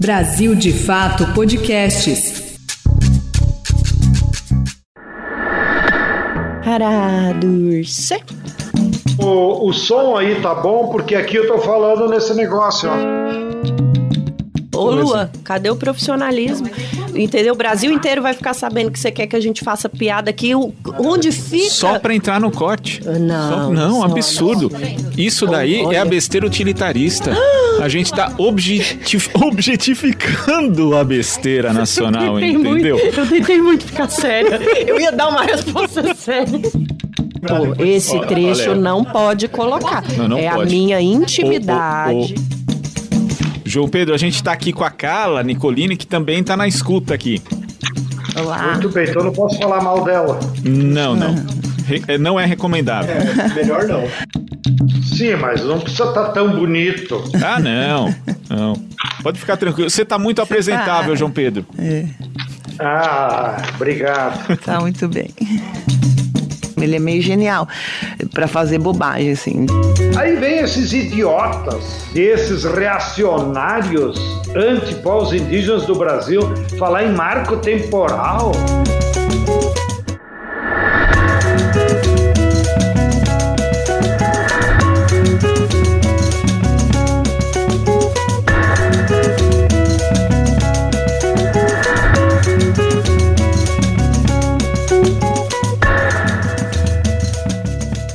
Brasil 0.00 0.54
de 0.54 0.72
Fato 0.72 1.26
Podcasts. 1.34 2.56
Arados. 6.64 8.10
O, 9.18 9.68
o 9.68 9.72
som 9.72 10.16
aí 10.16 10.40
tá 10.40 10.54
bom, 10.54 10.90
porque 10.90 11.16
aqui 11.16 11.36
eu 11.36 11.48
tô 11.48 11.58
falando 11.58 12.08
nesse 12.08 12.32
negócio, 12.34 12.88
ó. 12.88 14.78
Ô, 14.78 14.90
Lua, 14.92 15.32
cadê 15.42 15.68
o 15.68 15.74
profissionalismo? 15.74 16.70
Entendeu? 17.14 17.54
O 17.54 17.56
Brasil 17.56 17.90
inteiro 17.92 18.22
vai 18.22 18.32
ficar 18.34 18.54
sabendo 18.54 18.90
que 18.90 18.98
você 18.98 19.10
quer 19.10 19.26
que 19.26 19.34
a 19.36 19.40
gente 19.40 19.64
faça 19.64 19.88
piada 19.88 20.30
aqui. 20.30 20.54
O- 20.54 20.72
Onde 20.98 21.32
fica? 21.32 21.70
Só 21.70 21.98
pra 21.98 22.14
entrar 22.14 22.40
no 22.40 22.50
corte. 22.50 23.00
Não, 23.04 23.48
Só- 23.50 23.70
não, 23.72 23.96
só- 24.00 24.04
absurdo. 24.04 24.70
Isso 25.16 25.46
daí 25.46 25.80
é 25.94 25.98
a 25.98 26.04
besteira 26.04 26.46
utilitarista. 26.46 27.32
A 27.80 27.88
gente 27.88 28.12
tá 28.12 28.32
objetif- 28.38 29.30
objetificando 29.40 30.96
a 30.96 31.04
besteira 31.04 31.72
nacional, 31.72 32.34
Tentei 32.38 32.50
entendeu? 32.50 32.96
Muito, 32.98 33.20
eu 33.20 33.26
tentei 33.26 33.60
muito 33.62 33.84
ficar 33.84 34.08
séria. 34.08 34.60
Eu 34.86 34.98
ia 35.00 35.12
dar 35.12 35.28
uma 35.28 35.42
resposta 35.42 36.14
séria. 36.14 36.60
Pô, 37.40 37.82
esse 37.84 38.16
Olha, 38.16 38.26
trecho 38.26 38.70
olha. 38.70 38.74
não 38.80 39.04
pode 39.04 39.46
colocar. 39.48 40.02
Não, 40.16 40.28
não 40.28 40.38
é 40.38 40.48
a 40.48 40.54
pode. 40.56 40.74
minha 40.74 41.00
intimidade. 41.00 42.34
Ô, 42.36 42.47
João 43.68 43.86
Pedro, 43.88 44.14
a 44.14 44.18
gente 44.18 44.42
tá 44.42 44.52
aqui 44.52 44.72
com 44.72 44.82
a 44.82 44.90
Carla 44.90 45.42
Nicolini, 45.42 45.96
que 45.96 46.06
também 46.06 46.42
tá 46.42 46.56
na 46.56 46.66
escuta 46.66 47.12
aqui. 47.14 47.42
Olá. 48.34 48.72
Muito 48.72 48.88
bem, 48.88 49.04
então 49.08 49.20
eu 49.20 49.26
não 49.26 49.32
posso 49.32 49.58
falar 49.58 49.82
mal 49.82 50.02
dela. 50.04 50.40
Não, 50.64 51.14
não. 51.14 51.34
Re- 51.86 52.02
é, 52.08 52.16
não 52.18 52.40
é 52.40 52.46
recomendável. 52.46 53.14
Melhor 53.54 53.84
não. 53.86 54.04
Sim, 55.02 55.36
mas 55.36 55.62
não 55.64 55.80
precisa 55.80 56.04
estar 56.04 56.28
tão 56.28 56.50
bonito. 56.56 57.22
Ah, 57.44 57.58
não. 57.60 58.14
Não. 58.48 58.72
Pode 59.22 59.38
ficar 59.38 59.56
tranquilo. 59.56 59.90
Você 59.90 60.04
tá 60.04 60.18
muito 60.18 60.40
apresentável, 60.40 61.14
João 61.16 61.30
Pedro. 61.30 61.66
Ah, 62.78 63.56
obrigado. 63.74 64.56
Tá 64.58 64.80
muito 64.80 65.08
bem. 65.08 65.28
Ele 66.84 66.96
é 66.96 66.98
meio 66.98 67.22
genial 67.22 67.68
pra 68.32 68.46
fazer 68.46 68.78
bobagem, 68.78 69.32
assim. 69.32 69.66
Aí 70.16 70.36
vem 70.36 70.58
esses 70.58 70.92
idiotas, 70.92 72.06
esses 72.14 72.64
reacionários 72.64 74.18
anti-povos 74.54 75.32
indígenas 75.32 75.86
do 75.86 75.94
Brasil 75.94 76.40
falar 76.78 77.04
em 77.04 77.12
marco 77.12 77.56
temporal. 77.56 78.52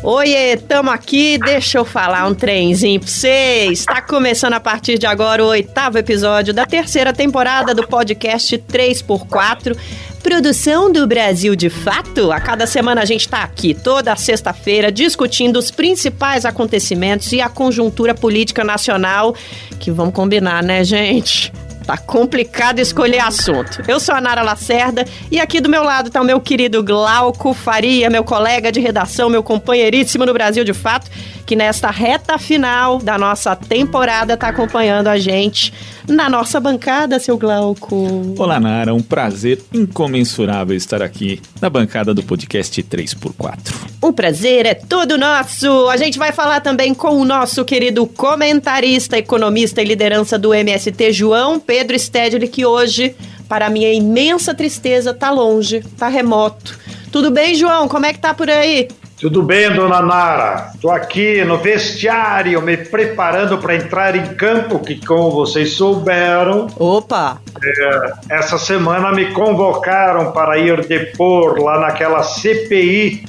Oiê, 0.05 0.57
tamo 0.57 0.89
aqui, 0.89 1.37
deixa 1.37 1.77
eu 1.77 1.85
falar 1.85 2.27
um 2.27 2.35
trenzinho 2.35 2.99
pra 2.99 3.07
vocês. 3.07 3.79
Está 3.79 4.01
começando 4.01 4.51
a 4.51 4.59
partir 4.59 4.99
de 4.99 5.05
agora 5.05 5.41
o 5.41 5.47
oitavo 5.47 5.97
episódio 5.97 6.53
da 6.53 6.65
terceira 6.65 7.13
temporada 7.13 7.73
do 7.73 7.87
podcast 7.87 8.57
3x4. 8.57 9.77
Produção 10.21 10.91
do 10.91 11.07
Brasil 11.07 11.55
de 11.55 11.69
Fato. 11.69 12.33
A 12.33 12.41
cada 12.41 12.67
semana 12.67 13.01
a 13.01 13.05
gente 13.05 13.29
tá 13.29 13.43
aqui, 13.43 13.73
toda 13.73 14.13
sexta-feira, 14.17 14.91
discutindo 14.91 15.57
os 15.57 15.71
principais 15.71 16.43
acontecimentos 16.43 17.31
e 17.31 17.39
a 17.39 17.47
conjuntura 17.47 18.13
política 18.13 18.61
nacional. 18.61 19.33
Que 19.79 19.89
vamos 19.89 20.13
combinar, 20.13 20.61
né, 20.61 20.83
gente? 20.83 21.49
Tá 21.85 21.97
complicado 21.97 22.79
escolher 22.79 23.19
assunto. 23.19 23.83
Eu 23.87 23.99
sou 23.99 24.15
a 24.15 24.21
Nara 24.21 24.41
Lacerda 24.41 25.05
e 25.29 25.39
aqui 25.39 25.59
do 25.59 25.69
meu 25.69 25.83
lado 25.83 26.09
tá 26.09 26.21
o 26.21 26.25
meu 26.25 26.39
querido 26.39 26.81
Glauco 26.81 27.53
Faria, 27.53 28.09
meu 28.09 28.23
colega 28.23 28.71
de 28.71 28.79
redação, 28.79 29.29
meu 29.29 29.43
companheiríssimo 29.43 30.25
no 30.25 30.33
Brasil 30.33 30.63
de 30.63 30.73
Fato, 30.73 31.11
que 31.45 31.57
nesta 31.57 31.91
reta 31.91 32.37
final 32.37 32.99
da 32.99 33.17
nossa 33.17 33.53
temporada 33.55 34.37
tá 34.37 34.47
acompanhando 34.47 35.07
a 35.07 35.19
gente 35.19 35.73
na 36.07 36.29
nossa 36.29 36.59
bancada, 36.59 37.19
seu 37.19 37.37
Glauco. 37.37 38.33
Olá, 38.37 38.59
Nara. 38.59 38.93
Um 38.93 39.01
prazer 39.01 39.61
incomensurável 39.73 40.75
estar 40.75 41.01
aqui 41.01 41.41
na 41.61 41.69
bancada 41.69 42.13
do 42.13 42.23
podcast 42.23 42.81
3x4. 42.81 43.73
O 44.01 44.11
prazer 44.11 44.65
é 44.65 44.73
todo 44.73 45.17
nosso. 45.17 45.89
A 45.89 45.97
gente 45.97 46.17
vai 46.17 46.31
falar 46.31 46.61
também 46.61 46.93
com 46.93 47.19
o 47.19 47.25
nosso 47.25 47.63
querido 47.63 48.05
comentarista, 48.05 49.17
economista 49.17 49.81
e 49.81 49.85
liderança 49.85 50.37
do 50.37 50.53
MST, 50.53 51.11
João 51.11 51.59
Pedro 51.59 51.72
Stedley, 51.97 52.47
que 52.47 52.65
hoje, 52.65 53.15
para 53.47 53.69
minha 53.69 53.91
imensa 53.93 54.53
tristeza, 54.53 55.13
tá 55.13 55.31
longe, 55.31 55.83
tá 55.97 56.07
remoto. 56.07 56.77
Tudo 57.11 57.29
bem, 57.29 57.55
João? 57.55 57.87
Como 57.87 58.05
é 58.05 58.13
que 58.13 58.19
tá 58.19 58.33
por 58.33 58.49
aí? 58.49 58.87
Tudo 59.23 59.41
bem, 59.41 59.71
dona 59.73 60.01
Nara? 60.01 60.71
Estou 60.75 60.91
aqui 60.91 61.45
no 61.45 61.57
vestiário, 61.57 62.61
me 62.61 62.75
preparando 62.75 63.57
para 63.57 63.75
entrar 63.75 64.15
em 64.17 64.35
campo, 64.35 64.79
que 64.79 64.99
como 65.05 65.31
vocês 65.31 65.73
souberam, 65.73 66.67
Opa! 66.77 67.39
é, 67.63 68.13
essa 68.29 68.57
semana 68.57 69.13
me 69.13 69.31
convocaram 69.31 70.33
para 70.33 70.57
ir 70.57 70.85
depor 70.87 71.61
lá 71.61 71.79
naquela 71.79 72.21
CPI 72.21 73.23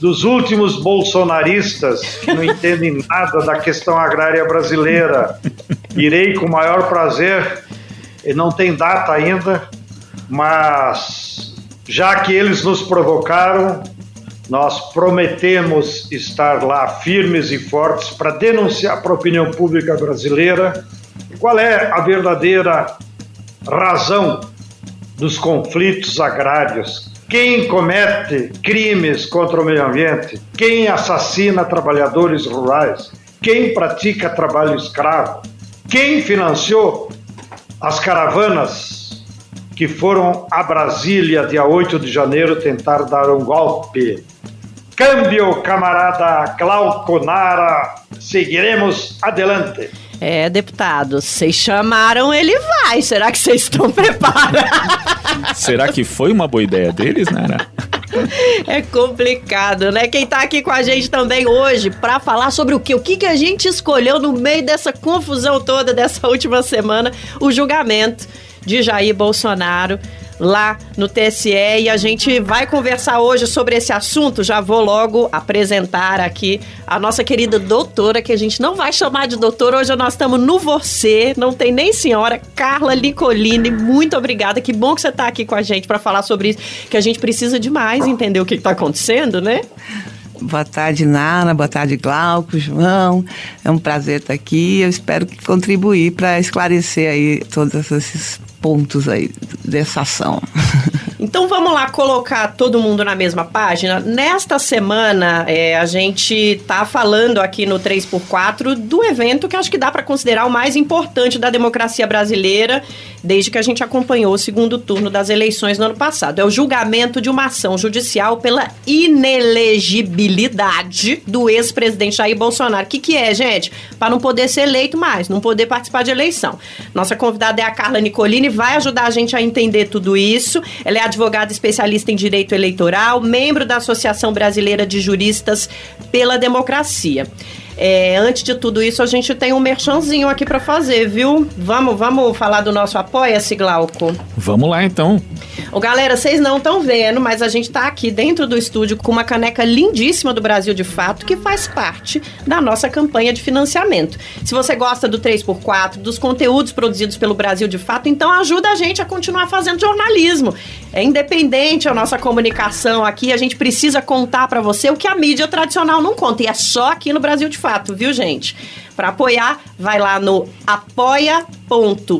dos 0.00 0.22
últimos 0.22 0.82
bolsonaristas 0.82 2.18
que 2.18 2.32
não 2.32 2.44
entendem 2.44 3.04
nada 3.08 3.38
da 3.44 3.56
questão 3.58 3.98
agrária 3.98 4.44
brasileira. 4.44 5.40
Irei 5.96 6.34
com 6.34 6.46
o 6.46 6.50
maior 6.50 6.88
prazer, 6.88 7.64
e 8.24 8.32
não 8.32 8.50
tem 8.50 8.74
data 8.74 9.12
ainda, 9.12 9.68
mas 10.28 11.54
já 11.86 12.20
que 12.20 12.32
eles 12.32 12.62
nos 12.62 12.82
provocaram, 12.82 13.82
nós 14.48 14.92
prometemos 14.92 16.10
estar 16.10 16.62
lá 16.62 16.88
firmes 17.00 17.50
e 17.50 17.58
fortes 17.58 18.10
para 18.10 18.32
denunciar 18.32 19.02
para 19.02 19.12
a 19.12 19.14
opinião 19.14 19.50
pública 19.50 19.96
brasileira 19.96 20.84
qual 21.38 21.58
é 21.58 21.90
a 21.90 22.00
verdadeira 22.00 22.96
razão 23.66 24.40
dos 25.16 25.38
conflitos 25.38 26.20
agrários. 26.20 27.10
Quem 27.28 27.66
comete 27.66 28.52
crimes 28.62 29.26
contra 29.26 29.60
o 29.60 29.64
meio 29.64 29.84
ambiente? 29.84 30.40
Quem 30.56 30.86
assassina 30.86 31.64
trabalhadores 31.64 32.46
rurais? 32.46 33.10
Quem 33.40 33.74
pratica 33.74 34.30
trabalho 34.30 34.76
escravo? 34.76 35.42
Quem 35.88 36.22
financiou 36.22 37.10
as 37.82 37.98
caravanas 37.98 39.24
que 39.74 39.88
foram 39.88 40.46
a 40.50 40.62
Brasília, 40.62 41.44
dia 41.46 41.64
8 41.64 41.98
de 41.98 42.10
janeiro, 42.10 42.56
tentar 42.56 43.02
dar 43.02 43.28
um 43.30 43.44
golpe? 43.44 44.24
Câmbio, 44.94 45.62
camarada 45.62 46.54
Glauco 46.56 47.18
Nara, 47.24 47.96
seguiremos 48.20 49.18
adelante. 49.20 49.90
É, 50.20 50.48
deputado, 50.48 51.20
vocês 51.20 51.56
chamaram, 51.56 52.32
ele 52.32 52.56
vai. 52.56 53.02
Será 53.02 53.32
que 53.32 53.38
vocês 53.38 53.62
estão 53.62 53.90
preparados? 53.92 54.60
Será 55.54 55.88
que 55.88 56.04
foi 56.04 56.30
uma 56.30 56.46
boa 56.46 56.62
ideia 56.62 56.92
deles, 56.92 57.28
Nara? 57.28 57.66
É 58.66 58.82
complicado, 58.82 59.90
né? 59.90 60.06
Quem 60.06 60.26
tá 60.26 60.42
aqui 60.42 60.62
com 60.62 60.70
a 60.70 60.82
gente 60.82 61.10
também 61.10 61.46
hoje 61.46 61.90
pra 61.90 62.20
falar 62.20 62.50
sobre 62.50 62.74
o 62.74 62.80
quê? 62.80 62.94
O 62.94 63.00
que, 63.00 63.16
que 63.16 63.26
a 63.26 63.36
gente 63.36 63.66
escolheu 63.66 64.20
no 64.20 64.32
meio 64.32 64.64
dessa 64.64 64.92
confusão 64.92 65.60
toda 65.60 65.92
dessa 65.92 66.26
última 66.28 66.62
semana? 66.62 67.12
O 67.40 67.50
julgamento 67.50 68.26
de 68.64 68.82
Jair 68.82 69.14
Bolsonaro 69.14 69.98
lá 70.38 70.78
no 70.96 71.08
TSE 71.08 71.50
e 71.50 71.88
a 71.88 71.96
gente 71.96 72.40
vai 72.40 72.66
conversar 72.66 73.20
hoje 73.20 73.46
sobre 73.46 73.76
esse 73.76 73.92
assunto. 73.92 74.42
Já 74.42 74.60
vou 74.60 74.82
logo 74.82 75.28
apresentar 75.30 76.20
aqui 76.20 76.60
a 76.86 76.98
nossa 76.98 77.22
querida 77.22 77.58
doutora, 77.58 78.20
que 78.20 78.32
a 78.32 78.36
gente 78.36 78.60
não 78.60 78.74
vai 78.74 78.92
chamar 78.92 79.26
de 79.26 79.36
doutora, 79.36 79.78
hoje 79.78 79.94
nós 79.96 80.14
estamos 80.14 80.40
no 80.40 80.58
você, 80.58 81.32
não 81.36 81.52
tem 81.52 81.72
nem 81.72 81.92
senhora, 81.92 82.40
Carla 82.54 82.94
Nicolini. 82.94 83.70
Muito 83.70 84.16
obrigada, 84.16 84.60
que 84.60 84.72
bom 84.72 84.94
que 84.94 85.00
você 85.00 85.08
está 85.08 85.26
aqui 85.26 85.44
com 85.44 85.54
a 85.54 85.62
gente 85.62 85.86
para 85.86 85.98
falar 85.98 86.22
sobre 86.22 86.50
isso, 86.50 86.58
que 86.90 86.96
a 86.96 87.00
gente 87.00 87.18
precisa 87.18 87.58
demais 87.58 88.06
entender 88.06 88.40
o 88.40 88.46
que 88.46 88.54
está 88.54 88.70
acontecendo, 88.70 89.40
né? 89.40 89.62
Boa 90.40 90.64
tarde, 90.64 91.06
Nara. 91.06 91.54
Boa 91.54 91.68
tarde, 91.68 91.96
Glauco, 91.96 92.58
João. 92.58 93.24
É 93.64 93.70
um 93.70 93.78
prazer 93.78 94.20
estar 94.20 94.34
aqui. 94.34 94.80
Eu 94.80 94.88
espero 94.88 95.24
contribuir 95.46 96.12
para 96.12 96.40
esclarecer 96.40 97.08
aí 97.08 97.44
todos 97.44 97.90
esses 97.92 98.40
pontos 98.62 99.08
aí 99.08 99.30
dessa 99.64 100.02
ação. 100.02 100.40
Então 101.22 101.46
vamos 101.46 101.72
lá 101.72 101.88
colocar 101.88 102.48
todo 102.48 102.80
mundo 102.80 103.04
na 103.04 103.14
mesma 103.14 103.44
página. 103.44 104.00
Nesta 104.00 104.58
semana, 104.58 105.44
é, 105.46 105.78
a 105.78 105.86
gente 105.86 106.60
tá 106.66 106.84
falando 106.84 107.38
aqui 107.38 107.64
no 107.64 107.78
3x4 107.78 108.74
do 108.74 109.04
evento 109.04 109.46
que 109.46 109.54
acho 109.54 109.70
que 109.70 109.78
dá 109.78 109.88
para 109.88 110.02
considerar 110.02 110.46
o 110.46 110.50
mais 110.50 110.74
importante 110.74 111.38
da 111.38 111.48
democracia 111.48 112.08
brasileira, 112.08 112.82
desde 113.22 113.50
que 113.50 113.58
a 113.58 113.62
gente 113.62 113.84
acompanhou 113.84 114.34
o 114.34 114.38
segundo 114.38 114.76
turno 114.78 115.10
das 115.10 115.30
eleições 115.30 115.78
no 115.78 115.84
ano 115.86 115.94
passado. 115.94 116.40
É 116.40 116.44
o 116.44 116.50
julgamento 116.50 117.20
de 117.20 117.30
uma 117.30 117.46
ação 117.46 117.78
judicial 117.78 118.38
pela 118.38 118.68
inelegibilidade 118.86 121.22
do 121.26 121.48
ex-presidente 121.48 122.16
Jair 122.16 122.36
Bolsonaro. 122.36 122.86
O 122.86 122.88
que, 122.88 122.98
que 122.98 123.16
é, 123.16 123.32
gente? 123.34 123.70
Para 123.98 124.10
não 124.10 124.18
poder 124.18 124.48
ser 124.48 124.62
eleito 124.62 124.96
mais, 124.96 125.28
não 125.28 125.40
poder 125.40 125.66
participar 125.66 126.02
de 126.02 126.10
eleição. 126.10 126.58
Nossa 126.94 127.14
convidada 127.14 127.62
é 127.62 127.64
a 127.64 127.70
Carla 127.70 128.00
Nicolini, 128.00 128.48
vai 128.48 128.74
ajudar 128.76 129.04
a 129.04 129.10
gente 129.10 129.36
a 129.36 129.42
entender 129.42 129.84
tudo 129.86 130.16
isso. 130.16 130.60
Ela 130.84 130.98
é 130.98 131.02
advogada 131.02 131.52
especialista 131.52 132.10
em 132.10 132.16
direito 132.16 132.52
eleitoral, 132.54 133.20
membro 133.20 133.64
da 133.64 133.76
Associação 133.76 134.32
Brasileira 134.32 134.84
de 134.86 135.00
Juristas 135.00 135.68
pela 136.10 136.36
Democracia. 136.38 137.28
É, 137.76 138.16
antes 138.16 138.42
de 138.42 138.54
tudo 138.54 138.82
isso, 138.82 139.02
a 139.02 139.06
gente 139.06 139.34
tem 139.34 139.52
um 139.52 139.60
merchanzinho 139.60 140.28
aqui 140.28 140.44
para 140.44 140.60
fazer, 140.60 141.08
viu? 141.08 141.46
Vamos, 141.56 141.98
vamos 141.98 142.36
falar 142.36 142.60
do 142.60 142.72
nosso 142.72 142.98
Apoia-se, 142.98 143.56
Glauco? 143.56 144.14
Vamos 144.36 144.68
lá, 144.68 144.84
então. 144.84 145.20
Ô, 145.70 145.80
galera, 145.80 146.16
vocês 146.16 146.40
não 146.40 146.58
estão 146.58 146.80
vendo, 146.82 147.20
mas 147.20 147.40
a 147.40 147.48
gente 147.48 147.64
está 147.64 147.86
aqui 147.86 148.10
dentro 148.10 148.46
do 148.46 148.56
estúdio 148.56 148.96
com 148.96 149.10
uma 149.10 149.24
caneca 149.24 149.64
lindíssima 149.64 150.32
do 150.32 150.40
Brasil 150.40 150.74
de 150.74 150.84
Fato, 150.84 151.24
que 151.24 151.36
faz 151.36 151.66
parte 151.66 152.22
da 152.46 152.60
nossa 152.60 152.88
campanha 152.88 153.32
de 153.32 153.40
financiamento. 153.42 154.18
Se 154.44 154.54
você 154.54 154.76
gosta 154.76 155.08
do 155.08 155.18
3x4, 155.18 155.96
dos 155.96 156.18
conteúdos 156.18 156.72
produzidos 156.72 157.16
pelo 157.16 157.34
Brasil 157.34 157.66
de 157.68 157.78
Fato, 157.78 158.08
então 158.08 158.30
ajuda 158.32 158.70
a 158.70 158.74
gente 158.74 159.00
a 159.00 159.04
continuar 159.04 159.46
fazendo 159.46 159.80
jornalismo. 159.80 160.54
É 160.92 161.02
independente 161.02 161.88
a 161.88 161.94
nossa 161.94 162.18
comunicação 162.18 163.04
aqui, 163.04 163.32
a 163.32 163.36
gente 163.36 163.56
precisa 163.56 164.02
contar 164.02 164.48
para 164.48 164.60
você 164.60 164.90
o 164.90 164.96
que 164.96 165.08
a 165.08 165.14
mídia 165.14 165.48
tradicional 165.48 166.02
não 166.02 166.14
conta, 166.14 166.42
e 166.42 166.46
é 166.46 166.54
só 166.54 166.92
aqui 166.92 167.12
no 167.12 167.20
Brasil 167.20 167.48
de 167.48 167.56
Fato, 167.62 167.94
viu, 167.94 168.12
gente? 168.12 168.56
Para 168.96 169.10
apoiar, 169.10 169.60
vai 169.78 170.00
lá 170.00 170.18
no 170.18 170.48
apoia.c 170.66 172.16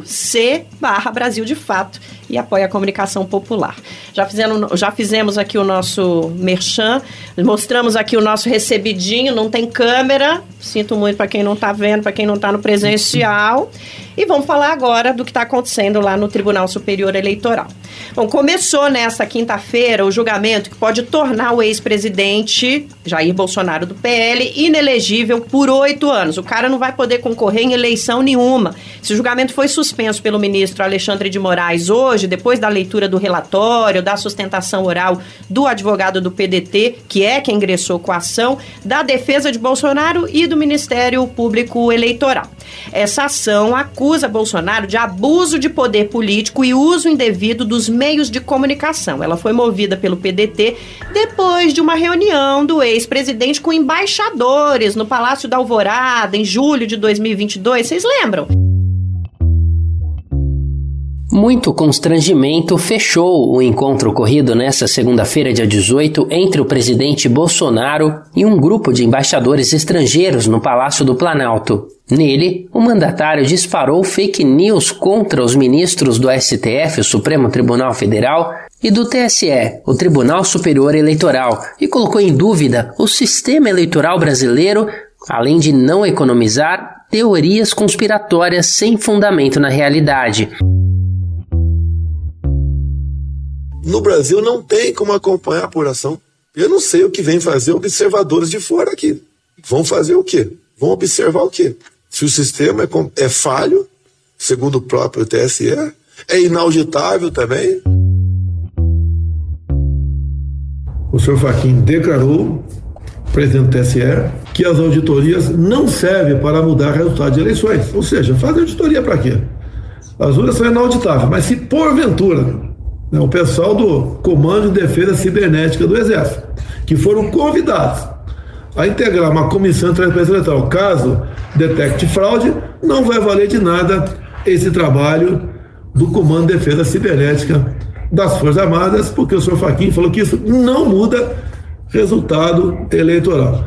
barra 0.80 1.10
Brasil 1.10 1.44
de 1.44 1.56
Fato 1.56 2.00
e 2.32 2.38
apoia 2.38 2.64
a 2.64 2.68
comunicação 2.68 3.26
popular. 3.26 3.76
Já, 4.14 4.26
fizemos, 4.26 4.80
já 4.80 4.90
fizemos 4.90 5.36
aqui 5.36 5.58
o 5.58 5.64
nosso 5.64 6.32
merchan, 6.34 7.02
mostramos 7.38 7.94
aqui 7.94 8.16
o 8.16 8.22
nosso 8.22 8.48
recebidinho, 8.48 9.34
não 9.34 9.50
tem 9.50 9.66
câmera, 9.66 10.42
sinto 10.58 10.96
muito 10.96 11.16
para 11.16 11.26
quem 11.26 11.42
não 11.42 11.52
está 11.52 11.74
vendo, 11.74 12.02
para 12.02 12.12
quem 12.12 12.24
não 12.24 12.34
está 12.34 12.50
no 12.50 12.58
presencial. 12.58 13.70
E 14.16 14.26
vamos 14.26 14.46
falar 14.46 14.72
agora 14.72 15.12
do 15.12 15.24
que 15.24 15.30
está 15.30 15.42
acontecendo 15.42 16.00
lá 16.00 16.16
no 16.16 16.28
Tribunal 16.28 16.68
Superior 16.68 17.14
Eleitoral. 17.14 17.68
Bom, 18.14 18.28
começou 18.28 18.90
nesta 18.90 19.24
quinta-feira 19.24 20.04
o 20.04 20.10
julgamento 20.10 20.68
que 20.68 20.76
pode 20.76 21.02
tornar 21.04 21.52
o 21.52 21.62
ex-presidente 21.62 22.86
Jair 23.06 23.32
Bolsonaro 23.32 23.86
do 23.86 23.94
PL 23.94 24.52
inelegível 24.54 25.40
por 25.40 25.70
oito 25.70 26.10
anos. 26.10 26.36
O 26.36 26.42
cara 26.42 26.68
não 26.68 26.78
vai 26.78 26.92
poder 26.92 27.18
concorrer 27.18 27.62
em 27.62 27.72
eleição 27.72 28.22
nenhuma. 28.22 28.74
Esse 29.02 29.16
julgamento 29.16 29.54
foi 29.54 29.66
suspenso 29.66 30.22
pelo 30.22 30.38
ministro 30.38 30.84
Alexandre 30.84 31.30
de 31.30 31.38
Moraes 31.38 31.88
hoje, 31.88 32.21
depois 32.26 32.58
da 32.58 32.68
leitura 32.68 33.08
do 33.08 33.18
relatório, 33.18 34.02
da 34.02 34.16
sustentação 34.16 34.84
oral 34.84 35.20
do 35.48 35.66
advogado 35.66 36.20
do 36.20 36.30
PDT, 36.30 36.96
que 37.08 37.24
é 37.24 37.40
quem 37.40 37.56
ingressou 37.56 37.98
com 37.98 38.12
a 38.12 38.16
ação, 38.16 38.58
da 38.84 39.02
defesa 39.02 39.50
de 39.50 39.58
Bolsonaro 39.58 40.28
e 40.28 40.46
do 40.46 40.56
Ministério 40.56 41.26
Público 41.26 41.92
Eleitoral. 41.92 42.46
Essa 42.92 43.24
ação 43.24 43.74
acusa 43.76 44.28
Bolsonaro 44.28 44.86
de 44.86 44.96
abuso 44.96 45.58
de 45.58 45.68
poder 45.68 46.08
político 46.08 46.64
e 46.64 46.74
uso 46.74 47.08
indevido 47.08 47.64
dos 47.64 47.88
meios 47.88 48.30
de 48.30 48.40
comunicação. 48.40 49.22
Ela 49.22 49.36
foi 49.36 49.52
movida 49.52 49.96
pelo 49.96 50.16
PDT 50.16 50.76
depois 51.12 51.72
de 51.72 51.80
uma 51.80 51.94
reunião 51.94 52.64
do 52.64 52.82
ex-presidente 52.82 53.60
com 53.60 53.72
embaixadores 53.72 54.96
no 54.96 55.06
Palácio 55.06 55.48
da 55.48 55.56
Alvorada 55.56 56.36
em 56.36 56.44
julho 56.44 56.86
de 56.86 56.96
2022. 56.96 57.86
Vocês 57.86 58.04
lembram? 58.04 58.71
Muito 61.32 61.72
constrangimento 61.72 62.76
fechou 62.76 63.56
o 63.56 63.62
encontro 63.62 64.10
ocorrido 64.10 64.54
nesta 64.54 64.86
segunda-feira, 64.86 65.50
dia 65.50 65.66
18, 65.66 66.26
entre 66.30 66.60
o 66.60 66.66
presidente 66.66 67.26
Bolsonaro 67.26 68.20
e 68.36 68.44
um 68.44 68.60
grupo 68.60 68.92
de 68.92 69.02
embaixadores 69.02 69.72
estrangeiros 69.72 70.46
no 70.46 70.60
Palácio 70.60 71.06
do 71.06 71.14
Planalto. 71.14 71.88
Nele, 72.10 72.68
o 72.70 72.78
mandatário 72.78 73.46
disparou 73.46 74.04
fake 74.04 74.44
news 74.44 74.92
contra 74.92 75.42
os 75.42 75.56
ministros 75.56 76.18
do 76.18 76.28
STF, 76.30 77.00
o 77.00 77.04
Supremo 77.04 77.48
Tribunal 77.48 77.94
Federal, 77.94 78.52
e 78.82 78.90
do 78.90 79.08
TSE, 79.08 79.80
o 79.86 79.94
Tribunal 79.94 80.44
Superior 80.44 80.94
Eleitoral, 80.94 81.64
e 81.80 81.88
colocou 81.88 82.20
em 82.20 82.36
dúvida 82.36 82.92
o 82.98 83.08
sistema 83.08 83.70
eleitoral 83.70 84.18
brasileiro, 84.18 84.86
além 85.30 85.58
de 85.58 85.72
não 85.72 86.04
economizar 86.04 87.06
teorias 87.10 87.72
conspiratórias 87.72 88.66
sem 88.66 88.98
fundamento 88.98 89.58
na 89.58 89.70
realidade. 89.70 90.50
No 93.84 94.00
Brasil 94.00 94.40
não 94.40 94.62
tem 94.62 94.94
como 94.94 95.12
acompanhar 95.12 95.62
a 95.62 95.64
apuração. 95.64 96.20
Eu 96.54 96.68
não 96.68 96.78
sei 96.78 97.04
o 97.04 97.10
que 97.10 97.20
vem 97.20 97.40
fazer 97.40 97.72
observadores 97.72 98.48
de 98.48 98.60
fora 98.60 98.92
aqui. 98.92 99.20
Vão 99.64 99.84
fazer 99.84 100.14
o 100.14 100.22
quê? 100.22 100.52
Vão 100.78 100.90
observar 100.90 101.42
o 101.42 101.50
quê? 101.50 101.74
Se 102.08 102.24
o 102.24 102.28
sistema 102.28 102.84
é, 102.84 103.24
é 103.24 103.28
falho, 103.28 103.86
segundo 104.38 104.76
o 104.76 104.82
próprio 104.82 105.26
TSE, 105.26 105.70
é 106.28 106.40
inauditável 106.40 107.30
também. 107.30 107.82
O 111.12 111.18
senhor 111.18 111.38
Faquim 111.38 111.80
declarou, 111.80 112.64
presidente 113.32 113.68
do 113.68 113.82
TSE, 113.82 114.00
que 114.54 114.64
as 114.64 114.78
auditorias 114.78 115.48
não 115.48 115.88
servem 115.88 116.38
para 116.38 116.62
mudar 116.62 116.92
resultado 116.92 117.34
de 117.34 117.40
eleições. 117.40 117.92
Ou 117.94 118.02
seja, 118.02 118.34
fazer 118.34 118.60
auditoria 118.60 119.02
para 119.02 119.18
quê? 119.18 119.38
As 120.18 120.36
urnas 120.36 120.56
são 120.56 120.66
inauditáveis, 120.66 121.28
mas 121.28 121.44
se 121.46 121.56
porventura 121.56 122.71
né, 123.12 123.20
o 123.20 123.28
pessoal 123.28 123.74
do 123.74 124.18
Comando 124.22 124.70
de 124.70 124.80
Defesa 124.80 125.14
Cibernética 125.14 125.86
do 125.86 125.96
Exército, 125.96 126.42
que 126.86 126.96
foram 126.96 127.30
convidados 127.30 128.08
a 128.74 128.86
integrar 128.86 129.30
uma 129.30 129.50
comissão 129.50 129.90
de 129.90 129.96
transparência 129.96 130.32
eleitoral. 130.32 130.66
Caso 130.68 131.22
detecte 131.54 132.08
fraude, 132.08 132.54
não 132.82 133.04
vai 133.04 133.20
valer 133.20 133.46
de 133.46 133.58
nada 133.58 134.06
esse 134.46 134.70
trabalho 134.70 135.50
do 135.94 136.06
Comando 136.06 136.46
de 136.46 136.54
Defesa 136.54 136.84
Cibernética 136.84 137.76
das 138.10 138.38
Forças 138.38 138.58
Armadas, 138.58 139.10
porque 139.10 139.34
o 139.34 139.40
senhor 139.40 139.58
Faquim 139.58 139.90
falou 139.90 140.10
que 140.10 140.20
isso 140.20 140.40
não 140.42 140.86
muda 140.86 141.36
resultado 141.88 142.86
eleitoral. 142.90 143.66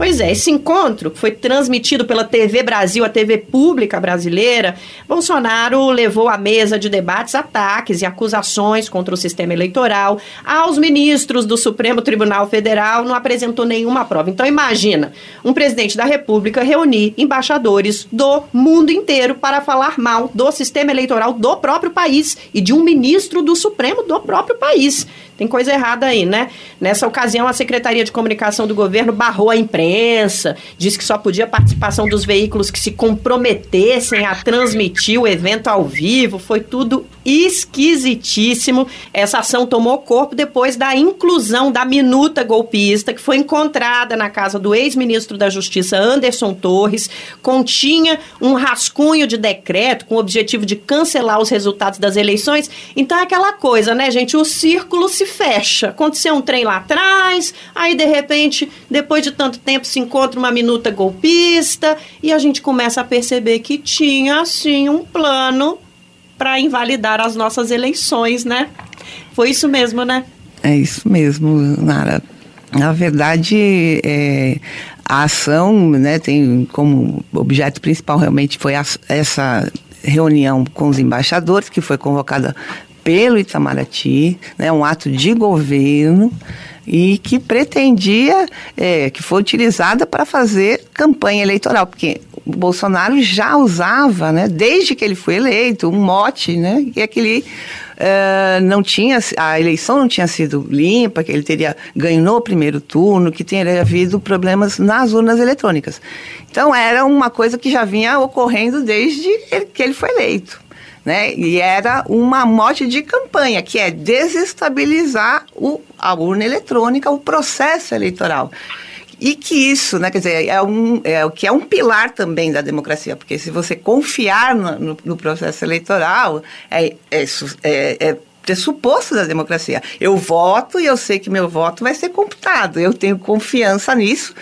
Pois 0.00 0.18
é, 0.18 0.32
esse 0.32 0.50
encontro 0.50 1.12
foi 1.14 1.30
transmitido 1.30 2.06
pela 2.06 2.24
TV 2.24 2.62
Brasil, 2.62 3.04
a 3.04 3.08
TV 3.10 3.36
pública 3.36 4.00
brasileira. 4.00 4.74
Bolsonaro 5.06 5.90
levou 5.90 6.26
à 6.26 6.38
mesa 6.38 6.78
de 6.78 6.88
debates 6.88 7.34
ataques 7.34 8.00
e 8.00 8.06
acusações 8.06 8.88
contra 8.88 9.12
o 9.12 9.16
sistema 9.16 9.52
eleitoral. 9.52 10.18
Aos 10.42 10.78
ministros 10.78 11.44
do 11.44 11.54
Supremo 11.58 12.00
Tribunal 12.00 12.48
Federal 12.48 13.04
não 13.04 13.14
apresentou 13.14 13.66
nenhuma 13.66 14.06
prova. 14.06 14.30
Então 14.30 14.46
imagina, 14.46 15.12
um 15.44 15.52
presidente 15.52 15.98
da 15.98 16.06
República 16.06 16.62
reunir 16.62 17.12
embaixadores 17.18 18.08
do 18.10 18.44
mundo 18.54 18.90
inteiro 18.90 19.34
para 19.34 19.60
falar 19.60 19.98
mal 19.98 20.30
do 20.32 20.50
sistema 20.50 20.90
eleitoral 20.90 21.34
do 21.34 21.58
próprio 21.58 21.90
país 21.90 22.38
e 22.54 22.62
de 22.62 22.72
um 22.72 22.82
ministro 22.82 23.42
do 23.42 23.54
Supremo 23.54 24.02
do 24.04 24.18
próprio 24.18 24.56
país. 24.56 25.06
Tem 25.40 25.48
coisa 25.48 25.72
errada 25.72 26.04
aí, 26.04 26.26
né? 26.26 26.50
Nessa 26.78 27.06
ocasião, 27.06 27.48
a 27.48 27.54
Secretaria 27.54 28.04
de 28.04 28.12
Comunicação 28.12 28.66
do 28.66 28.74
governo 28.74 29.10
barrou 29.10 29.48
a 29.48 29.56
imprensa, 29.56 30.54
disse 30.76 30.98
que 30.98 31.04
só 31.04 31.16
podia 31.16 31.46
participação 31.46 32.06
dos 32.06 32.26
veículos 32.26 32.70
que 32.70 32.78
se 32.78 32.90
comprometessem 32.90 34.26
a 34.26 34.34
transmitir 34.34 35.18
o 35.18 35.26
evento 35.26 35.68
ao 35.68 35.82
vivo. 35.82 36.38
Foi 36.38 36.60
tudo 36.60 37.06
esquisitíssimo. 37.24 38.86
Essa 39.14 39.38
ação 39.38 39.66
tomou 39.66 39.96
corpo 39.98 40.34
depois 40.34 40.76
da 40.76 40.94
inclusão 40.94 41.72
da 41.72 41.86
minuta 41.86 42.44
golpista 42.44 43.14
que 43.14 43.20
foi 43.20 43.36
encontrada 43.36 44.16
na 44.16 44.28
casa 44.28 44.58
do 44.58 44.74
ex-ministro 44.74 45.38
da 45.38 45.48
Justiça 45.48 45.96
Anderson 45.96 46.52
Torres. 46.52 47.08
Continha 47.40 48.18
um 48.42 48.52
rascunho 48.52 49.26
de 49.26 49.38
decreto 49.38 50.04
com 50.04 50.16
o 50.16 50.18
objetivo 50.18 50.66
de 50.66 50.76
cancelar 50.76 51.40
os 51.40 51.48
resultados 51.48 51.98
das 51.98 52.16
eleições. 52.16 52.70
Então 52.94 53.18
é 53.18 53.22
aquela 53.22 53.54
coisa, 53.54 53.94
né, 53.94 54.10
gente? 54.10 54.36
O 54.36 54.44
círculo 54.44 55.08
se 55.08 55.29
fecha. 55.30 55.88
Aconteceu 55.88 56.34
um 56.34 56.42
trem 56.42 56.64
lá 56.64 56.76
atrás, 56.76 57.54
aí 57.74 57.94
de 57.94 58.04
repente, 58.04 58.70
depois 58.90 59.22
de 59.22 59.30
tanto 59.30 59.58
tempo, 59.58 59.86
se 59.86 59.98
encontra 59.98 60.38
uma 60.38 60.50
minuta 60.50 60.90
golpista 60.90 61.96
e 62.22 62.32
a 62.32 62.38
gente 62.38 62.60
começa 62.60 63.00
a 63.00 63.04
perceber 63.04 63.60
que 63.60 63.78
tinha, 63.78 64.40
assim, 64.40 64.88
um 64.88 65.04
plano 65.04 65.78
para 66.36 66.58
invalidar 66.58 67.20
as 67.20 67.36
nossas 67.36 67.70
eleições, 67.70 68.44
né? 68.44 68.68
Foi 69.32 69.50
isso 69.50 69.68
mesmo, 69.68 70.04
né? 70.04 70.24
É 70.62 70.76
isso 70.76 71.08
mesmo, 71.08 71.48
Nara. 71.82 72.22
Na 72.72 72.92
verdade, 72.92 74.00
é, 74.04 74.58
a 75.04 75.24
ação 75.24 75.90
né, 75.90 76.18
tem 76.18 76.66
como 76.72 77.24
objeto 77.32 77.80
principal 77.80 78.16
realmente 78.16 78.58
foi 78.58 78.74
a, 78.74 78.84
essa 79.08 79.70
reunião 80.02 80.64
com 80.72 80.88
os 80.88 80.98
embaixadores, 80.98 81.68
que 81.68 81.80
foi 81.80 81.98
convocada 81.98 82.54
pelo 83.10 83.40
Itamaraty, 83.40 84.38
né, 84.56 84.70
um 84.70 84.84
ato 84.84 85.10
de 85.10 85.34
governo 85.34 86.32
e 86.86 87.18
que 87.18 87.40
pretendia, 87.40 88.46
é, 88.76 89.10
que 89.10 89.20
foi 89.20 89.40
utilizada 89.40 90.06
para 90.06 90.24
fazer 90.24 90.84
campanha 90.94 91.42
eleitoral, 91.42 91.88
porque 91.88 92.20
o 92.46 92.56
Bolsonaro 92.56 93.20
já 93.20 93.56
usava, 93.56 94.30
né, 94.30 94.46
desde 94.46 94.94
que 94.94 95.04
ele 95.04 95.16
foi 95.16 95.34
eleito, 95.34 95.88
um 95.88 96.00
mote, 96.00 96.56
né, 96.56 96.86
que 96.94 97.00
é 97.00 97.06
que 97.08 97.18
ele 97.18 97.44
uh, 97.96 98.64
não 98.64 98.80
tinha, 98.80 99.18
a 99.36 99.58
eleição 99.58 99.98
não 99.98 100.06
tinha 100.06 100.28
sido 100.28 100.64
limpa, 100.70 101.24
que 101.24 101.32
ele 101.32 101.42
teria 101.42 101.76
ganho 101.96 102.22
no 102.22 102.40
primeiro 102.40 102.80
turno, 102.80 103.32
que 103.32 103.42
teria 103.42 103.80
havido 103.80 104.20
problemas 104.20 104.78
nas 104.78 105.12
urnas 105.12 105.40
eletrônicas. 105.40 106.00
Então 106.48 106.72
era 106.72 107.04
uma 107.04 107.28
coisa 107.28 107.58
que 107.58 107.72
já 107.72 107.84
vinha 107.84 108.20
ocorrendo 108.20 108.84
desde 108.84 109.28
que 109.74 109.82
ele 109.82 109.94
foi 109.94 110.10
eleito. 110.10 110.69
Né? 111.04 111.34
E 111.34 111.60
era 111.60 112.04
uma 112.08 112.44
mote 112.44 112.86
de 112.86 113.02
campanha, 113.02 113.62
que 113.62 113.78
é 113.78 113.90
desestabilizar 113.90 115.46
o, 115.54 115.80
a 115.98 116.14
urna 116.14 116.44
eletrônica, 116.44 117.10
o 117.10 117.18
processo 117.18 117.94
eleitoral. 117.94 118.50
E 119.20 119.34
que 119.34 119.54
isso, 119.54 119.98
né, 119.98 120.10
quer 120.10 120.18
dizer, 120.18 120.48
é, 120.48 120.62
um, 120.62 121.00
é 121.04 121.28
que 121.30 121.46
é 121.46 121.52
um 121.52 121.60
pilar 121.60 122.10
também 122.10 122.50
da 122.50 122.62
democracia, 122.62 123.14
porque 123.14 123.38
se 123.38 123.50
você 123.50 123.76
confiar 123.76 124.54
no, 124.54 124.78
no, 124.78 124.96
no 125.04 125.16
processo 125.16 125.62
eleitoral, 125.62 126.42
é, 126.70 126.94
é, 127.10 127.24
é, 127.62 127.96
é 128.00 128.16
pressuposto 128.42 129.14
da 129.14 129.24
democracia. 129.24 129.82
Eu 130.00 130.16
voto 130.16 130.80
e 130.80 130.86
eu 130.86 130.96
sei 130.96 131.18
que 131.18 131.28
meu 131.28 131.48
voto 131.48 131.84
vai 131.84 131.94
ser 131.94 132.08
computado, 132.08 132.80
eu 132.80 132.94
tenho 132.94 133.18
confiança 133.18 133.94
nisso. 133.94 134.34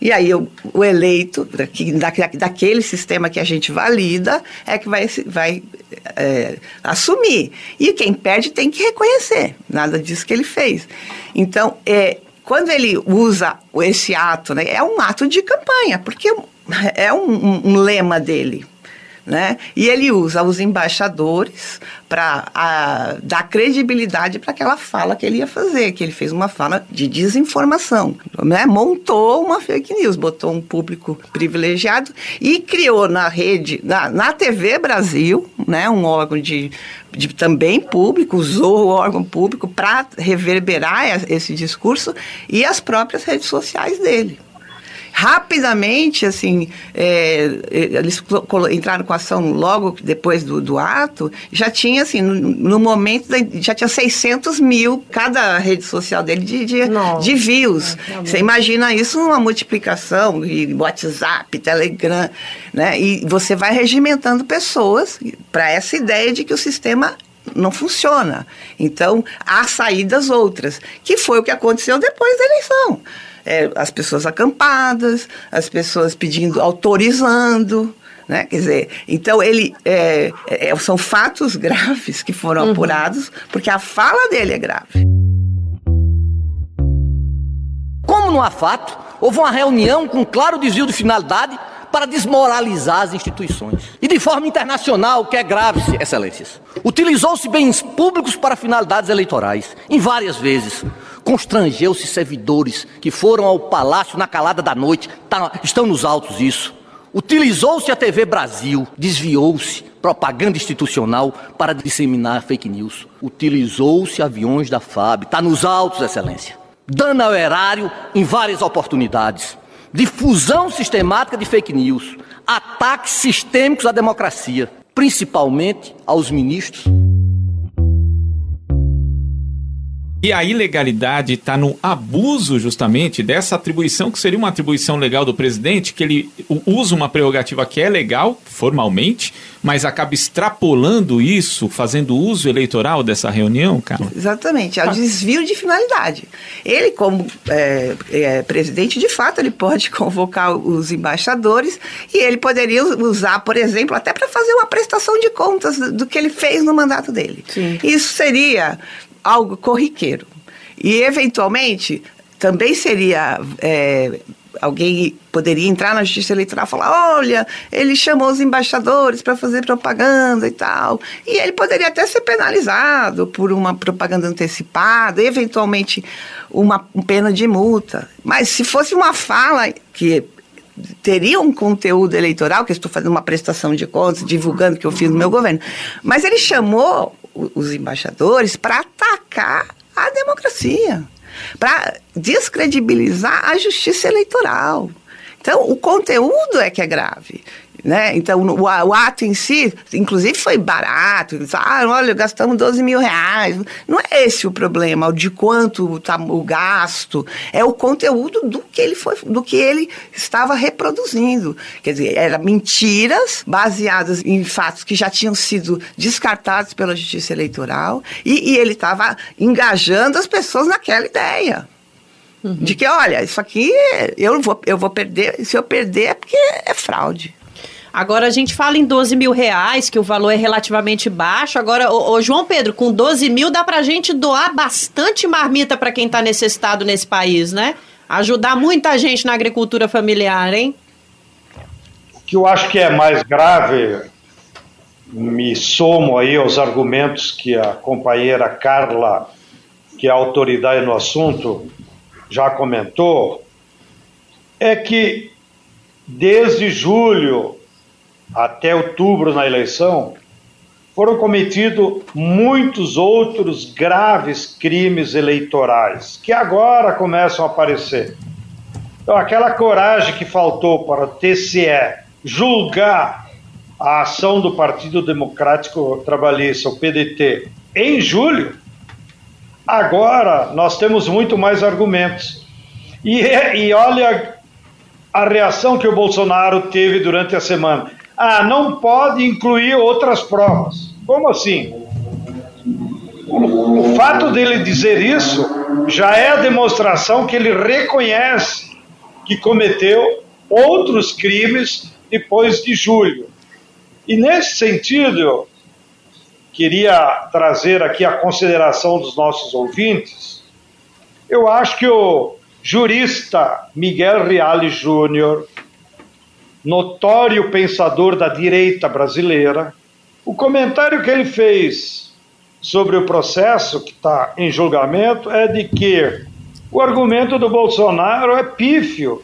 E 0.00 0.10
aí 0.12 0.32
o 0.34 0.84
eleito 0.84 1.44
daqui, 1.44 1.92
da, 1.92 2.10
daquele 2.34 2.80
sistema 2.80 3.28
que 3.28 3.38
a 3.38 3.44
gente 3.44 3.70
valida 3.70 4.42
é 4.66 4.78
que 4.78 4.88
vai, 4.88 5.06
vai 5.26 5.62
é, 6.16 6.56
assumir. 6.82 7.52
E 7.78 7.92
quem 7.92 8.14
perde 8.14 8.50
tem 8.50 8.70
que 8.70 8.82
reconhecer. 8.82 9.54
Nada 9.68 9.98
disso 9.98 10.24
que 10.24 10.32
ele 10.32 10.44
fez. 10.44 10.88
Então, 11.34 11.76
é, 11.84 12.18
quando 12.44 12.70
ele 12.70 12.96
usa 12.98 13.58
esse 13.82 14.14
ato, 14.14 14.54
né, 14.54 14.64
é 14.68 14.82
um 14.82 15.00
ato 15.00 15.28
de 15.28 15.42
campanha, 15.42 15.98
porque 15.98 16.34
é 16.94 17.12
um, 17.12 17.30
um, 17.30 17.68
um 17.68 17.76
lema 17.76 18.18
dele. 18.18 18.64
Né? 19.30 19.58
E 19.76 19.88
ele 19.88 20.10
usa 20.10 20.42
os 20.42 20.58
embaixadores 20.58 21.80
para 22.08 23.16
dar 23.22 23.48
credibilidade 23.48 24.40
para 24.40 24.50
aquela 24.50 24.76
fala 24.76 25.14
que 25.14 25.24
ele 25.24 25.38
ia 25.38 25.46
fazer, 25.46 25.92
que 25.92 26.02
ele 26.02 26.10
fez 26.10 26.32
uma 26.32 26.48
fala 26.48 26.84
de 26.90 27.06
desinformação, 27.06 28.16
né? 28.42 28.66
montou 28.66 29.44
uma 29.44 29.60
fake 29.60 29.94
news, 29.94 30.16
botou 30.16 30.50
um 30.50 30.60
público 30.60 31.16
privilegiado 31.32 32.10
e 32.40 32.58
criou 32.58 33.08
na 33.08 33.28
rede, 33.28 33.80
na, 33.84 34.10
na 34.10 34.32
TV 34.32 34.80
Brasil, 34.80 35.48
né? 35.64 35.88
um 35.88 36.04
órgão 36.04 36.40
de, 36.40 36.72
de 37.12 37.28
também 37.28 37.78
público, 37.78 38.36
usou 38.36 38.86
o 38.86 38.88
órgão 38.88 39.22
público 39.22 39.68
para 39.68 40.06
reverberar 40.18 41.22
esse 41.30 41.54
discurso 41.54 42.12
e 42.48 42.64
as 42.64 42.80
próprias 42.80 43.22
redes 43.22 43.46
sociais 43.46 43.96
dele 44.00 44.40
rapidamente, 45.12 46.24
assim, 46.24 46.68
é, 46.94 47.50
é 47.70 47.78
eles 47.98 48.22
entraram 48.70 49.04
com 49.04 49.12
a 49.12 49.16
ação 49.16 49.52
logo 49.52 49.96
depois 50.02 50.42
do, 50.42 50.60
do 50.60 50.78
ato, 50.78 51.30
já 51.52 51.70
tinha, 51.70 52.02
assim, 52.02 52.22
no, 52.22 52.34
no 52.34 52.78
momento, 52.78 53.28
da, 53.28 53.38
já 53.60 53.74
tinha 53.74 53.88
600 53.88 54.60
mil 54.60 55.04
cada 55.10 55.58
rede 55.58 55.84
social 55.84 56.22
dele 56.22 56.42
de, 56.42 56.64
de, 56.64 56.80
de 57.20 57.34
views. 57.34 57.96
É, 58.08 58.20
Você 58.20 58.38
imagina 58.38 58.94
isso 58.94 59.18
numa 59.18 59.40
multiplicação 59.40 60.40
de 60.40 60.72
WhatsApp, 60.74 61.58
Telegram, 61.58 62.30
né? 62.72 62.98
E 63.00 63.24
você 63.26 63.54
vai 63.54 63.72
regimentando 63.72 64.44
pessoas 64.44 65.18
para 65.50 65.70
essa 65.70 65.96
ideia 65.96 66.32
de 66.32 66.44
que 66.44 66.54
o 66.54 66.58
sistema 66.58 67.16
não 67.54 67.70
funciona. 67.70 68.46
Então, 68.78 69.24
há 69.44 69.64
saídas 69.64 70.30
outras, 70.30 70.80
que 71.02 71.16
foi 71.16 71.38
o 71.38 71.42
que 71.42 71.50
aconteceu 71.50 71.98
depois 71.98 72.38
da 72.38 72.44
eleição 72.44 73.00
é, 73.44 73.70
as 73.74 73.90
pessoas 73.90 74.26
acampadas, 74.26 75.28
as 75.50 75.68
pessoas 75.68 76.14
pedindo, 76.14 76.60
autorizando. 76.60 77.94
Né? 78.28 78.44
Quer 78.44 78.56
dizer, 78.56 78.88
então 79.08 79.42
ele 79.42 79.74
é, 79.84 80.32
é, 80.46 80.76
são 80.76 80.96
fatos 80.96 81.56
graves 81.56 82.22
que 82.22 82.32
foram 82.32 82.64
uhum. 82.66 82.72
apurados, 82.72 83.30
porque 83.50 83.68
a 83.68 83.78
fala 83.78 84.28
dele 84.28 84.52
é 84.52 84.58
grave. 84.58 85.04
Como 88.06 88.30
não 88.30 88.42
há 88.42 88.50
fato, 88.50 88.96
houve 89.20 89.38
uma 89.38 89.50
reunião 89.50 90.06
com 90.06 90.24
claro 90.24 90.58
desvio 90.58 90.86
de 90.86 90.92
finalidade 90.92 91.58
para 91.90 92.06
desmoralizar 92.06 93.02
as 93.02 93.14
instituições. 93.14 93.82
E 94.00 94.06
de 94.06 94.18
forma 94.18 94.46
internacional, 94.46 95.26
que 95.26 95.36
é 95.36 95.42
grave, 95.42 95.80
excelências. 96.00 96.60
Utilizou-se 96.84 97.48
bens 97.48 97.82
públicos 97.82 98.36
para 98.36 98.56
finalidades 98.56 99.10
eleitorais, 99.10 99.76
em 99.88 99.98
várias 99.98 100.36
vezes, 100.36 100.84
Constrangeu-se 101.24 102.06
servidores 102.06 102.86
que 103.00 103.10
foram 103.10 103.44
ao 103.44 103.58
palácio 103.58 104.18
na 104.18 104.26
calada 104.26 104.62
da 104.62 104.74
noite, 104.74 105.08
tá, 105.28 105.52
estão 105.62 105.86
nos 105.86 106.04
autos 106.04 106.40
isso. 106.40 106.74
Utilizou-se 107.12 107.90
a 107.90 107.96
TV 107.96 108.24
Brasil, 108.24 108.86
desviou-se 108.96 109.82
propaganda 110.00 110.56
institucional 110.56 111.32
para 111.58 111.74
disseminar 111.74 112.42
fake 112.42 112.68
news. 112.68 113.06
Utilizou-se 113.20 114.22
aviões 114.22 114.70
da 114.70 114.80
FAB, 114.80 115.24
está 115.24 115.42
nos 115.42 115.64
autos, 115.64 116.00
Excelência. 116.00 116.56
Dano 116.86 117.22
ao 117.22 117.34
erário 117.34 117.90
em 118.14 118.24
várias 118.24 118.62
oportunidades. 118.62 119.56
Difusão 119.92 120.70
sistemática 120.70 121.36
de 121.36 121.44
fake 121.44 121.72
news. 121.72 122.16
Ataques 122.46 123.12
sistêmicos 123.12 123.86
à 123.86 123.92
democracia, 123.92 124.70
principalmente 124.94 125.94
aos 126.06 126.30
ministros. 126.30 126.84
E 130.22 130.34
a 130.34 130.44
ilegalidade 130.44 131.32
está 131.32 131.56
no 131.56 131.78
abuso 131.82 132.58
justamente 132.58 133.22
dessa 133.22 133.56
atribuição, 133.56 134.10
que 134.10 134.18
seria 134.18 134.38
uma 134.38 134.48
atribuição 134.48 134.96
legal 134.96 135.24
do 135.24 135.32
presidente, 135.32 135.94
que 135.94 136.04
ele 136.04 136.30
usa 136.66 136.94
uma 136.94 137.08
prerrogativa 137.08 137.64
que 137.64 137.80
é 137.80 137.88
legal, 137.88 138.38
formalmente, 138.44 139.32
mas 139.62 139.84
acaba 139.86 140.12
extrapolando 140.12 141.22
isso, 141.22 141.70
fazendo 141.70 142.14
uso 142.14 142.50
eleitoral 142.50 143.02
dessa 143.02 143.30
reunião, 143.30 143.80
cara? 143.80 144.06
Exatamente, 144.14 144.78
é 144.78 144.86
o 144.86 144.90
desvio 144.92 145.44
de 145.44 145.54
finalidade. 145.54 146.24
Ele, 146.64 146.90
como 146.90 147.26
é, 147.48 147.96
é, 148.10 148.42
presidente, 148.42 148.98
de 148.98 149.08
fato, 149.08 149.38
ele 149.38 149.50
pode 149.50 149.88
convocar 149.90 150.54
os 150.54 150.92
embaixadores 150.92 151.80
e 152.12 152.18
ele 152.18 152.36
poderia 152.36 152.84
usar, 152.84 153.40
por 153.40 153.56
exemplo, 153.56 153.96
até 153.96 154.12
para 154.12 154.28
fazer 154.28 154.52
uma 154.52 154.66
prestação 154.66 155.18
de 155.18 155.30
contas 155.30 155.78
do 155.78 156.04
que 156.04 156.18
ele 156.18 156.28
fez 156.28 156.62
no 156.62 156.74
mandato 156.74 157.10
dele. 157.10 157.42
Sim. 157.48 157.78
Isso 157.82 158.12
seria 158.12 158.78
algo 159.22 159.56
corriqueiro. 159.56 160.26
E, 160.82 161.02
eventualmente, 161.02 162.02
também 162.38 162.74
seria. 162.74 163.40
É, 163.58 164.20
alguém 164.60 165.16
poderia 165.30 165.68
entrar 165.68 165.94
na 165.94 166.02
justiça 166.02 166.32
eleitoral 166.32 166.64
e 166.64 166.68
falar: 166.68 167.16
olha, 167.16 167.46
ele 167.70 167.94
chamou 167.94 168.28
os 168.28 168.40
embaixadores 168.40 169.22
para 169.22 169.36
fazer 169.36 169.64
propaganda 169.64 170.48
e 170.48 170.50
tal. 170.50 171.00
E 171.26 171.38
ele 171.38 171.52
poderia 171.52 171.88
até 171.88 172.06
ser 172.06 172.22
penalizado 172.22 173.26
por 173.26 173.52
uma 173.52 173.74
propaganda 173.74 174.26
antecipada, 174.26 175.22
eventualmente 175.22 176.04
uma 176.50 176.78
pena 177.06 177.32
de 177.32 177.46
multa. 177.46 178.08
Mas 178.24 178.48
se 178.48 178.64
fosse 178.64 178.94
uma 178.94 179.12
fala 179.12 179.72
que 179.92 180.24
teria 181.02 181.40
um 181.40 181.52
conteúdo 181.52 182.14
eleitoral, 182.14 182.64
que 182.64 182.72
estou 182.72 182.90
fazendo 182.90 183.10
uma 183.10 183.22
prestação 183.22 183.74
de 183.74 183.86
contas, 183.86 184.24
divulgando 184.24 184.78
que 184.78 184.86
eu 184.86 184.92
fiz 184.92 185.10
no 185.10 185.16
meu 185.16 185.30
governo. 185.30 185.60
Mas 186.02 186.24
ele 186.24 186.38
chamou 186.38 187.14
os 187.34 187.72
embaixadores 187.72 188.56
para 188.56 188.80
atacar 188.80 189.74
a 189.94 190.10
democracia, 190.10 191.04
para 191.58 191.96
descredibilizar 192.14 193.50
a 193.50 193.58
justiça 193.58 194.08
eleitoral. 194.08 194.90
Então, 195.40 195.70
o 195.70 195.76
conteúdo 195.76 196.60
é 196.60 196.70
que 196.70 196.82
é 196.82 196.86
grave. 196.86 197.42
Né? 197.84 198.16
Então, 198.16 198.40
o, 198.40 198.60
o, 198.62 198.94
ato 198.94 199.24
em 199.24 199.34
si, 199.34 199.72
inclusive, 199.92 200.34
foi 200.34 200.58
barato. 200.58 201.38
Ah, 201.54 201.82
olha, 201.86 202.12
gastamos 202.12 202.56
12 202.56 202.82
mil 202.82 202.98
reais. 202.98 203.56
Não 203.88 203.98
é 203.98 204.24
esse 204.24 204.46
o 204.46 204.50
problema, 204.50 205.12
de 205.12 205.30
quanto 205.30 205.98
tá 206.00 206.16
o 206.16 206.42
gasto. 206.42 207.26
É 207.52 207.64
o 207.64 207.72
conteúdo 207.72 208.40
do 208.44 208.60
que 208.60 208.80
ele 208.80 208.94
foi, 208.94 209.16
do 209.24 209.42
que 209.42 209.56
ele 209.56 209.88
estava 210.12 210.54
reproduzindo. 210.54 211.56
Quer 211.82 211.92
dizer, 211.92 212.16
eram 212.16 212.44
mentiras 212.44 213.42
baseadas 213.46 214.22
em 214.24 214.44
fatos 214.44 214.84
que 214.84 214.94
já 214.94 215.08
tinham 215.08 215.34
sido 215.34 215.80
descartados 215.96 216.74
pela 216.74 216.94
justiça 216.94 217.32
eleitoral 217.32 218.02
e, 218.24 218.52
e 218.52 218.58
ele 218.58 218.72
estava 218.72 219.16
engajando 219.38 220.18
as 220.18 220.26
pessoas 220.26 220.66
naquela 220.66 221.06
ideia. 221.06 221.68
Uhum. 222.42 222.54
De 222.54 222.74
que, 222.74 222.86
olha, 222.86 223.22
isso 223.22 223.40
aqui 223.40 223.70
eu 224.16 224.40
vou, 224.40 224.60
eu 224.66 224.78
vou 224.78 224.90
perder, 224.90 225.44
se 225.44 225.56
eu 225.56 225.62
perder 225.62 226.04
é 226.04 226.14
porque 226.14 226.36
é 226.64 226.72
fraude. 226.72 227.34
Agora 227.92 228.26
a 228.26 228.30
gente 228.30 228.54
fala 228.54 228.78
em 228.78 228.84
12 228.84 229.16
mil 229.16 229.32
reais, 229.32 229.90
que 229.90 229.98
o 229.98 230.02
valor 230.02 230.30
é 230.30 230.36
relativamente 230.36 231.10
baixo. 231.10 231.58
Agora, 231.58 231.90
ô, 231.90 232.12
ô 232.12 232.22
João 232.22 232.44
Pedro, 232.44 232.72
com 232.72 232.92
12 232.92 233.28
mil 233.28 233.50
dá 233.50 233.64
pra 233.64 233.82
gente 233.82 234.12
doar 234.12 234.54
bastante 234.54 235.26
marmita 235.26 235.76
para 235.76 235.90
quem 235.90 236.08
tá 236.08 236.22
necessitado 236.22 236.84
nesse 236.84 237.06
país, 237.06 237.52
né? 237.52 237.74
Ajudar 238.08 238.56
muita 238.56 238.96
gente 238.96 239.26
na 239.26 239.34
agricultura 239.34 239.88
familiar, 239.88 240.54
hein? 240.54 240.74
O 242.14 242.20
que 242.20 242.36
eu 242.36 242.46
acho 242.46 242.68
que 242.68 242.78
é 242.78 242.90
mais 242.90 243.22
grave, 243.24 244.08
me 245.12 245.56
somo 245.56 246.16
aí 246.16 246.36
aos 246.36 246.58
argumentos 246.58 247.32
que 247.32 247.56
a 247.56 247.72
companheira 247.72 248.48
Carla, 248.48 249.28
que 249.98 250.06
é 250.06 250.10
a 250.10 250.14
autoridade 250.14 250.84
no 250.86 250.94
assunto, 250.94 251.68
já 252.28 252.50
comentou, 252.50 253.44
é 254.60 254.76
que 254.76 255.32
desde 256.06 256.70
julho 256.70 257.59
até 258.34 258.74
outubro 258.74 259.34
na 259.34 259.46
eleição, 259.46 260.14
foram 260.94 261.16
cometidos 261.16 262.02
muitos 262.14 262.96
outros 262.96 263.72
graves 263.72 264.46
crimes 264.46 265.14
eleitorais 265.14 266.18
que 266.22 266.32
agora 266.32 266.92
começam 266.92 267.44
a 267.44 267.48
aparecer. 267.48 268.16
Então, 269.02 269.16
aquela 269.16 269.52
coragem 269.52 270.14
que 270.14 270.24
faltou 270.24 270.84
para 270.84 271.04
o 271.04 271.08
TCE 271.08 272.00
julgar 272.24 273.30
a 273.78 274.02
ação 274.02 274.40
do 274.40 274.52
Partido 274.52 275.00
Democrático 275.00 276.02
Trabalhista, 276.04 276.68
o 276.68 276.76
PDT, 276.78 277.48
em 277.74 278.00
julho, 278.00 278.58
agora 279.66 280.52
nós 280.52 280.76
temos 280.76 281.08
muito 281.08 281.38
mais 281.38 281.62
argumentos. 281.62 282.46
E, 283.02 283.22
e 283.22 283.72
olha 283.72 284.34
a 285.12 285.26
reação 285.26 285.78
que 285.78 285.88
o 285.88 285.94
Bolsonaro 285.94 286.62
teve 286.62 287.00
durante 287.00 287.34
a 287.34 287.40
semana. 287.40 287.90
Ah, 288.22 288.44
não 288.44 288.76
pode 288.76 289.24
incluir 289.24 289.74
outras 289.76 290.22
provas. 290.22 290.90
Como 291.06 291.26
assim? 291.30 291.72
O, 293.26 293.94
fato 293.96 294.30
dele 294.30 294.62
dizer 294.62 295.00
isso 295.00 295.48
já 295.88 296.14
é 296.14 296.28
a 296.28 296.36
demonstração 296.36 297.26
que 297.26 297.34
ele 297.34 297.50
reconhece 297.50 298.76
que 299.24 299.38
cometeu 299.38 300.22
outros 300.50 301.12
crimes 301.12 301.90
depois 302.10 302.62
de 302.62 302.74
julho. 302.74 303.26
E 304.06 304.16
nesse 304.16 304.56
sentido, 304.56 305.18
eu 305.18 305.48
queria 306.52 307.26
trazer 307.32 307.82
aqui 307.82 308.04
a 308.04 308.18
consideração 308.18 308.98
dos 308.98 309.16
nossos 309.16 309.54
ouvintes. 309.54 310.44
Eu 311.26 311.48
acho 311.48 311.78
que 311.78 311.88
o 311.88 312.36
jurista 312.62 313.70
Miguel 313.74 314.26
Reale 314.26 314.68
Júnior, 314.68 315.48
notório 316.64 317.50
pensador 317.50 318.16
da 318.16 318.28
direita 318.28 318.88
brasileira, 318.88 319.74
o 320.24 320.34
comentário 320.34 321.02
que 321.02 321.10
ele 321.10 321.24
fez 321.24 322.12
sobre 322.60 322.96
o 322.96 323.06
processo 323.06 323.82
que 323.82 323.92
está 323.92 324.34
em 324.36 324.50
julgamento 324.50 325.30
é 325.30 325.48
de 325.48 325.64
que 325.64 326.26
o 326.70 326.80
argumento 326.80 327.38
do 327.38 327.48
Bolsonaro 327.48 328.36
é 328.36 328.42
pífio, 328.42 329.22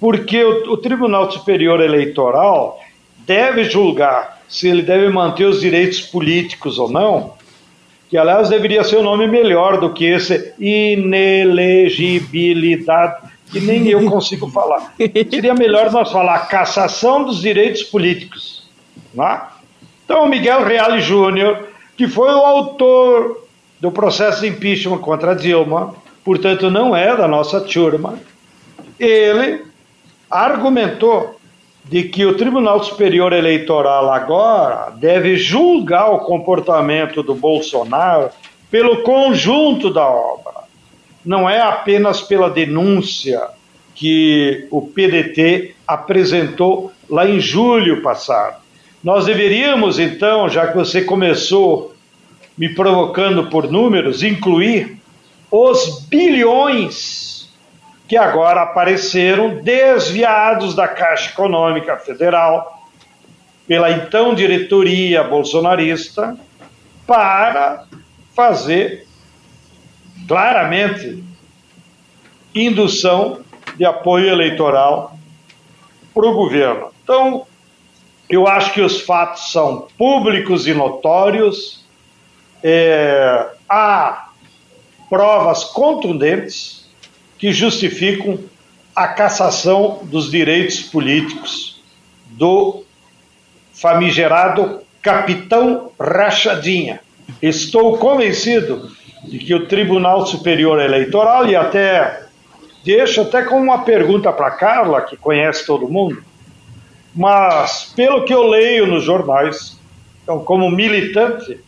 porque 0.00 0.42
o, 0.42 0.72
o 0.72 0.76
Tribunal 0.76 1.30
Superior 1.30 1.80
Eleitoral 1.80 2.80
deve 3.26 3.64
julgar 3.64 4.40
se 4.48 4.68
ele 4.68 4.82
deve 4.82 5.08
manter 5.08 5.44
os 5.44 5.60
direitos 5.60 6.00
políticos 6.02 6.78
ou 6.78 6.90
não, 6.90 7.34
que 8.10 8.18
aliás 8.18 8.50
deveria 8.50 8.84
ser 8.84 8.98
um 8.98 9.02
nome 9.02 9.26
melhor 9.26 9.80
do 9.80 9.94
que 9.94 10.04
esse 10.04 10.52
inelegibilidade, 10.58 13.22
que 13.52 13.60
nem 13.60 13.86
eu 13.86 14.04
consigo 14.10 14.48
falar. 14.48 14.94
Seria 15.30 15.54
melhor 15.54 15.92
nós 15.92 16.10
falar 16.10 16.48
cassação 16.48 17.24
dos 17.24 17.40
direitos 17.40 17.82
políticos. 17.82 18.68
Não 19.14 19.24
é? 19.24 19.42
Então, 20.04 20.26
Miguel 20.26 20.64
Reale 20.64 21.00
Júnior, 21.00 21.68
que 21.96 22.08
foi 22.08 22.32
o 22.32 22.38
autor 22.38 23.46
do 23.78 23.90
processo 23.90 24.40
de 24.40 24.48
impeachment 24.48 24.98
contra 24.98 25.34
Dilma, 25.34 25.94
portanto 26.24 26.70
não 26.70 26.96
é 26.96 27.16
da 27.16 27.28
nossa 27.28 27.60
turma, 27.60 28.18
ele 28.98 29.64
argumentou 30.30 31.36
de 31.84 32.04
que 32.04 32.24
o 32.24 32.36
Tribunal 32.36 32.82
Superior 32.82 33.32
Eleitoral 33.32 34.12
agora 34.12 34.92
deve 34.96 35.36
julgar 35.36 36.10
o 36.10 36.20
comportamento 36.20 37.22
do 37.22 37.34
Bolsonaro 37.34 38.30
pelo 38.70 39.02
conjunto 39.02 39.92
da 39.92 40.06
obra, 40.06 40.61
não 41.24 41.48
é 41.48 41.60
apenas 41.60 42.20
pela 42.20 42.50
denúncia 42.50 43.40
que 43.94 44.66
o 44.70 44.82
PDT 44.82 45.74
apresentou 45.86 46.92
lá 47.08 47.28
em 47.28 47.38
julho 47.38 48.02
passado. 48.02 48.60
Nós 49.02 49.26
deveríamos, 49.26 49.98
então, 49.98 50.48
já 50.48 50.68
que 50.68 50.76
você 50.76 51.02
começou 51.02 51.94
me 52.56 52.68
provocando 52.74 53.48
por 53.48 53.70
números, 53.70 54.22
incluir 54.22 54.98
os 55.50 56.06
bilhões 56.08 57.50
que 58.08 58.16
agora 58.16 58.62
apareceram 58.62 59.62
desviados 59.62 60.74
da 60.74 60.86
Caixa 60.86 61.30
Econômica 61.30 61.96
Federal 61.96 62.88
pela 63.66 63.90
então 63.90 64.34
diretoria 64.34 65.22
bolsonarista 65.22 66.36
para 67.06 67.84
fazer 68.34 69.06
claramente 70.32 71.22
indução 72.54 73.40
de 73.76 73.84
apoio 73.84 74.28
eleitoral 74.28 75.18
para 76.14 76.26
o 76.26 76.32
governo. 76.32 76.90
Então, 77.04 77.46
eu 78.30 78.46
acho 78.48 78.72
que 78.72 78.80
os 78.80 79.02
fatos 79.02 79.52
são 79.52 79.88
públicos 79.98 80.66
e 80.66 80.72
notórios, 80.72 81.84
é, 82.62 83.46
há 83.68 84.30
provas 85.10 85.64
contundentes 85.64 86.88
que 87.36 87.52
justificam 87.52 88.38
a 88.96 89.08
cassação 89.08 90.00
dos 90.04 90.30
direitos 90.30 90.80
políticos 90.80 91.82
do 92.30 92.84
famigerado 93.74 94.80
capitão 95.02 95.92
Rachadinha. 96.00 97.02
Estou 97.42 97.98
convencido 97.98 98.90
de 99.24 99.38
que 99.38 99.54
o 99.54 99.66
Tribunal 99.66 100.26
Superior 100.26 100.80
Eleitoral, 100.80 101.46
e 101.46 101.56
até 101.56 102.22
deixo 102.84 103.22
até 103.22 103.42
com 103.42 103.60
uma 103.60 103.84
pergunta 103.84 104.32
para 104.32 104.50
Carla, 104.50 105.02
que 105.02 105.16
conhece 105.16 105.64
todo 105.66 105.88
mundo, 105.88 106.22
mas, 107.14 107.92
pelo 107.94 108.24
que 108.24 108.32
eu 108.32 108.46
leio 108.46 108.86
nos 108.86 109.04
jornais, 109.04 109.78
então, 110.22 110.40
como 110.40 110.70
militante, 110.70 111.60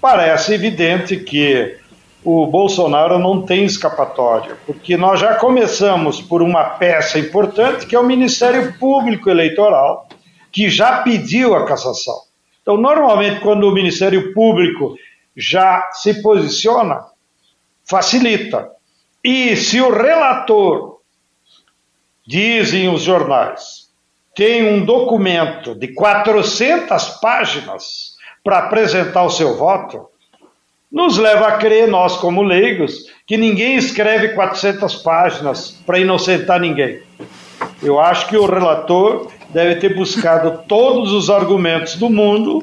parece 0.00 0.54
evidente 0.54 1.16
que 1.16 1.76
o 2.24 2.46
Bolsonaro 2.46 3.18
não 3.18 3.42
tem 3.42 3.64
escapatória, 3.64 4.56
porque 4.66 4.96
nós 4.96 5.20
já 5.20 5.34
começamos 5.34 6.20
por 6.20 6.42
uma 6.42 6.64
peça 6.64 7.18
importante, 7.18 7.86
que 7.86 7.96
é 7.96 7.98
o 7.98 8.06
Ministério 8.06 8.74
Público 8.78 9.30
Eleitoral, 9.30 10.08
que 10.52 10.68
já 10.68 11.02
pediu 11.02 11.54
a 11.54 11.64
cassação. 11.64 12.16
Então, 12.62 12.76
normalmente, 12.76 13.40
quando 13.40 13.64
o 13.64 13.72
Ministério 13.72 14.32
Público 14.34 14.94
já 15.38 15.90
se 15.92 16.20
posiciona, 16.20 17.06
facilita. 17.88 18.72
E 19.22 19.56
se 19.56 19.80
o 19.80 19.90
relator, 19.90 20.98
dizem 22.26 22.92
os 22.92 23.02
jornais, 23.02 23.88
tem 24.34 24.68
um 24.68 24.84
documento 24.84 25.76
de 25.76 25.94
400 25.94 27.20
páginas 27.20 28.16
para 28.42 28.58
apresentar 28.58 29.22
o 29.22 29.30
seu 29.30 29.56
voto, 29.56 30.08
nos 30.90 31.18
leva 31.18 31.48
a 31.48 31.58
crer, 31.58 31.86
nós 31.86 32.16
como 32.16 32.42
leigos, 32.42 33.04
que 33.26 33.36
ninguém 33.36 33.76
escreve 33.76 34.30
400 34.30 34.96
páginas 34.96 35.70
para 35.86 35.98
inocentar 35.98 36.58
ninguém. 36.58 37.02
Eu 37.82 38.00
acho 38.00 38.26
que 38.26 38.36
o 38.36 38.46
relator 38.46 39.30
deve 39.50 39.76
ter 39.76 39.94
buscado 39.94 40.64
todos 40.66 41.12
os 41.12 41.30
argumentos 41.30 41.96
do 41.96 42.08
mundo 42.08 42.62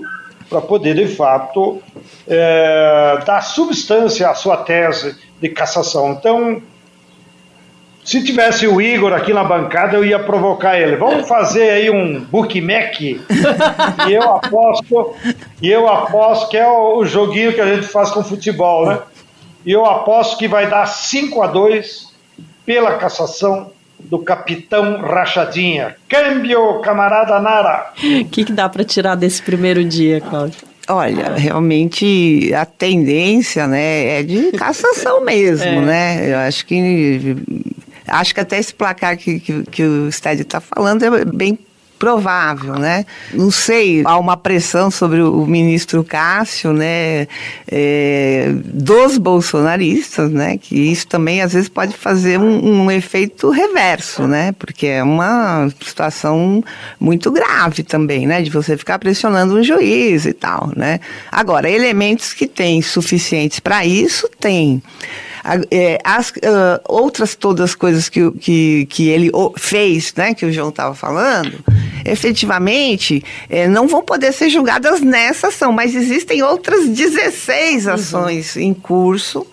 para 0.50 0.62
poder, 0.62 0.96
de 0.96 1.08
fato, 1.08 1.82
é, 2.28 3.20
dar 3.26 3.42
substância 3.42 4.30
à 4.30 4.36
sua 4.36 4.58
tese 4.58 5.18
de 5.42 5.50
cassação. 5.50 6.12
Então, 6.12 6.62
se 8.04 8.24
tivesse 8.24 8.68
o 8.68 8.80
Igor 8.80 9.14
aqui 9.14 9.34
na 9.34 9.44
bancada, 9.44 9.98
eu 9.98 10.06
ia 10.06 10.20
provocar 10.20 10.80
ele. 10.80 10.96
Vamos 10.96 11.28
fazer 11.28 11.72
aí 11.72 11.90
um 11.90 12.24
bookmack. 12.24 13.20
e 14.08 14.14
eu 14.14 14.36
aposto, 14.36 15.16
e 15.62 15.70
eu 15.70 15.88
aposto 15.88 16.50
que 16.50 16.58
é 16.58 16.68
o, 16.68 16.98
o 16.98 17.06
joguinho 17.06 17.54
que 17.54 17.62
a 17.62 17.74
gente 17.74 17.88
faz 17.88 18.12
com 18.12 18.24
futebol, 18.24 18.86
né? 18.86 19.00
E 19.66 19.72
eu 19.72 19.84
aposto 19.84 20.38
que 20.38 20.48
vai 20.48 20.70
dar 20.70 20.86
5 20.86 21.42
a 21.42 21.48
2 21.48 22.14
pela 22.64 22.98
cassação 22.98 23.72
do 24.10 24.20
capitão 24.20 25.02
Rachadinha. 25.02 25.96
Câmbio, 26.08 26.80
camarada 26.82 27.40
Nara. 27.40 27.92
O 27.98 28.26
que, 28.26 28.46
que 28.46 28.54
dá 28.54 28.70
para 28.70 28.84
tirar 28.84 29.16
desse 29.16 29.42
primeiro 29.42 29.84
dia, 29.84 30.22
Cláudio? 30.22 30.60
Olha, 30.88 31.34
realmente 31.34 32.54
a 32.54 32.64
tendência, 32.66 33.68
né, 33.68 34.20
é 34.20 34.24
de 34.24 34.52
cassação 34.52 35.20
mesmo, 35.26 35.66
é. 35.66 35.82
né? 35.82 36.32
Eu 36.32 36.38
acho 36.38 36.66
que 36.66 37.36
Acho 38.08 38.36
que 38.36 38.40
até 38.40 38.60
esse 38.60 38.74
placar 38.74 39.18
que, 39.18 39.40
que, 39.40 39.64
que 39.64 39.84
o 39.84 40.12
Sted 40.12 40.42
está 40.42 40.60
falando 40.60 41.04
é 41.04 41.26
bem 41.26 41.58
provável, 41.98 42.76
né? 42.76 43.06
Não 43.34 43.50
sei, 43.50 44.04
há 44.06 44.18
uma 44.18 44.36
pressão 44.38 44.92
sobre 44.92 45.22
o 45.22 45.46
ministro 45.46 46.04
Cássio, 46.04 46.74
né, 46.74 47.28
é, 47.68 48.52
dos 48.64 49.18
bolsonaristas, 49.18 50.32
né, 50.32 50.58
que 50.58 50.76
isso 50.76 51.08
também 51.08 51.42
às 51.42 51.54
vezes 51.54 51.70
pode 51.70 51.96
fazer 51.96 52.40
um, 52.40 52.84
um, 52.84 52.92
efeito 52.92 53.50
reverso, 53.50 54.28
né, 54.28 54.52
porque 54.54 54.88
é 54.88 55.04
uma 55.04 55.70
situação 55.84 56.64
muito 57.00 57.32
grave 57.32 57.84
também, 57.84 58.28
né, 58.28 58.42
de 58.42 58.50
você 58.50 58.78
ficar 58.78 59.00
pressionando 59.00 59.56
um 59.56 59.64
juiz 59.64 60.26
e 60.26 60.34
tal, 60.34 60.72
né. 60.76 61.00
Agora, 61.32 61.70
elementos 61.70 62.34
que 62.34 62.48
tem 62.48 62.82
suficientes 62.82 63.60
para 63.60 63.86
isso, 63.86 64.30
tem. 64.40 64.82
É, 65.70 66.00
as 66.04 66.30
uh, 66.30 66.82
outras 66.86 67.36
todas 67.36 67.72
as 67.72 67.76
coisas 67.76 68.10
que, 68.10 68.32
que, 68.32 68.88
que 68.88 69.10
ele 69.10 69.32
fez, 69.58 70.12
né, 70.16 70.34
que 70.34 70.44
o 70.44 70.52
João 70.52 70.70
estava 70.70 70.96
falando, 70.96 71.64
efetivamente 72.04 73.24
é, 73.48 73.68
não 73.68 73.88
vão 73.88 74.02
poder 74.02 74.34
ser 74.34 74.50
julgadas 74.50 75.02
nessa 75.02 75.50
ação, 75.50 75.72
mas 75.72 75.94
existem 75.94 76.42
outras 76.42 76.88
16 76.88 77.86
uhum. 77.86 77.94
ações 77.94 78.56
uhum. 78.56 78.62
em 78.64 78.74
curso 78.74 79.46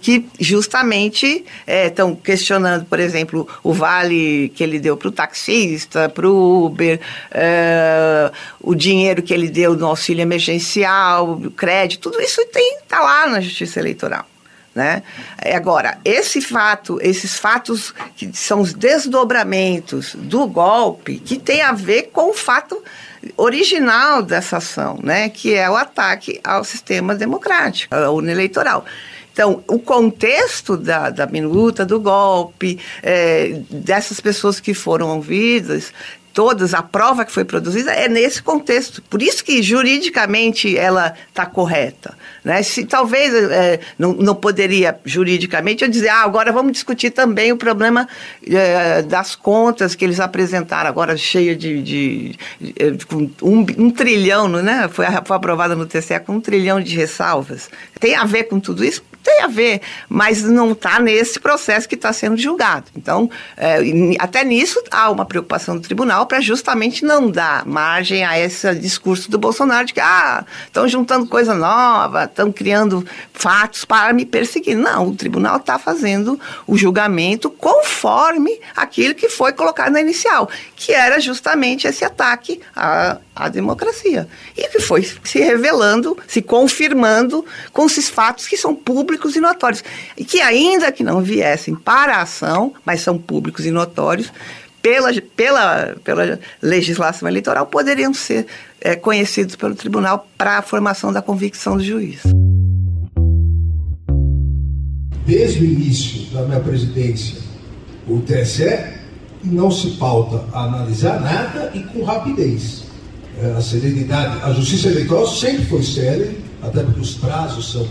que 0.00 0.26
justamente 0.38 1.44
estão 1.66 2.12
é, 2.12 2.24
questionando, 2.24 2.86
por 2.86 2.98
exemplo, 2.98 3.46
o 3.62 3.72
vale 3.72 4.50
que 4.54 4.64
ele 4.64 4.78
deu 4.78 4.96
para 4.96 5.08
o 5.08 5.12
taxista, 5.12 6.08
para 6.08 6.26
o 6.26 6.64
Uber, 6.64 6.98
é, 7.30 8.30
o 8.60 8.74
dinheiro 8.74 9.22
que 9.22 9.34
ele 9.34 9.48
deu 9.48 9.76
no 9.76 9.86
auxílio 9.86 10.22
emergencial, 10.22 11.32
o 11.32 11.50
crédito, 11.50 12.10
tudo 12.10 12.22
isso 12.22 12.40
está 12.40 13.00
lá 13.00 13.26
na 13.26 13.40
Justiça 13.40 13.78
Eleitoral. 13.78 14.24
Né? 14.74 15.02
Agora, 15.52 15.98
esse 16.04 16.40
fato, 16.40 16.98
esses 17.02 17.38
fatos 17.38 17.92
que 18.16 18.30
são 18.32 18.60
os 18.60 18.72
desdobramentos 18.72 20.14
do 20.14 20.46
golpe, 20.46 21.18
que 21.18 21.38
tem 21.38 21.60
a 21.60 21.72
ver 21.72 22.10
com 22.12 22.30
o 22.30 22.34
fato 22.34 22.80
original 23.36 24.22
dessa 24.22 24.58
ação, 24.58 24.98
né? 25.02 25.28
que 25.28 25.54
é 25.54 25.68
o 25.68 25.74
ataque 25.74 26.40
ao 26.44 26.62
sistema 26.62 27.16
democrático, 27.16 27.94
ao 27.94 28.14
urna 28.14 28.30
eleitoral. 28.30 28.84
Então, 29.32 29.62
o 29.66 29.78
contexto 29.78 30.76
da, 30.76 31.08
da 31.10 31.26
minuta, 31.26 31.86
do 31.86 31.98
golpe, 31.98 32.78
é, 33.02 33.60
dessas 33.70 34.20
pessoas 34.20 34.60
que 34.60 34.74
foram 34.74 35.16
ouvidas, 35.16 35.92
todas, 36.32 36.74
a 36.74 36.82
prova 36.82 37.24
que 37.24 37.32
foi 37.32 37.44
produzida 37.44 37.92
é 37.92 38.08
nesse 38.08 38.42
contexto. 38.42 39.02
Por 39.02 39.22
isso 39.22 39.44
que 39.44 39.62
juridicamente 39.62 40.76
ela 40.76 41.14
está 41.28 41.46
correta. 41.46 42.16
Né? 42.44 42.62
Se 42.62 42.84
talvez 42.84 43.34
é, 43.34 43.80
não, 43.98 44.12
não 44.12 44.34
poderia 44.34 44.98
juridicamente 45.04 45.84
eu 45.84 45.90
dizer, 45.90 46.08
ah, 46.08 46.22
agora 46.22 46.52
vamos 46.52 46.72
discutir 46.72 47.10
também 47.10 47.52
o 47.52 47.56
problema 47.56 48.08
é, 48.46 49.02
das 49.02 49.34
contas 49.36 49.94
que 49.94 50.04
eles 50.04 50.20
apresentaram, 50.20 50.88
agora 50.88 51.16
cheia 51.16 51.54
de, 51.54 51.82
de, 51.82 52.36
de, 52.60 52.90
de 52.92 53.06
um, 53.42 53.66
um, 53.78 53.90
trilhão, 53.90 54.48
né? 54.48 54.88
Foi, 54.90 55.06
foi 55.24 55.36
aprovada 55.36 55.74
no 55.74 55.86
TCE 55.86 56.20
com 56.20 56.36
um 56.36 56.40
trilhão 56.40 56.80
de 56.80 56.96
ressalvas. 56.96 57.68
Tem 57.98 58.14
a 58.16 58.24
ver 58.24 58.44
com 58.44 58.58
tudo 58.58 58.84
isso? 58.84 59.02
Tem 59.22 59.42
a 59.42 59.48
ver, 59.48 59.82
mas 60.08 60.42
não 60.42 60.72
está 60.72 60.98
nesse 60.98 61.38
processo 61.38 61.86
que 61.86 61.94
está 61.94 62.10
sendo 62.10 62.38
julgado. 62.38 62.86
Então, 62.96 63.30
é, 63.54 63.78
até 64.18 64.42
nisso 64.42 64.82
há 64.90 65.10
uma 65.10 65.26
preocupação 65.26 65.76
do 65.76 65.82
tribunal 65.82 66.24
para 66.26 66.40
justamente 66.40 67.04
não 67.04 67.30
dar 67.30 67.66
margem 67.66 68.24
a 68.24 68.38
esse 68.38 68.74
discurso 68.76 69.30
do 69.30 69.38
Bolsonaro 69.38 69.86
de 69.86 69.92
que 69.92 70.00
ah, 70.00 70.44
estão 70.66 70.88
juntando 70.88 71.26
coisa 71.26 71.54
nova, 71.54 72.29
estão 72.30 72.50
criando 72.52 73.04
fatos 73.32 73.84
para 73.84 74.12
me 74.12 74.24
perseguir. 74.24 74.76
Não, 74.76 75.08
o 75.08 75.14
tribunal 75.14 75.56
está 75.56 75.78
fazendo 75.78 76.38
o 76.66 76.76
julgamento 76.76 77.50
conforme 77.50 78.58
aquilo 78.74 79.14
que 79.14 79.28
foi 79.28 79.52
colocado 79.52 79.92
na 79.92 80.00
inicial, 80.00 80.48
que 80.74 80.92
era 80.92 81.20
justamente 81.20 81.86
esse 81.86 82.04
ataque 82.04 82.60
à, 82.74 83.18
à 83.34 83.48
democracia. 83.48 84.28
E 84.56 84.68
que 84.68 84.80
foi 84.80 85.06
se 85.24 85.38
revelando, 85.38 86.16
se 86.26 86.40
confirmando 86.40 87.44
com 87.72 87.86
esses 87.86 88.08
fatos 88.08 88.46
que 88.46 88.56
são 88.56 88.74
públicos 88.74 89.36
e 89.36 89.40
notórios. 89.40 89.84
E 90.16 90.24
que, 90.24 90.40
ainda 90.40 90.90
que 90.92 91.04
não 91.04 91.20
viessem 91.20 91.74
para 91.74 92.16
a 92.16 92.22
ação, 92.22 92.72
mas 92.84 93.00
são 93.00 93.18
públicos 93.18 93.66
e 93.66 93.70
notórios, 93.70 94.32
pela, 94.82 95.12
pela, 95.36 95.96
pela 96.02 96.38
legislação 96.62 97.28
eleitoral, 97.28 97.66
poderiam 97.66 98.12
ser 98.14 98.46
é, 98.80 98.96
conhecidos 98.96 99.56
pelo 99.56 99.74
tribunal 99.74 100.28
para 100.36 100.58
a 100.58 100.62
formação 100.62 101.12
da 101.12 101.22
convicção 101.22 101.76
do 101.76 101.82
juiz. 101.82 102.22
Desde 105.26 105.60
o 105.60 105.64
início 105.64 106.22
da 106.32 106.42
minha 106.42 106.60
presidência, 106.60 107.38
o 108.08 108.20
TSE 108.20 109.00
não 109.44 109.70
se 109.70 109.90
pauta 109.92 110.44
a 110.52 110.64
analisar 110.64 111.20
nada 111.20 111.70
e 111.74 111.80
com 111.84 112.02
rapidez. 112.02 112.84
É, 113.40 113.52
a 113.52 113.60
serenidade, 113.60 114.40
a 114.42 114.52
justiça 114.52 114.88
eleitoral 114.88 115.26
sempre 115.26 115.64
foi 115.66 115.82
séria, 115.82 116.34
até 116.62 116.82
porque 116.82 117.00
os 117.00 117.14
prazos 117.14 117.72
são 117.72 117.86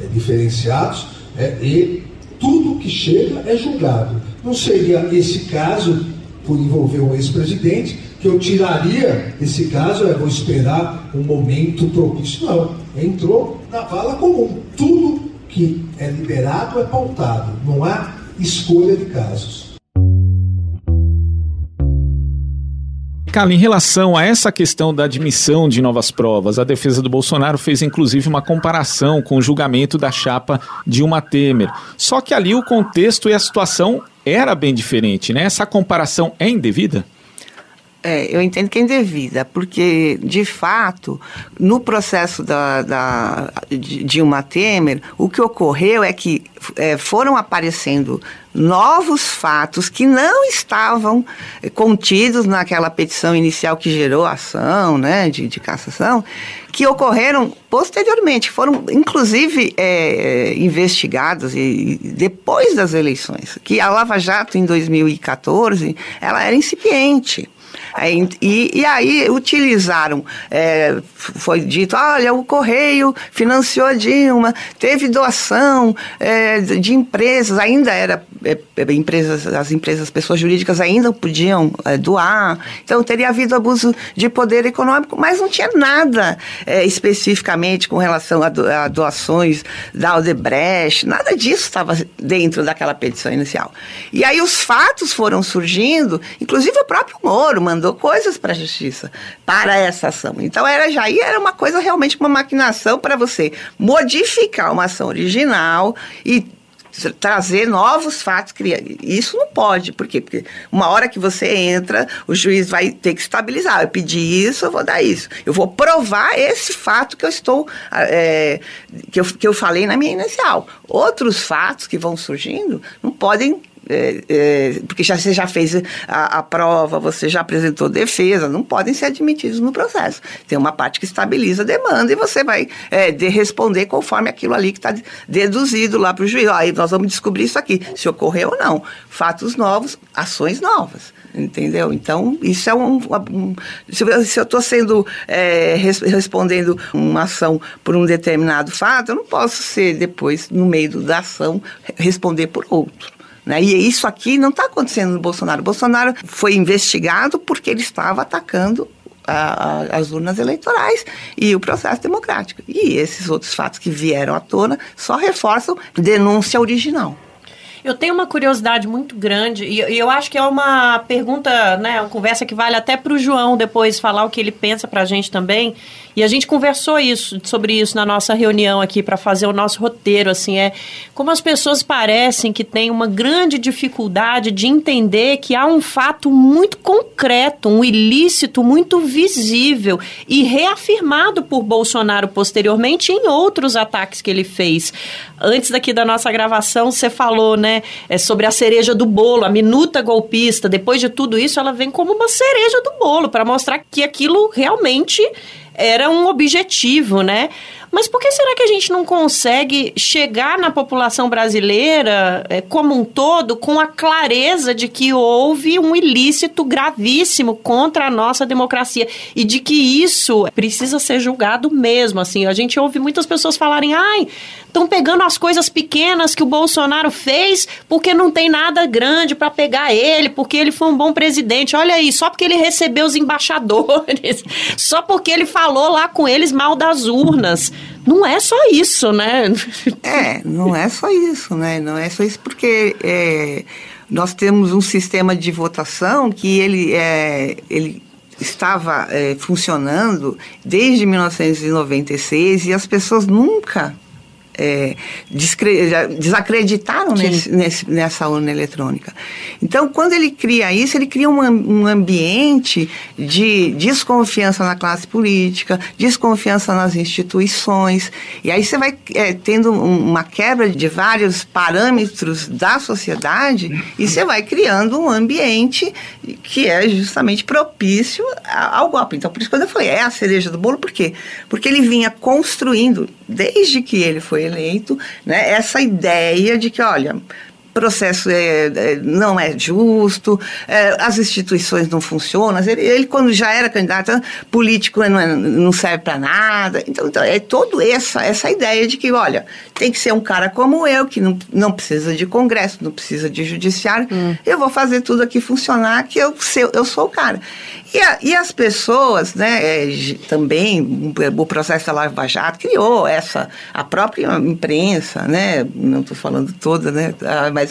é, 0.00 0.06
diferenciados 0.06 1.06
é, 1.36 1.56
e 1.62 2.04
tudo 2.38 2.78
que 2.78 2.90
chega 2.90 3.42
é 3.46 3.56
julgado. 3.56 4.20
Não 4.44 4.52
seria 4.52 5.08
esse 5.12 5.40
caso, 5.46 6.06
por 6.46 6.58
envolver 6.58 7.00
um 7.00 7.14
ex-presidente, 7.14 7.98
que 8.20 8.28
eu 8.28 8.38
tiraria 8.38 9.34
esse 9.40 9.66
caso, 9.66 10.04
eu 10.04 10.18
vou 10.18 10.28
esperar 10.28 11.10
um 11.14 11.22
momento 11.22 11.86
propício. 11.88 12.46
Não, 12.46 12.74
entrou 12.96 13.60
na 13.70 13.82
vala 13.82 14.14
comum. 14.14 14.60
Tudo 14.76 15.30
que 15.48 15.84
é 15.98 16.10
liberado 16.10 16.80
é 16.80 16.84
pautado, 16.84 17.52
não 17.66 17.84
há 17.84 18.14
escolha 18.38 18.96
de 18.96 19.06
casos. 19.06 19.72
Carla, 23.32 23.54
em 23.54 23.58
relação 23.58 24.14
a 24.14 24.22
essa 24.22 24.52
questão 24.52 24.94
da 24.94 25.04
admissão 25.04 25.66
de 25.66 25.80
novas 25.80 26.10
provas, 26.10 26.58
a 26.58 26.64
defesa 26.64 27.00
do 27.00 27.08
Bolsonaro 27.08 27.56
fez 27.56 27.80
inclusive 27.80 28.28
uma 28.28 28.42
comparação 28.42 29.22
com 29.22 29.38
o 29.38 29.42
julgamento 29.42 29.96
da 29.96 30.10
chapa 30.12 30.60
Dilma 30.86 31.22
Temer. 31.22 31.72
Só 31.96 32.20
que 32.20 32.34
ali 32.34 32.54
o 32.54 32.62
contexto 32.62 33.30
e 33.30 33.32
a 33.32 33.38
situação 33.38 34.02
era 34.24 34.54
bem 34.54 34.74
diferente, 34.74 35.32
né? 35.32 35.42
Essa 35.44 35.66
comparação 35.66 36.32
é 36.38 36.48
indevida? 36.48 37.04
É, 38.04 38.26
eu 38.34 38.42
entendo 38.42 38.68
que 38.68 38.80
é 38.80 38.82
indevida, 38.82 39.44
porque, 39.44 40.18
de 40.20 40.44
fato, 40.44 41.20
no 41.58 41.78
processo 41.78 42.42
da, 42.42 42.82
da 42.82 43.52
de 43.70 44.02
Dilma 44.02 44.42
Temer, 44.42 45.00
o 45.16 45.28
que 45.28 45.40
ocorreu 45.40 46.02
é 46.02 46.12
que 46.12 46.42
é, 46.74 46.98
foram 46.98 47.36
aparecendo 47.36 48.20
novos 48.52 49.22
fatos 49.22 49.88
que 49.88 50.04
não 50.04 50.44
estavam 50.46 51.24
é, 51.62 51.70
contidos 51.70 52.44
naquela 52.44 52.90
petição 52.90 53.36
inicial 53.36 53.76
que 53.76 53.90
gerou 53.90 54.26
a 54.26 54.32
ação 54.32 54.98
né, 54.98 55.30
de, 55.30 55.46
de 55.46 55.60
cassação, 55.60 56.24
que 56.72 56.86
ocorreram 56.86 57.52
posteriormente, 57.68 58.50
foram 58.50 58.84
inclusive 58.90 59.74
é, 59.76 60.54
investigados 60.56 61.54
e, 61.54 62.00
depois 62.02 62.74
das 62.74 62.94
eleições, 62.94 63.58
que 63.62 63.78
a 63.78 63.90
Lava 63.90 64.18
Jato 64.18 64.56
em 64.56 64.64
2014 64.64 65.94
ela 66.20 66.42
era 66.42 66.56
incipiente. 66.56 67.48
E, 68.40 68.70
e 68.74 68.84
aí 68.84 69.28
utilizaram, 69.30 70.24
é, 70.50 70.96
foi 71.14 71.60
dito, 71.60 71.96
olha, 71.96 72.32
o 72.32 72.44
Correio 72.44 73.14
financiou 73.30 73.94
Dilma, 73.94 74.54
teve 74.78 75.08
doação 75.08 75.94
é, 76.18 76.60
de 76.60 76.94
empresas, 76.94 77.58
ainda 77.58 77.92
era 77.92 78.24
é, 78.44 78.58
é, 78.76 78.92
empresas, 78.92 79.46
as 79.46 79.70
empresas, 79.70 80.10
pessoas 80.10 80.40
jurídicas 80.40 80.80
ainda 80.80 81.12
podiam 81.12 81.72
é, 81.84 81.96
doar, 81.96 82.58
então 82.84 83.02
teria 83.02 83.28
havido 83.28 83.54
abuso 83.54 83.94
de 84.16 84.28
poder 84.28 84.66
econômico, 84.66 85.16
mas 85.18 85.40
não 85.40 85.48
tinha 85.48 85.70
nada 85.74 86.36
é, 86.66 86.84
especificamente 86.84 87.88
com 87.88 87.98
relação 87.98 88.42
a, 88.42 88.48
do, 88.48 88.68
a 88.68 88.88
doações 88.88 89.64
da 89.94 90.16
Odebrecht, 90.16 91.06
nada 91.06 91.36
disso 91.36 91.64
estava 91.64 91.96
dentro 92.18 92.64
daquela 92.64 92.94
petição 92.94 93.32
inicial. 93.32 93.72
E 94.12 94.24
aí 94.24 94.40
os 94.40 94.62
fatos 94.62 95.12
foram 95.12 95.42
surgindo, 95.42 96.20
inclusive 96.40 96.78
o 96.78 96.84
próprio 96.84 97.16
Moro 97.22 97.61
mandou 97.62 97.94
coisas 97.94 98.36
para 98.36 98.52
a 98.52 98.54
justiça 98.54 99.10
para 99.46 99.76
essa 99.76 100.08
ação. 100.08 100.36
Então 100.40 100.66
era 100.66 100.90
já 100.90 101.10
era 101.10 101.38
uma 101.38 101.52
coisa 101.52 101.78
realmente 101.78 102.16
uma 102.18 102.28
maquinação 102.28 102.98
para 102.98 103.16
você 103.16 103.52
modificar 103.78 104.72
uma 104.72 104.84
ação 104.84 105.08
original 105.08 105.94
e 106.24 106.46
trazer 107.18 107.66
novos 107.66 108.20
fatos. 108.20 108.52
Isso 109.02 109.36
não 109.36 109.46
pode, 109.46 109.92
por 109.92 110.06
quê? 110.06 110.20
Porque 110.20 110.44
uma 110.70 110.88
hora 110.88 111.08
que 111.08 111.18
você 111.18 111.48
entra, 111.54 112.06
o 112.26 112.34
juiz 112.34 112.68
vai 112.68 112.90
ter 112.90 113.14
que 113.14 113.20
estabilizar. 113.20 113.82
Eu 113.82 113.88
pedi 113.88 114.18
isso, 114.18 114.66
eu 114.66 114.70
vou 114.70 114.84
dar 114.84 115.02
isso. 115.02 115.28
Eu 115.46 115.52
vou 115.52 115.68
provar 115.68 116.38
esse 116.38 116.72
fato 116.72 117.16
que 117.16 117.24
eu 117.24 117.28
estou. 117.28 117.66
É, 117.92 118.60
que, 119.10 119.20
eu, 119.20 119.24
que 119.24 119.46
eu 119.46 119.54
falei 119.54 119.86
na 119.86 119.96
minha 119.96 120.12
inicial. 120.12 120.66
Outros 120.86 121.38
fatos 121.38 121.86
que 121.86 121.96
vão 121.96 122.16
surgindo 122.16 122.82
não 123.02 123.10
podem 123.10 123.60
é, 123.92 124.24
é, 124.28 124.80
porque 124.86 125.02
já, 125.02 125.16
você 125.16 125.32
já 125.32 125.46
fez 125.46 125.74
a, 126.08 126.38
a, 126.38 126.42
prova, 126.42 126.98
você 126.98 127.28
já 127.28 127.40
apresentou 127.40 127.88
defesa, 127.88 128.48
não 128.48 128.62
podem 128.62 128.94
ser 128.94 129.06
admitidos 129.06 129.60
no 129.60 129.72
processo. 129.72 130.20
Tem 130.46 130.58
uma 130.58 130.72
parte 130.72 130.98
que 130.98 131.06
estabiliza 131.06 131.62
a 131.62 131.66
demanda 131.66 132.12
e 132.12 132.16
você 132.16 132.42
vai 132.42 132.68
é, 132.90 133.10
de 133.10 133.28
responder 133.28 133.86
conforme 133.86 134.30
aquilo 134.30 134.54
ali 134.54 134.72
que 134.72 134.78
está 134.78 134.94
deduzido 135.28 135.98
lá 135.98 136.14
para 136.14 136.24
o 136.24 136.28
juiz. 136.28 136.48
Aí 136.48 136.72
nós 136.72 136.90
vamos 136.90 137.08
descobrir 137.08 137.44
isso 137.44 137.58
aqui, 137.58 137.80
se 137.94 138.08
ocorreu 138.08 138.50
ou 138.50 138.58
não. 138.58 138.82
Fatos 139.08 139.56
novos, 139.56 139.98
ações 140.14 140.60
novas. 140.60 141.12
Entendeu? 141.34 141.92
Então, 141.92 142.38
isso 142.42 142.68
é 142.68 142.74
um. 142.74 143.00
um 143.30 143.56
se 143.90 144.38
eu 144.38 144.42
estou 144.42 144.60
sendo. 144.60 145.06
É, 145.26 145.74
res, 145.76 146.00
respondendo 146.00 146.78
uma 146.92 147.22
ação 147.22 147.60
por 147.82 147.96
um 147.96 148.04
determinado 148.04 148.70
fato, 148.70 149.12
eu 149.12 149.16
não 149.16 149.24
posso 149.24 149.62
ser 149.62 149.94
depois, 149.94 150.50
no 150.50 150.66
meio 150.66 151.00
da 151.00 151.20
ação, 151.20 151.62
responder 151.96 152.48
por 152.48 152.66
outro. 152.68 153.21
Né? 153.44 153.62
E 153.62 153.88
isso 153.88 154.06
aqui 154.06 154.38
não 154.38 154.50
está 154.50 154.66
acontecendo 154.66 155.12
no 155.12 155.20
Bolsonaro. 155.20 155.60
O 155.60 155.64
Bolsonaro 155.64 156.14
foi 156.24 156.54
investigado 156.54 157.38
porque 157.38 157.70
ele 157.70 157.80
estava 157.80 158.22
atacando 158.22 158.88
a, 159.26 159.34
a, 159.34 159.96
as 159.96 160.10
urnas 160.10 160.38
eleitorais 160.38 161.04
e 161.36 161.54
o 161.54 161.60
processo 161.60 162.00
democrático. 162.02 162.62
E 162.68 162.96
esses 162.96 163.28
outros 163.28 163.54
fatos 163.54 163.78
que 163.78 163.90
vieram 163.90 164.34
à 164.34 164.40
tona 164.40 164.78
só 164.96 165.16
reforçam 165.16 165.76
denúncia 165.94 166.60
original. 166.60 167.16
Eu 167.84 167.94
tenho 167.94 168.14
uma 168.14 168.26
curiosidade 168.26 168.86
muito 168.86 169.16
grande 169.16 169.64
e, 169.64 169.80
eu 169.80 170.08
acho 170.08 170.30
que 170.30 170.38
é 170.38 170.42
uma 170.42 171.00
pergunta, 171.00 171.76
né, 171.78 172.00
uma 172.00 172.08
conversa 172.08 172.46
que 172.46 172.54
vale 172.54 172.76
até 172.76 172.96
para 172.96 173.12
o 173.12 173.18
João 173.18 173.56
depois 173.56 173.98
falar 173.98 174.24
o 174.24 174.30
que 174.30 174.40
ele 174.40 174.52
pensa 174.52 174.86
para 174.86 175.02
a 175.02 175.04
gente 175.04 175.30
também. 175.30 175.74
E 176.14 176.22
a 176.22 176.28
gente 176.28 176.46
conversou 176.46 176.98
isso, 176.98 177.40
sobre 177.42 177.72
isso 177.72 177.96
na 177.96 178.04
nossa 178.04 178.34
reunião 178.34 178.82
aqui 178.82 179.02
para 179.02 179.16
fazer 179.16 179.46
o 179.46 179.52
nosso 179.52 179.80
roteiro, 179.80 180.28
assim, 180.28 180.58
é 180.58 180.72
como 181.14 181.30
as 181.30 181.40
pessoas 181.40 181.82
parecem 181.82 182.52
que 182.52 182.62
têm 182.64 182.90
uma 182.90 183.06
grande 183.06 183.58
dificuldade 183.58 184.50
de 184.50 184.66
entender 184.66 185.38
que 185.38 185.54
há 185.54 185.66
um 185.66 185.80
fato 185.80 186.30
muito 186.30 186.76
concreto, 186.76 187.70
um 187.70 187.82
ilícito 187.82 188.62
muito 188.62 189.00
visível 189.00 189.98
e 190.28 190.42
reafirmado 190.42 191.42
por 191.42 191.62
Bolsonaro 191.62 192.28
posteriormente 192.28 193.10
em 193.10 193.26
outros 193.26 193.74
ataques 193.74 194.20
que 194.20 194.30
ele 194.30 194.44
fez. 194.44 194.92
Antes 195.40 195.70
daqui 195.70 195.94
da 195.94 196.04
nossa 196.04 196.30
gravação, 196.30 196.92
você 196.92 197.08
falou, 197.08 197.56
né, 197.56 197.71
é 198.08 198.18
sobre 198.18 198.44
a 198.46 198.50
cereja 198.50 198.94
do 198.94 199.06
bolo, 199.06 199.44
a 199.44 199.48
minuta 199.48 200.02
golpista. 200.02 200.68
Depois 200.68 201.00
de 201.00 201.08
tudo 201.08 201.38
isso, 201.38 201.60
ela 201.60 201.72
vem 201.72 201.90
como 201.90 202.12
uma 202.12 202.28
cereja 202.28 202.82
do 202.82 202.92
bolo 202.98 203.28
para 203.28 203.44
mostrar 203.44 203.80
que 203.90 204.02
aquilo 204.02 204.50
realmente 204.52 205.22
era 205.74 206.10
um 206.10 206.26
objetivo, 206.26 207.22
né? 207.22 207.48
Mas 207.92 208.08
por 208.08 208.18
que 208.20 208.32
será 208.32 208.54
que 208.56 208.62
a 208.62 208.66
gente 208.66 208.90
não 208.90 209.04
consegue 209.04 209.92
chegar 209.98 210.58
na 210.58 210.70
população 210.70 211.28
brasileira 211.28 212.42
é, 212.48 212.62
como 212.62 212.98
um 212.98 213.04
todo 213.04 213.54
com 213.54 213.78
a 213.78 213.86
clareza 213.86 214.74
de 214.74 214.88
que 214.88 215.12
houve 215.12 215.78
um 215.78 215.94
ilícito 215.94 216.64
gravíssimo 216.64 217.54
contra 217.54 218.06
a 218.06 218.10
nossa 218.10 218.46
democracia 218.46 219.06
e 219.36 219.44
de 219.44 219.60
que 219.60 219.74
isso 219.74 220.46
precisa 220.54 220.98
ser 220.98 221.20
julgado 221.20 221.70
mesmo? 221.70 222.18
Assim, 222.18 222.46
a 222.46 222.54
gente 222.54 222.80
ouve 222.80 222.98
muitas 222.98 223.26
pessoas 223.26 223.58
falarem, 223.58 223.92
ai, 223.92 224.26
estão 224.66 224.86
pegando 224.86 225.22
as 225.22 225.36
coisas 225.36 225.68
pequenas 225.68 226.34
que 226.34 226.42
o 226.42 226.46
Bolsonaro 226.46 227.10
fez 227.10 227.68
porque 227.90 228.14
não 228.14 228.30
tem 228.30 228.48
nada 228.48 228.86
grande 228.86 229.34
para 229.34 229.50
pegar 229.50 229.92
ele, 229.94 230.30
porque 230.30 230.56
ele 230.56 230.72
foi 230.72 230.88
um 230.88 230.96
bom 230.96 231.12
presidente. 231.12 231.76
Olha 231.76 231.96
aí, 231.96 232.10
só 232.10 232.30
porque 232.30 232.44
ele 232.44 232.56
recebeu 232.56 233.04
os 233.04 233.14
embaixadores, 233.14 234.42
só 234.78 235.02
porque 235.02 235.30
ele 235.30 235.44
falou 235.44 235.90
lá 235.90 236.08
com 236.08 236.26
eles 236.26 236.50
mal 236.50 236.74
das 236.74 237.04
urnas. 237.04 237.70
Não 238.06 238.26
é 238.26 238.40
só 238.40 238.56
isso, 238.70 239.12
né? 239.12 239.52
É, 240.02 240.42
não 240.44 240.74
é 240.74 240.88
só 240.88 241.08
isso, 241.10 241.54
né? 241.54 241.80
Não 241.80 241.96
é 241.96 242.08
só 242.10 242.22
isso 242.22 242.38
porque 242.40 242.96
é, 243.02 243.64
nós 244.10 244.34
temos 244.34 244.72
um 244.72 244.80
sistema 244.80 245.34
de 245.34 245.50
votação 245.50 246.30
que 246.30 246.58
ele, 246.58 246.92
é, 246.92 247.56
ele 247.70 248.02
estava 248.40 249.06
é, 249.10 249.36
funcionando 249.38 250.36
desde 250.64 251.06
1996 251.06 252.66
e 252.66 252.72
as 252.72 252.86
pessoas 252.86 253.26
nunca 253.26 253.94
é, 254.54 254.96
desacreditaram 256.18 257.14
nesse, 257.14 257.50
nesse, 257.50 257.90
nessa 257.90 258.28
urna 258.28 258.50
eletrônica. 258.50 259.14
Então, 259.62 259.88
quando 259.88 260.12
ele 260.12 260.30
cria 260.30 260.72
isso, 260.72 260.96
ele 260.96 261.06
cria 261.06 261.28
um, 261.28 261.40
um 261.40 261.86
ambiente 261.86 262.90
de 263.18 263.72
desconfiança 263.72 264.64
na 264.64 264.76
classe 264.76 265.06
política, 265.06 265.80
desconfiança 265.96 266.74
nas 266.74 266.94
instituições, 266.94 268.12
e 268.44 268.50
aí 268.50 268.64
você 268.64 268.76
vai 268.76 268.96
é, 269.14 269.32
tendo 269.32 269.72
uma 269.72 270.24
quebra 270.24 270.68
de 270.68 270.88
vários 270.88 271.44
parâmetros 271.44 272.48
da 272.48 272.78
sociedade 272.78 273.82
e 273.98 274.06
você 274.06 274.24
vai 274.24 274.42
criando 274.42 274.98
um 274.98 275.08
ambiente 275.08 275.92
que 276.42 276.66
é 276.66 276.88
justamente 276.88 277.44
propício 277.44 278.24
ao 278.44 278.90
golpe. 278.90 279.16
Então, 279.16 279.30
por 279.30 279.40
isso, 279.40 279.50
quando 279.50 279.62
eu 279.62 279.68
falei, 279.68 279.88
é 279.88 280.02
a 280.02 280.10
cereja 280.10 280.50
do 280.50 280.58
bolo, 280.58 280.78
por 280.78 280.90
quê? 280.90 281.14
Porque 281.48 281.68
ele 281.68 281.80
vinha 281.80 282.10
construindo, 282.10 283.08
desde 283.28 283.82
que 283.82 284.02
ele 284.02 284.20
foi 284.20 284.41
eleito, 284.42 284.98
né, 285.24 285.50
essa 285.50 285.80
ideia 285.80 286.58
de 286.58 286.70
que, 286.70 286.82
olha, 286.82 287.16
processo 287.72 288.30
é, 288.30 288.66
é, 288.66 288.96
não 289.02 289.38
é 289.38 289.58
justo, 289.58 290.38
é, 290.68 290.96
as 291.00 291.18
instituições 291.18 291.88
não 291.88 292.00
funcionam. 292.00 292.60
Ele, 292.60 292.80
ele, 292.80 293.06
quando 293.06 293.32
já 293.32 293.52
era 293.52 293.68
candidato 293.68 294.12
político, 294.50 295.00
não, 295.08 295.18
é, 295.18 295.34
não 295.34 295.72
serve 295.72 295.98
para 295.98 296.18
nada. 296.18 296.82
Então, 296.86 297.06
então, 297.08 297.22
é 297.22 297.38
toda 297.38 297.84
essa, 297.84 298.24
essa 298.24 298.50
ideia 298.50 298.86
de 298.86 298.96
que, 298.96 299.10
olha, 299.12 299.46
tem 299.74 299.90
que 299.90 299.98
ser 299.98 300.12
um 300.12 300.20
cara 300.20 300.48
como 300.48 300.86
eu, 300.86 301.06
que 301.06 301.20
não, 301.20 301.38
não 301.52 301.72
precisa 301.72 302.14
de 302.14 302.26
Congresso, 302.26 302.78
não 302.80 302.90
precisa 302.90 303.28
de 303.28 303.44
Judiciário. 303.44 304.08
Hum. 304.10 304.36
Eu 304.44 304.58
vou 304.58 304.68
fazer 304.68 305.00
tudo 305.00 305.22
aqui 305.22 305.40
funcionar, 305.40 306.04
que 306.04 306.18
eu, 306.18 306.34
eu 306.72 306.84
sou 306.84 307.06
o 307.06 307.08
cara. 307.08 307.40
E, 307.94 308.00
a, 308.00 308.18
e 308.22 308.34
as 308.34 308.50
pessoas, 308.50 309.34
né, 309.34 309.60
é, 309.62 310.14
também, 310.26 311.12
o 311.36 311.46
processo 311.46 311.86
da 311.86 311.92
Lava 311.92 312.26
Jato 312.26 312.58
criou 312.58 313.06
essa, 313.06 313.50
a 313.72 313.84
própria 313.84 314.38
imprensa, 314.38 315.22
né, 315.28 315.66
não 315.74 316.00
estou 316.00 316.16
falando 316.16 316.54
toda, 316.54 316.90
né, 316.90 317.14
mas 317.52 317.61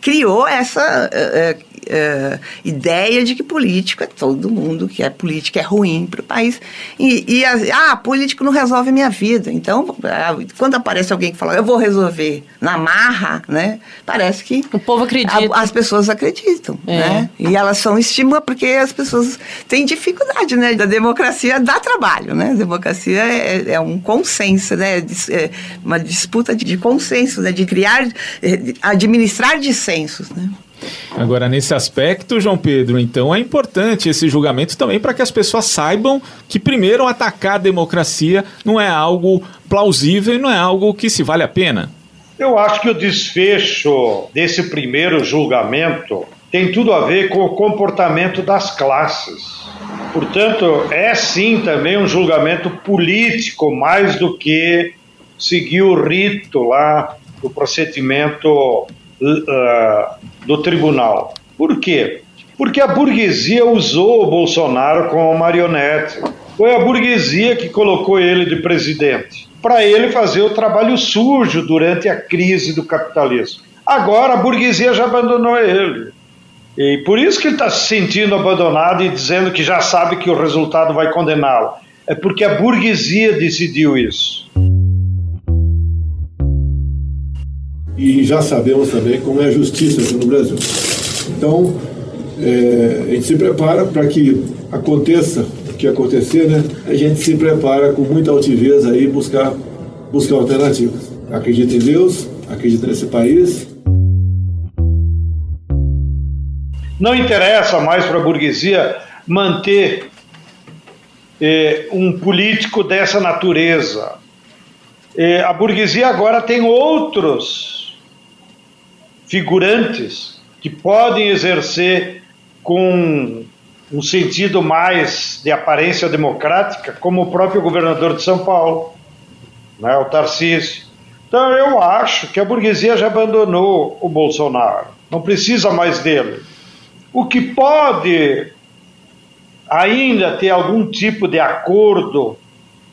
criou 0.00 0.46
essa 0.46 1.08
é, 1.12 1.56
é, 1.88 2.38
ideia 2.64 3.24
de 3.24 3.34
que 3.34 3.42
político 3.42 4.02
é 4.02 4.06
todo 4.06 4.50
mundo, 4.50 4.88
que 4.88 5.02
é 5.02 5.10
política 5.10 5.60
é 5.60 5.62
ruim 5.62 6.06
para 6.06 6.20
o 6.20 6.24
país. 6.24 6.60
E, 6.98 7.24
e 7.26 7.44
ah, 7.44 7.96
político 7.96 8.44
não 8.44 8.52
resolve 8.52 8.90
minha 8.92 9.08
vida. 9.10 9.50
Então, 9.52 9.96
ah, 10.04 10.36
quando 10.58 10.74
aparece 10.74 11.12
alguém 11.12 11.32
que 11.32 11.38
fala, 11.38 11.54
eu 11.54 11.64
vou 11.64 11.76
resolver 11.76 12.44
na 12.60 12.76
marra, 12.76 13.42
né? 13.48 13.80
Parece 14.04 14.44
que. 14.44 14.64
O 14.72 14.78
povo 14.78 15.04
acredita. 15.04 15.54
A, 15.54 15.62
as 15.62 15.70
pessoas 15.70 16.08
acreditam, 16.08 16.78
é. 16.86 16.98
né? 16.98 17.30
E 17.38 17.56
elas 17.56 17.78
são 17.78 17.98
estímulo 17.98 18.40
porque 18.42 18.66
as 18.66 18.92
pessoas 18.92 19.38
têm 19.68 19.84
dificuldade, 19.84 20.56
né? 20.56 20.74
Da 20.74 20.86
democracia 20.86 21.60
dá 21.60 21.78
trabalho, 21.78 22.34
né? 22.34 22.50
A 22.50 22.54
democracia 22.54 23.22
é, 23.22 23.72
é 23.72 23.80
um 23.80 23.98
consenso, 23.98 24.76
né? 24.76 24.98
É 25.30 25.50
uma 25.84 25.98
disputa 25.98 26.54
de, 26.54 26.76
consenso, 26.76 27.40
né? 27.40 27.52
De 27.52 27.64
criar, 27.64 28.06
é, 28.42 28.74
administrar 28.82 29.58
dissensos, 29.58 30.30
né? 30.30 30.50
Agora, 31.16 31.48
nesse 31.48 31.74
aspecto, 31.74 32.40
João 32.40 32.58
Pedro, 32.58 32.98
então 32.98 33.34
é 33.34 33.38
importante 33.38 34.08
esse 34.08 34.28
julgamento 34.28 34.76
também 34.76 35.00
para 35.00 35.14
que 35.14 35.22
as 35.22 35.30
pessoas 35.30 35.64
saibam 35.66 36.20
que, 36.48 36.58
primeiro, 36.58 37.06
atacar 37.06 37.54
a 37.54 37.58
democracia 37.58 38.44
não 38.64 38.80
é 38.80 38.88
algo 38.88 39.42
plausível 39.68 40.34
e 40.34 40.38
não 40.38 40.50
é 40.50 40.56
algo 40.56 40.92
que 40.92 41.08
se 41.08 41.22
vale 41.22 41.42
a 41.42 41.48
pena. 41.48 41.90
Eu 42.38 42.58
acho 42.58 42.82
que 42.82 42.90
o 42.90 42.94
desfecho 42.94 44.28
desse 44.34 44.64
primeiro 44.64 45.24
julgamento 45.24 46.26
tem 46.52 46.70
tudo 46.70 46.92
a 46.92 47.06
ver 47.06 47.28
com 47.28 47.40
o 47.40 47.50
comportamento 47.50 48.42
das 48.42 48.76
classes. 48.76 49.66
Portanto, 50.12 50.86
é 50.90 51.14
sim 51.14 51.62
também 51.64 51.96
um 51.96 52.06
julgamento 52.06 52.70
político, 52.70 53.74
mais 53.74 54.16
do 54.16 54.36
que 54.36 54.94
seguir 55.38 55.82
o 55.82 56.02
rito 56.02 56.62
lá 56.62 57.16
do 57.42 57.50
procedimento 57.50 58.86
uh, 59.20 60.46
do 60.46 60.62
tribunal. 60.62 61.34
Por 61.56 61.78
quê? 61.80 62.22
Porque 62.56 62.80
a 62.80 62.86
burguesia 62.86 63.64
usou 63.64 64.24
o 64.24 64.30
Bolsonaro 64.30 65.08
como 65.08 65.38
marionete. 65.38 66.18
Foi 66.56 66.74
a 66.74 66.80
burguesia 66.80 67.54
que 67.54 67.68
colocou 67.68 68.18
ele 68.18 68.46
de 68.46 68.56
presidente, 68.56 69.46
para 69.60 69.84
ele 69.84 70.10
fazer 70.10 70.40
o 70.40 70.54
trabalho 70.54 70.96
sujo 70.96 71.66
durante 71.66 72.08
a 72.08 72.16
crise 72.18 72.74
do 72.74 72.84
capitalismo. 72.84 73.62
Agora 73.84 74.34
a 74.34 74.36
burguesia 74.38 74.94
já 74.94 75.04
abandonou 75.04 75.58
ele. 75.58 76.12
E 76.78 76.98
por 77.06 77.18
isso 77.18 77.40
que 77.40 77.48
ele 77.48 77.54
está 77.54 77.70
se 77.70 77.86
sentindo 77.86 78.34
abandonado 78.34 79.02
e 79.02 79.08
dizendo 79.08 79.50
que 79.50 79.62
já 79.62 79.80
sabe 79.80 80.16
que 80.16 80.28
o 80.28 80.38
resultado 80.38 80.92
vai 80.94 81.10
condená-lo. 81.10 81.72
É 82.06 82.14
porque 82.14 82.44
a 82.44 82.54
burguesia 82.60 83.32
decidiu 83.32 83.96
isso. 83.96 84.48
E 87.96 88.22
já 88.24 88.42
sabemos 88.42 88.90
também 88.90 89.20
como 89.20 89.40
é 89.40 89.46
a 89.46 89.50
justiça 89.50 90.02
aqui 90.02 90.14
no 90.14 90.26
Brasil. 90.26 90.56
Então, 91.30 91.74
é, 92.40 93.04
a 93.08 93.10
gente 93.14 93.26
se 93.26 93.36
prepara 93.36 93.86
para 93.86 94.06
que 94.06 94.44
aconteça 94.70 95.46
o 95.70 95.74
que 95.74 95.86
acontecer, 95.86 96.48
né? 96.48 96.62
A 96.86 96.94
gente 96.94 97.20
se 97.20 97.34
prepara 97.36 97.92
com 97.92 98.02
muita 98.02 98.30
altivez 98.30 98.84
aí 98.84 99.06
buscar, 99.06 99.54
buscar 100.12 100.36
alternativas. 100.36 101.10
Acredita 101.30 101.74
em 101.74 101.78
Deus, 101.78 102.28
acredita 102.50 102.86
nesse 102.86 103.06
país. 103.06 103.66
Não 107.00 107.14
interessa 107.14 107.80
mais 107.80 108.04
para 108.04 108.18
a 108.18 108.22
burguesia 108.22 108.96
manter 109.26 110.08
é, 111.40 111.88
um 111.92 112.18
político 112.18 112.82
dessa 112.82 113.20
natureza. 113.20 114.14
É, 115.16 115.40
a 115.40 115.52
burguesia 115.52 116.08
agora 116.08 116.42
tem 116.42 116.60
outros 116.62 117.85
figurantes 119.26 120.40
que 120.60 120.70
podem 120.70 121.28
exercer 121.28 122.22
com 122.62 123.44
um 123.92 124.02
sentido 124.02 124.62
mais 124.62 125.40
de 125.44 125.52
aparência 125.52 126.08
democrática, 126.08 126.92
como 126.92 127.22
o 127.22 127.30
próprio 127.30 127.62
governador 127.62 128.16
de 128.16 128.22
São 128.22 128.40
Paulo, 128.40 128.94
né, 129.78 129.96
o 129.96 130.06
Tarcísio. 130.06 130.84
Então 131.28 131.52
eu 131.52 131.80
acho 131.80 132.28
que 132.28 132.40
a 132.40 132.44
burguesia 132.44 132.96
já 132.96 133.06
abandonou 133.06 133.98
o 134.00 134.08
Bolsonaro, 134.08 134.88
não 135.10 135.20
precisa 135.20 135.70
mais 135.70 136.00
dele. 136.00 136.42
O 137.12 137.26
que 137.26 137.40
pode 137.40 138.52
ainda 139.68 140.36
ter 140.36 140.50
algum 140.50 140.86
tipo 140.86 141.26
de 141.26 141.38
acordo 141.38 142.36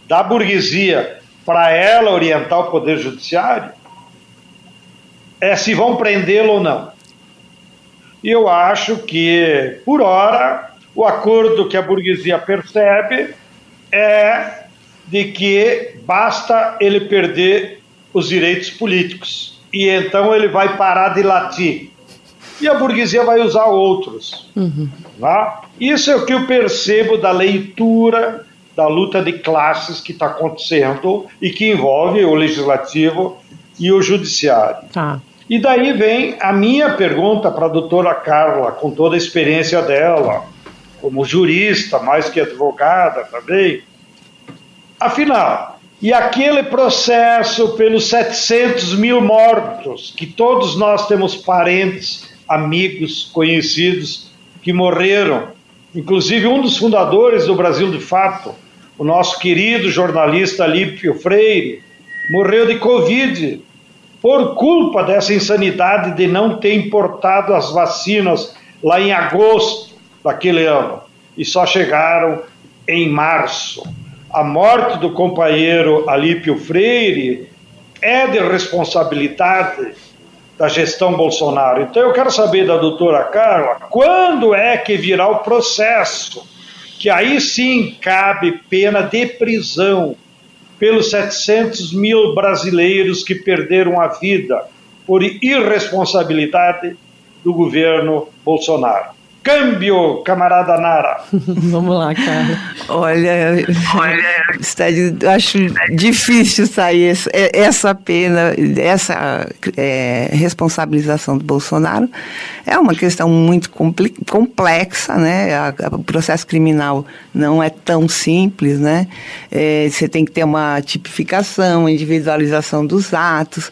da 0.07 0.21
burguesia 0.23 1.19
para 1.45 1.71
ela 1.71 2.11
orientar 2.11 2.59
o 2.59 2.71
Poder 2.71 2.97
Judiciário? 2.97 3.71
É 5.43 5.57
se 5.57 5.73
vão 5.73 5.97
prendê-lo 5.97 6.53
ou 6.53 6.59
não. 6.61 6.89
E 8.23 8.29
eu 8.29 8.47
acho 8.47 8.99
que, 8.99 9.81
por 9.83 10.01
hora, 10.01 10.71
o 10.95 11.03
acordo 11.03 11.67
que 11.67 11.75
a 11.75 11.81
burguesia 11.81 12.39
percebe 12.39 13.35
é 13.91 14.63
de 15.05 15.25
que 15.25 15.95
basta 16.05 16.77
ele 16.79 17.01
perder 17.01 17.83
os 18.13 18.29
direitos 18.29 18.69
políticos. 18.69 19.59
E 19.73 19.89
então 19.89 20.33
ele 20.33 20.47
vai 20.47 20.77
parar 20.77 21.09
de 21.09 21.23
latir. 21.23 21.91
E 22.61 22.67
a 22.69 22.75
burguesia 22.75 23.25
vai 23.25 23.41
usar 23.41 23.65
outros. 23.65 24.49
Uhum. 24.55 24.87
Tá? 25.19 25.63
Isso 25.77 26.09
é 26.09 26.15
o 26.15 26.25
que 26.25 26.33
eu 26.33 26.47
percebo 26.47 27.17
da 27.17 27.31
leitura 27.31 28.45
da 28.77 28.87
luta 28.87 29.21
de 29.21 29.33
classes 29.33 29.99
que 29.99 30.13
está 30.13 30.27
acontecendo 30.27 31.25
e 31.41 31.49
que 31.49 31.69
envolve 31.69 32.23
o 32.23 32.33
legislativo 32.33 33.43
e 33.77 33.91
o 33.91 34.01
judiciário. 34.01 34.87
Tá. 34.93 35.19
E 35.49 35.59
daí 35.59 35.91
vem 35.93 36.37
a 36.39 36.53
minha 36.53 36.93
pergunta 36.93 37.51
para 37.51 37.65
a 37.65 37.69
doutora 37.69 38.15
Carla, 38.15 38.71
com 38.71 38.91
toda 38.91 39.15
a 39.15 39.17
experiência 39.17 39.81
dela, 39.81 40.45
como 41.01 41.25
jurista, 41.25 41.99
mais 41.99 42.29
que 42.29 42.39
advogada 42.39 43.25
também. 43.25 43.83
Afinal, 44.99 45.79
e 46.01 46.13
aquele 46.13 46.63
processo 46.63 47.75
pelos 47.75 48.07
700 48.07 48.95
mil 48.95 49.21
mortos, 49.21 50.13
que 50.15 50.25
todos 50.25 50.77
nós 50.77 51.07
temos 51.07 51.35
parentes, 51.35 52.29
amigos, 52.47 53.29
conhecidos 53.33 54.31
que 54.61 54.71
morreram, 54.71 55.49
inclusive 55.93 56.47
um 56.47 56.61
dos 56.61 56.77
fundadores 56.77 57.47
do 57.47 57.55
Brasil 57.55 57.91
de 57.91 57.99
Fato, 57.99 58.55
o 58.97 59.03
nosso 59.03 59.39
querido 59.39 59.89
jornalista 59.89 60.65
Lípio 60.65 61.15
Freire, 61.15 61.81
morreu 62.29 62.65
de 62.65 62.75
Covid 62.79 63.61
por 64.23 64.55
culpa 64.55 65.03
dessa 65.03 65.33
insanidade 65.33 66.15
de 66.15 66.27
não 66.27 66.57
ter 66.57 66.73
importado 66.75 67.53
as 67.53 67.73
vacinas 67.73 68.55
lá 68.81 69.01
em 69.01 69.11
agosto 69.11 69.95
daquele 70.23 70.65
ano 70.65 71.01
e 71.37 71.43
só 71.43 71.65
chegaram 71.65 72.41
em 72.87 73.09
março. 73.09 73.83
A 74.31 74.41
morte 74.41 74.97
do 74.99 75.11
companheiro 75.11 76.09
Alípio 76.09 76.57
Freire 76.57 77.49
é 78.01 78.25
de 78.27 78.39
responsabilidade 78.39 79.91
da 80.57 80.69
gestão 80.69 81.17
Bolsonaro. 81.17 81.81
Então 81.81 82.01
eu 82.01 82.13
quero 82.13 82.31
saber 82.31 82.65
da 82.65 82.77
doutora 82.77 83.25
Carla 83.25 83.75
quando 83.89 84.55
é 84.55 84.77
que 84.77 84.95
virá 84.95 85.27
o 85.27 85.39
processo 85.39 86.47
que 86.97 87.09
aí 87.09 87.41
sim 87.41 87.97
cabe 87.99 88.61
pena 88.69 89.01
de 89.01 89.25
prisão 89.25 90.15
pelos 90.83 91.11
700 91.11 91.93
mil 91.93 92.35
brasileiros 92.35 93.23
que 93.23 93.35
perderam 93.35 94.01
a 94.01 94.09
vida 94.09 94.65
por 95.07 95.23
irresponsabilidade 95.23 96.97
do 97.41 97.53
governo 97.53 98.27
Bolsonaro. 98.43 99.11
Câmbio, 99.43 100.23
camarada 100.23 100.77
Nara. 100.77 101.21
Vamos 101.33 101.97
lá, 101.97 102.15
cara. 102.15 102.59
Olha, 102.87 103.65
Olha 103.93 105.33
acho 105.33 105.57
difícil 105.93 106.65
sair 106.65 107.13
é, 107.33 107.59
essa 107.59 107.93
pena, 107.93 108.53
essa 108.77 109.45
é, 109.75 110.29
responsabilização 110.31 111.37
do 111.37 111.43
Bolsonaro. 111.43 112.09
É 112.65 112.77
uma 112.79 112.95
questão 112.95 113.27
muito 113.27 113.69
complexa, 113.69 115.15
né? 115.17 115.49
o 115.91 115.99
processo 116.01 116.47
criminal 116.47 117.05
não 117.33 117.61
é 117.61 117.69
tão 117.69 118.07
simples, 118.07 118.79
né? 118.79 119.07
É, 119.51 119.89
você 119.89 120.07
tem 120.07 120.23
que 120.23 120.31
ter 120.31 120.45
uma 120.45 120.81
tipificação, 120.81 121.89
individualização 121.89 122.85
dos 122.85 123.13
atos. 123.13 123.69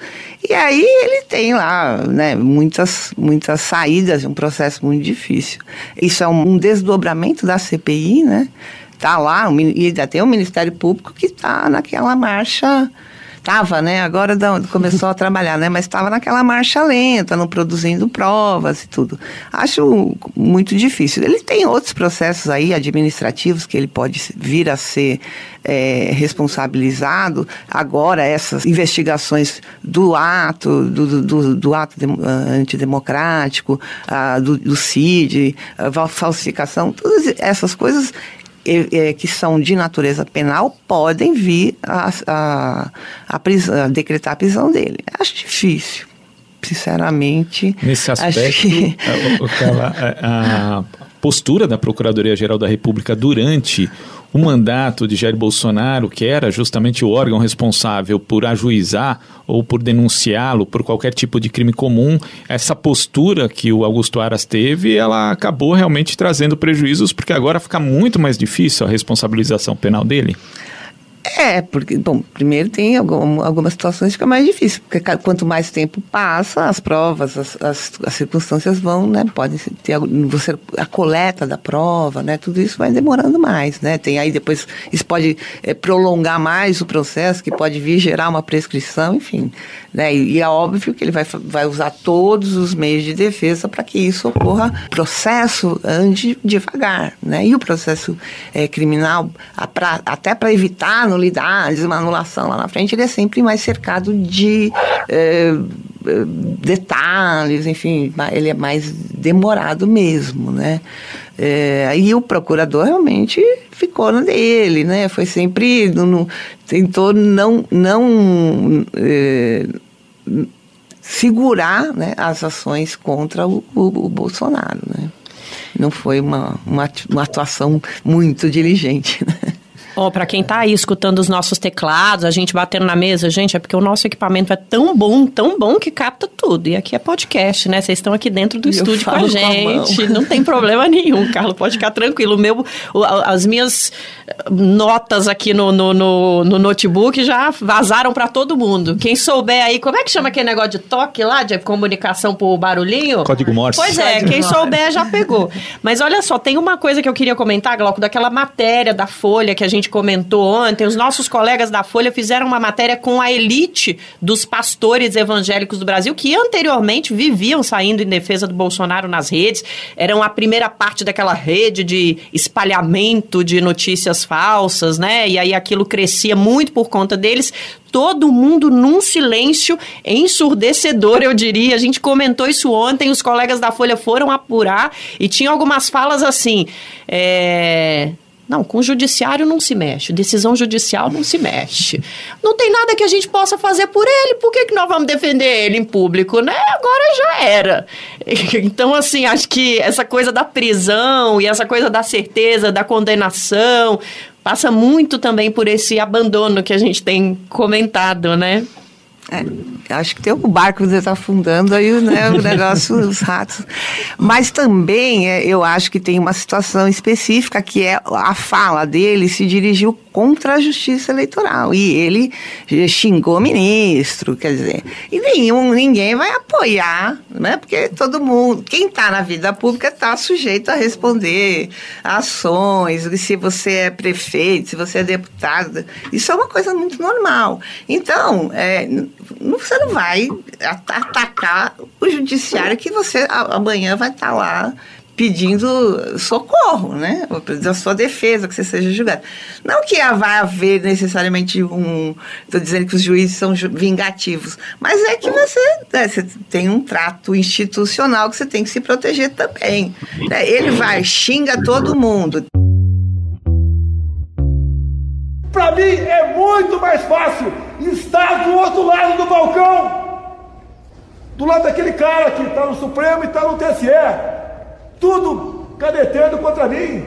E 0.47 0.53
aí 0.53 0.83
ele 0.83 1.21
tem 1.23 1.53
lá 1.53 1.97
né, 1.97 2.35
muitas, 2.35 3.13
muitas 3.17 3.61
saídas, 3.61 4.25
um 4.25 4.33
processo 4.33 4.85
muito 4.85 5.03
difícil. 5.03 5.60
Isso 5.99 6.23
é 6.23 6.27
um, 6.27 6.57
desdobramento 6.57 7.45
da 7.45 7.57
CPI, 7.57 8.23
né? 8.23 8.47
Está 8.93 9.17
lá, 9.17 9.51
e 9.51 9.87
ainda 9.87 10.05
tem 10.05 10.21
o 10.21 10.27
Ministério 10.27 10.71
Público 10.71 11.13
que 11.13 11.25
está 11.25 11.67
naquela 11.69 12.15
marcha 12.15 12.89
Estava, 13.41 13.81
né? 13.81 14.03
Agora 14.03 14.37
começou 14.71 15.09
a 15.09 15.15
trabalhar, 15.15 15.57
né? 15.57 15.67
Mas 15.67 15.85
estava 15.85 16.11
naquela 16.11 16.43
marcha 16.43 16.83
lenta, 16.83 17.35
não 17.35 17.47
produzindo 17.47 18.07
provas 18.07 18.83
e 18.83 18.87
tudo. 18.87 19.19
Acho 19.51 20.15
muito 20.35 20.75
difícil. 20.75 21.23
Ele 21.23 21.39
tem 21.39 21.65
outros 21.65 21.91
processos 21.91 22.51
aí 22.51 22.71
administrativos 22.71 23.65
que 23.65 23.75
ele 23.75 23.87
pode 23.87 24.21
vir 24.37 24.69
a 24.69 24.77
ser 24.77 25.19
é, 25.63 26.11
responsabilizado. 26.13 27.47
Agora, 27.67 28.23
essas 28.23 28.63
investigações 28.63 29.59
do 29.83 30.15
ato, 30.15 30.85
do, 30.85 31.21
do, 31.23 31.55
do 31.55 31.73
ato 31.73 31.99
de, 31.99 32.05
uh, 32.05 32.19
antidemocrático, 32.61 33.81
uh, 34.07 34.39
do, 34.39 34.55
do 34.55 34.75
CID, 34.75 35.55
uh, 35.79 36.07
falsificação, 36.07 36.91
todas 36.91 37.33
essas 37.39 37.73
coisas 37.73 38.13
que 39.17 39.27
são 39.27 39.59
de 39.59 39.75
natureza 39.75 40.25
penal 40.25 40.77
podem 40.87 41.33
vir 41.33 41.75
a, 41.83 42.11
a, 42.27 42.91
a, 43.27 43.39
prisão, 43.39 43.85
a 43.85 43.87
decretar 43.87 44.33
a 44.33 44.35
prisão 44.35 44.71
dele. 44.71 44.99
Acho 45.19 45.35
difícil, 45.35 46.05
sinceramente. 46.61 47.75
Nesse 47.81 48.11
aspecto, 48.11 48.61
que... 48.61 48.97
a, 50.21 50.79
a 50.79 50.83
postura 51.19 51.67
da 51.67 51.77
Procuradoria-Geral 51.77 52.57
da 52.57 52.67
República 52.67 53.15
durante 53.15 53.89
o 54.33 54.39
mandato 54.39 55.07
de 55.07 55.15
Jair 55.15 55.35
Bolsonaro, 55.35 56.09
que 56.09 56.25
era 56.25 56.49
justamente 56.49 57.03
o 57.03 57.09
órgão 57.09 57.37
responsável 57.37 58.19
por 58.19 58.45
ajuizar 58.45 59.19
ou 59.45 59.63
por 59.63 59.83
denunciá-lo 59.83 60.65
por 60.65 60.83
qualquer 60.83 61.13
tipo 61.13 61.39
de 61.39 61.49
crime 61.49 61.73
comum, 61.73 62.17
essa 62.47 62.75
postura 62.75 63.49
que 63.49 63.73
o 63.73 63.83
Augusto 63.83 64.21
Aras 64.21 64.45
teve, 64.45 64.95
ela 64.95 65.31
acabou 65.31 65.73
realmente 65.73 66.15
trazendo 66.15 66.55
prejuízos, 66.55 67.11
porque 67.11 67.33
agora 67.33 67.59
fica 67.59 67.79
muito 67.79 68.17
mais 68.17 68.37
difícil 68.37 68.85
a 68.85 68.89
responsabilização 68.89 69.75
penal 69.75 70.05
dele. 70.05 70.35
É, 71.23 71.61
porque, 71.61 71.97
bom, 71.97 72.23
primeiro 72.33 72.69
tem 72.69 72.97
algum, 72.97 73.41
algumas 73.41 73.73
situações 73.73 74.09
que 74.09 74.13
fica 74.13 74.25
mais 74.25 74.45
difícil, 74.45 74.81
porque 74.81 75.17
quanto 75.17 75.45
mais 75.45 75.69
tempo 75.69 76.01
passa, 76.01 76.65
as 76.65 76.79
provas, 76.79 77.37
as, 77.37 77.61
as, 77.61 77.91
as 78.03 78.13
circunstâncias 78.15 78.79
vão, 78.79 79.05
né, 79.07 79.23
podem 79.33 79.59
ter, 79.83 79.99
você, 79.99 80.57
a 80.77 80.85
coleta 80.85 81.45
da 81.45 81.59
prova, 81.59 82.23
né, 82.23 82.37
tudo 82.37 82.59
isso 82.59 82.77
vai 82.77 82.91
demorando 82.91 83.39
mais, 83.39 83.81
né, 83.81 83.99
tem 83.99 84.17
aí 84.17 84.31
depois, 84.31 84.67
isso 84.91 85.05
pode 85.05 85.37
é, 85.61 85.75
prolongar 85.75 86.39
mais 86.39 86.81
o 86.81 86.85
processo, 86.87 87.43
que 87.43 87.51
pode 87.51 87.79
vir 87.79 87.99
gerar 87.99 88.27
uma 88.27 88.41
prescrição, 88.41 89.15
enfim, 89.15 89.51
né, 89.93 90.13
e, 90.13 90.33
e 90.33 90.41
é 90.41 90.49
óbvio 90.49 90.93
que 90.93 91.03
ele 91.03 91.11
vai, 91.11 91.25
vai 91.45 91.67
usar 91.67 91.91
todos 91.91 92.55
os 92.55 92.73
meios 92.73 93.03
de 93.03 93.13
defesa 93.13 93.67
para 93.67 93.83
que 93.83 93.99
isso 93.99 94.27
ocorra, 94.27 94.87
processo 94.89 95.79
ande 95.83 96.37
devagar, 96.43 97.13
né, 97.21 97.45
e 97.45 97.53
o 97.53 97.59
processo 97.59 98.17
é, 98.53 98.67
criminal, 98.67 99.29
a, 99.55 99.67
pra, 99.67 100.01
até 100.03 100.33
para 100.33 100.51
evitar 100.51 101.10
nulidades, 101.11 101.83
uma 101.83 101.97
anulação 101.97 102.49
lá 102.49 102.57
na 102.57 102.67
frente, 102.67 102.95
ele 102.95 103.03
é 103.03 103.07
sempre 103.07 103.43
mais 103.43 103.61
cercado 103.61 104.13
de 104.13 104.71
é, 105.09 105.53
detalhes, 106.59 107.67
enfim, 107.67 108.13
ele 108.31 108.49
é 108.49 108.53
mais 108.53 108.91
demorado 108.91 109.85
mesmo, 109.85 110.51
né? 110.51 110.81
É, 111.37 111.91
o 112.15 112.21
procurador 112.21 112.85
realmente 112.85 113.41
ficou 113.71 114.11
na 114.11 114.21
dele, 114.21 114.83
né? 114.83 115.07
Foi 115.07 115.25
sempre 115.25 115.89
no, 115.89 116.05
no, 116.05 116.27
tentou 116.67 117.13
não 117.13 117.65
não 117.71 118.85
é, 118.95 119.67
segurar 121.01 121.93
né, 121.93 122.13
as 122.17 122.43
ações 122.43 122.95
contra 122.95 123.47
o, 123.47 123.63
o, 123.73 124.05
o 124.05 124.09
Bolsonaro, 124.09 124.81
né? 124.87 125.09
Não 125.77 125.89
foi 125.89 126.19
uma, 126.19 126.59
uma, 126.65 126.89
uma 127.09 127.23
atuação 127.23 127.81
muito 128.03 128.49
diligente. 128.49 129.25
Né? 129.25 129.53
Ó, 129.95 130.07
oh, 130.07 130.11
para 130.11 130.25
quem 130.25 130.43
tá 130.43 130.59
aí 130.59 130.71
escutando 130.71 131.19
os 131.19 131.27
nossos 131.27 131.57
teclados, 131.57 132.25
a 132.25 132.31
gente 132.31 132.53
batendo 132.53 132.85
na 132.85 132.95
mesa, 132.95 133.29
gente, 133.29 133.55
é 133.57 133.59
porque 133.59 133.75
o 133.75 133.81
nosso 133.81 134.07
equipamento 134.07 134.53
é 134.53 134.55
tão 134.55 134.95
bom, 134.95 135.25
tão 135.25 135.59
bom 135.59 135.77
que 135.79 135.91
capta 135.91 136.27
tudo. 136.27 136.67
E 136.67 136.75
aqui 136.75 136.95
é 136.95 136.99
podcast, 136.99 137.67
né? 137.67 137.81
Vocês 137.81 137.99
estão 137.99 138.13
aqui 138.13 138.29
dentro 138.29 138.59
do 138.59 138.69
estúdio 138.69 139.05
com 139.05 139.11
a 139.11 139.27
gente. 139.27 139.95
Com 139.97 140.03
a 140.03 140.07
não 140.07 140.25
tem 140.25 140.43
problema 140.43 140.87
nenhum, 140.87 141.31
Carlos. 141.31 141.53
Pode 141.53 141.73
ficar 141.73 141.91
tranquilo. 141.91 142.35
O 142.35 142.37
meu, 142.37 142.65
as 143.25 143.45
minhas 143.45 143.91
notas 144.49 145.27
aqui 145.27 145.53
no, 145.53 145.71
no, 145.71 145.93
no, 145.93 146.43
no 146.43 146.59
notebook 146.59 147.23
já 147.23 147.49
vazaram 147.49 148.13
para 148.13 148.27
todo 148.27 148.57
mundo. 148.57 148.95
Quem 148.95 149.15
souber 149.15 149.63
aí, 149.63 149.79
como 149.79 149.97
é 149.97 150.03
que 150.03 150.11
chama 150.11 150.29
aquele 150.29 150.45
negócio 150.45 150.71
de 150.71 150.79
toque 150.79 151.23
lá, 151.23 151.43
de 151.43 151.57
comunicação 151.59 152.33
por 152.33 152.57
barulhinho? 152.57 153.23
Código 153.23 153.53
Morse. 153.53 153.79
Pois 153.79 153.97
é, 153.97 154.23
quem 154.23 154.41
souber 154.41 154.91
já 154.91 155.05
pegou. 155.05 155.51
Mas 155.81 156.01
olha 156.01 156.21
só, 156.21 156.37
tem 156.39 156.57
uma 156.57 156.77
coisa 156.77 157.01
que 157.01 157.09
eu 157.09 157.13
queria 157.13 157.35
comentar, 157.35 157.77
Glauco, 157.77 157.99
daquela 157.99 158.29
matéria 158.29 158.93
da 158.93 159.07
Folha 159.07 159.53
que 159.53 159.63
a 159.63 159.67
gente 159.67 159.80
comentou 159.89 160.43
ontem, 160.43 160.85
os 160.85 160.95
nossos 160.95 161.27
colegas 161.27 161.69
da 161.69 161.83
Folha 161.83 162.11
fizeram 162.11 162.45
uma 162.45 162.59
matéria 162.59 162.97
com 162.97 163.21
a 163.21 163.31
elite 163.31 163.97
dos 164.21 164.45
pastores 164.45 165.15
evangélicos 165.15 165.79
do 165.79 165.85
Brasil, 165.85 166.13
que 166.15 166.35
anteriormente 166.35 167.13
viviam 167.13 167.63
saindo 167.63 168.01
em 168.01 168.07
defesa 168.07 168.47
do 168.47 168.53
Bolsonaro 168.53 169.07
nas 169.07 169.29
redes, 169.29 169.63
eram 169.95 170.21
a 170.21 170.29
primeira 170.29 170.69
parte 170.69 171.03
daquela 171.03 171.33
rede 171.33 171.83
de 171.83 172.17
espalhamento 172.33 173.43
de 173.43 173.61
notícias 173.61 174.23
falsas, 174.23 174.97
né? 174.97 175.27
E 175.27 175.37
aí 175.37 175.53
aquilo 175.53 175.85
crescia 175.85 176.35
muito 176.35 176.71
por 176.71 176.89
conta 176.89 177.15
deles 177.17 177.53
todo 177.91 178.31
mundo 178.31 178.69
num 178.69 179.01
silêncio 179.01 179.77
ensurdecedor, 180.05 181.21
eu 181.21 181.33
diria. 181.33 181.75
A 181.75 181.77
gente 181.77 181.99
comentou 181.99 182.47
isso 182.47 182.71
ontem, 182.71 183.09
os 183.09 183.21
colegas 183.21 183.59
da 183.59 183.71
Folha 183.71 183.97
foram 183.97 184.31
apurar 184.31 184.91
e 185.19 185.27
tinha 185.27 185.51
algumas 185.51 185.89
falas 185.89 186.23
assim. 186.23 186.65
É... 187.07 188.13
Não, 188.51 188.65
com 188.65 188.79
o 188.79 188.83
judiciário 188.83 189.45
não 189.45 189.61
se 189.61 189.73
mexe, 189.73 190.11
decisão 190.11 190.53
judicial 190.57 191.09
não 191.09 191.23
se 191.23 191.37
mexe. 191.37 192.03
Não 192.43 192.53
tem 192.53 192.69
nada 192.69 192.93
que 192.97 193.03
a 193.03 193.07
gente 193.07 193.25
possa 193.25 193.57
fazer 193.57 193.87
por 193.87 194.05
ele, 194.05 194.35
por 194.35 194.51
que, 194.51 194.65
que 194.65 194.75
nós 194.75 194.89
vamos 194.89 195.07
defender 195.07 195.45
ele 195.45 195.77
em 195.77 195.85
público, 195.85 196.41
né? 196.41 196.53
Agora 196.53 197.15
já 197.15 197.43
era. 197.45 197.85
Então, 198.61 198.93
assim, 198.93 199.25
acho 199.25 199.47
que 199.47 199.79
essa 199.79 200.03
coisa 200.03 200.31
da 200.33 200.43
prisão 200.43 201.39
e 201.39 201.47
essa 201.47 201.65
coisa 201.65 201.89
da 201.89 202.03
certeza, 202.03 202.71
da 202.71 202.83
condenação, 202.83 203.99
passa 204.43 204.69
muito 204.69 205.17
também 205.17 205.49
por 205.49 205.67
esse 205.67 205.97
abandono 205.97 206.61
que 206.61 206.73
a 206.73 206.77
gente 206.77 207.01
tem 207.01 207.39
comentado, 207.47 208.35
né? 208.35 208.65
É, 209.33 209.45
acho 209.95 210.13
que 210.13 210.21
tem 210.21 210.33
o 210.33 210.35
barco 210.35 210.85
que 210.85 210.93
está 210.93 211.13
afundando 211.13 211.73
aí 211.73 211.89
né, 212.01 212.29
o 212.29 212.41
negócio, 212.41 212.97
os 212.97 213.21
ratos. 213.21 213.65
Mas 214.17 214.51
também 214.51 215.29
é, 215.29 215.45
eu 215.45 215.63
acho 215.63 215.89
que 215.89 216.01
tem 216.01 216.19
uma 216.19 216.33
situação 216.33 216.85
específica 216.85 217.61
que 217.61 217.81
é 217.81 217.97
a 218.05 218.35
fala 218.35 218.83
dele 218.83 219.29
se 219.29 219.45
dirigiu 219.47 219.97
contra 220.11 220.55
a 220.55 220.59
justiça 220.59 221.13
eleitoral. 221.13 221.73
E 221.73 221.93
ele 221.93 222.33
xingou 222.89 223.39
ministro, 223.39 224.35
quer 224.35 224.51
dizer. 224.51 224.83
E 225.09 225.21
nenhum, 225.21 225.71
ninguém 225.71 226.13
vai 226.13 226.31
apoiar, 226.31 227.17
né? 227.29 227.55
Porque 227.55 227.87
todo 227.87 228.19
mundo, 228.19 228.63
quem 228.63 228.87
está 228.87 229.09
na 229.09 229.21
vida 229.21 229.53
pública 229.53 229.87
está 229.87 230.17
sujeito 230.17 230.69
a 230.69 230.75
responder 230.75 231.69
ações, 232.03 233.03
se 233.21 233.37
você 233.37 233.71
é 233.71 233.89
prefeito, 233.89 234.69
se 234.69 234.75
você 234.75 234.99
é 234.99 235.03
deputado. 235.03 235.85
Isso 236.11 236.31
é 236.33 236.35
uma 236.35 236.47
coisa 236.47 236.73
muito 236.73 237.01
normal. 237.01 237.61
Então, 237.87 238.51
é, 238.53 238.89
você 239.39 239.77
não 239.79 239.89
vai 239.89 240.27
atacar 240.59 241.75
o 241.99 242.09
judiciário 242.09 242.77
que 242.77 242.91
você 242.91 243.27
amanhã 243.29 243.95
vai 243.95 244.09
estar 244.09 244.29
tá 244.29 244.33
lá 244.33 244.73
pedindo 245.15 246.17
socorro, 246.17 246.95
né? 246.95 247.27
Da 247.61 247.75
sua 247.75 247.93
defesa, 247.93 248.47
que 248.47 248.55
você 248.55 248.63
seja 248.63 248.91
julgado. 248.91 249.21
Não 249.63 249.83
que 249.85 249.97
vai 250.13 250.39
haver 250.39 250.81
necessariamente 250.81 251.61
um. 251.61 252.15
Estou 252.45 252.59
dizendo 252.59 252.87
que 252.87 252.95
os 252.95 253.03
juízes 253.03 253.37
são 253.37 253.53
vingativos, 253.53 254.57
mas 254.79 254.99
é 255.03 255.15
que 255.17 255.29
você, 255.29 255.59
né, 255.93 256.07
você 256.07 256.25
tem 256.49 256.69
um 256.69 256.81
trato 256.81 257.35
institucional 257.35 258.31
que 258.31 258.35
você 258.35 258.47
tem 258.47 258.63
que 258.63 258.69
se 258.69 258.81
proteger 258.81 259.29
também. 259.29 259.95
Né? 260.27 260.47
Ele 260.49 260.71
vai, 260.71 261.03
xinga 261.03 261.61
todo 261.63 261.95
mundo. 261.95 262.43
Para 265.51 265.71
mim 265.71 265.81
é 265.81 266.33
muito 266.35 266.79
mais 266.79 267.01
fácil 267.03 267.51
estar 267.79 268.45
do 268.45 268.55
outro 268.55 268.83
lado 268.83 269.17
do 269.17 269.25
balcão, 269.25 270.01
do 271.35 271.45
lado 271.45 271.63
daquele 271.63 271.93
cara 271.93 272.31
que 272.31 272.43
está 272.43 272.65
no 272.65 272.75
Supremo 272.75 273.23
e 273.23 273.27
está 273.27 273.41
no 273.41 273.57
TSE 273.57 274.41
tudo 275.01 275.75
canetando 275.79 276.37
contra 276.37 276.67
mim. 276.67 277.03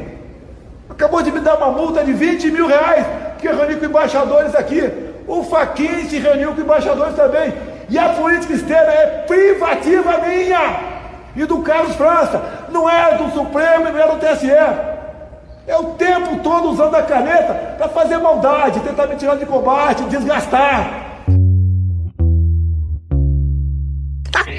Acabou 0.90 1.22
de 1.22 1.30
me 1.30 1.40
dar 1.40 1.54
uma 1.56 1.70
multa 1.70 2.04
de 2.04 2.12
20 2.12 2.50
mil 2.50 2.66
reais, 2.66 3.06
que 3.38 3.46
eu 3.46 3.56
reuni 3.56 3.76
com 3.76 3.86
embaixadores 3.86 4.54
aqui. 4.54 4.82
O 5.26 5.44
Faquin 5.44 6.06
se 6.08 6.18
reuniu 6.18 6.52
com 6.52 6.60
embaixadores 6.60 7.14
também. 7.14 7.54
E 7.88 7.98
a 7.98 8.10
política 8.10 8.52
externa 8.52 8.92
é 8.92 9.06
privativa 9.26 10.18
minha 10.18 10.80
e 11.36 11.44
do 11.46 11.62
Carlos 11.62 11.94
França. 11.94 12.42
Não 12.70 12.90
é 12.90 13.16
do 13.16 13.30
Supremo 13.30 13.88
e 13.88 13.92
não 13.92 14.00
é 14.00 14.08
do 14.08 14.18
TSE. 14.18 14.93
É 15.66 15.76
o 15.76 15.94
tempo 15.94 16.40
todo 16.42 16.70
usando 16.70 16.94
a 16.94 17.02
caneta 17.02 17.54
para 17.76 17.88
fazer 17.88 18.18
maldade, 18.18 18.80
tentar 18.80 19.06
me 19.06 19.16
tirar 19.16 19.36
de 19.36 19.46
combate, 19.46 20.02
desgastar. 20.04 21.04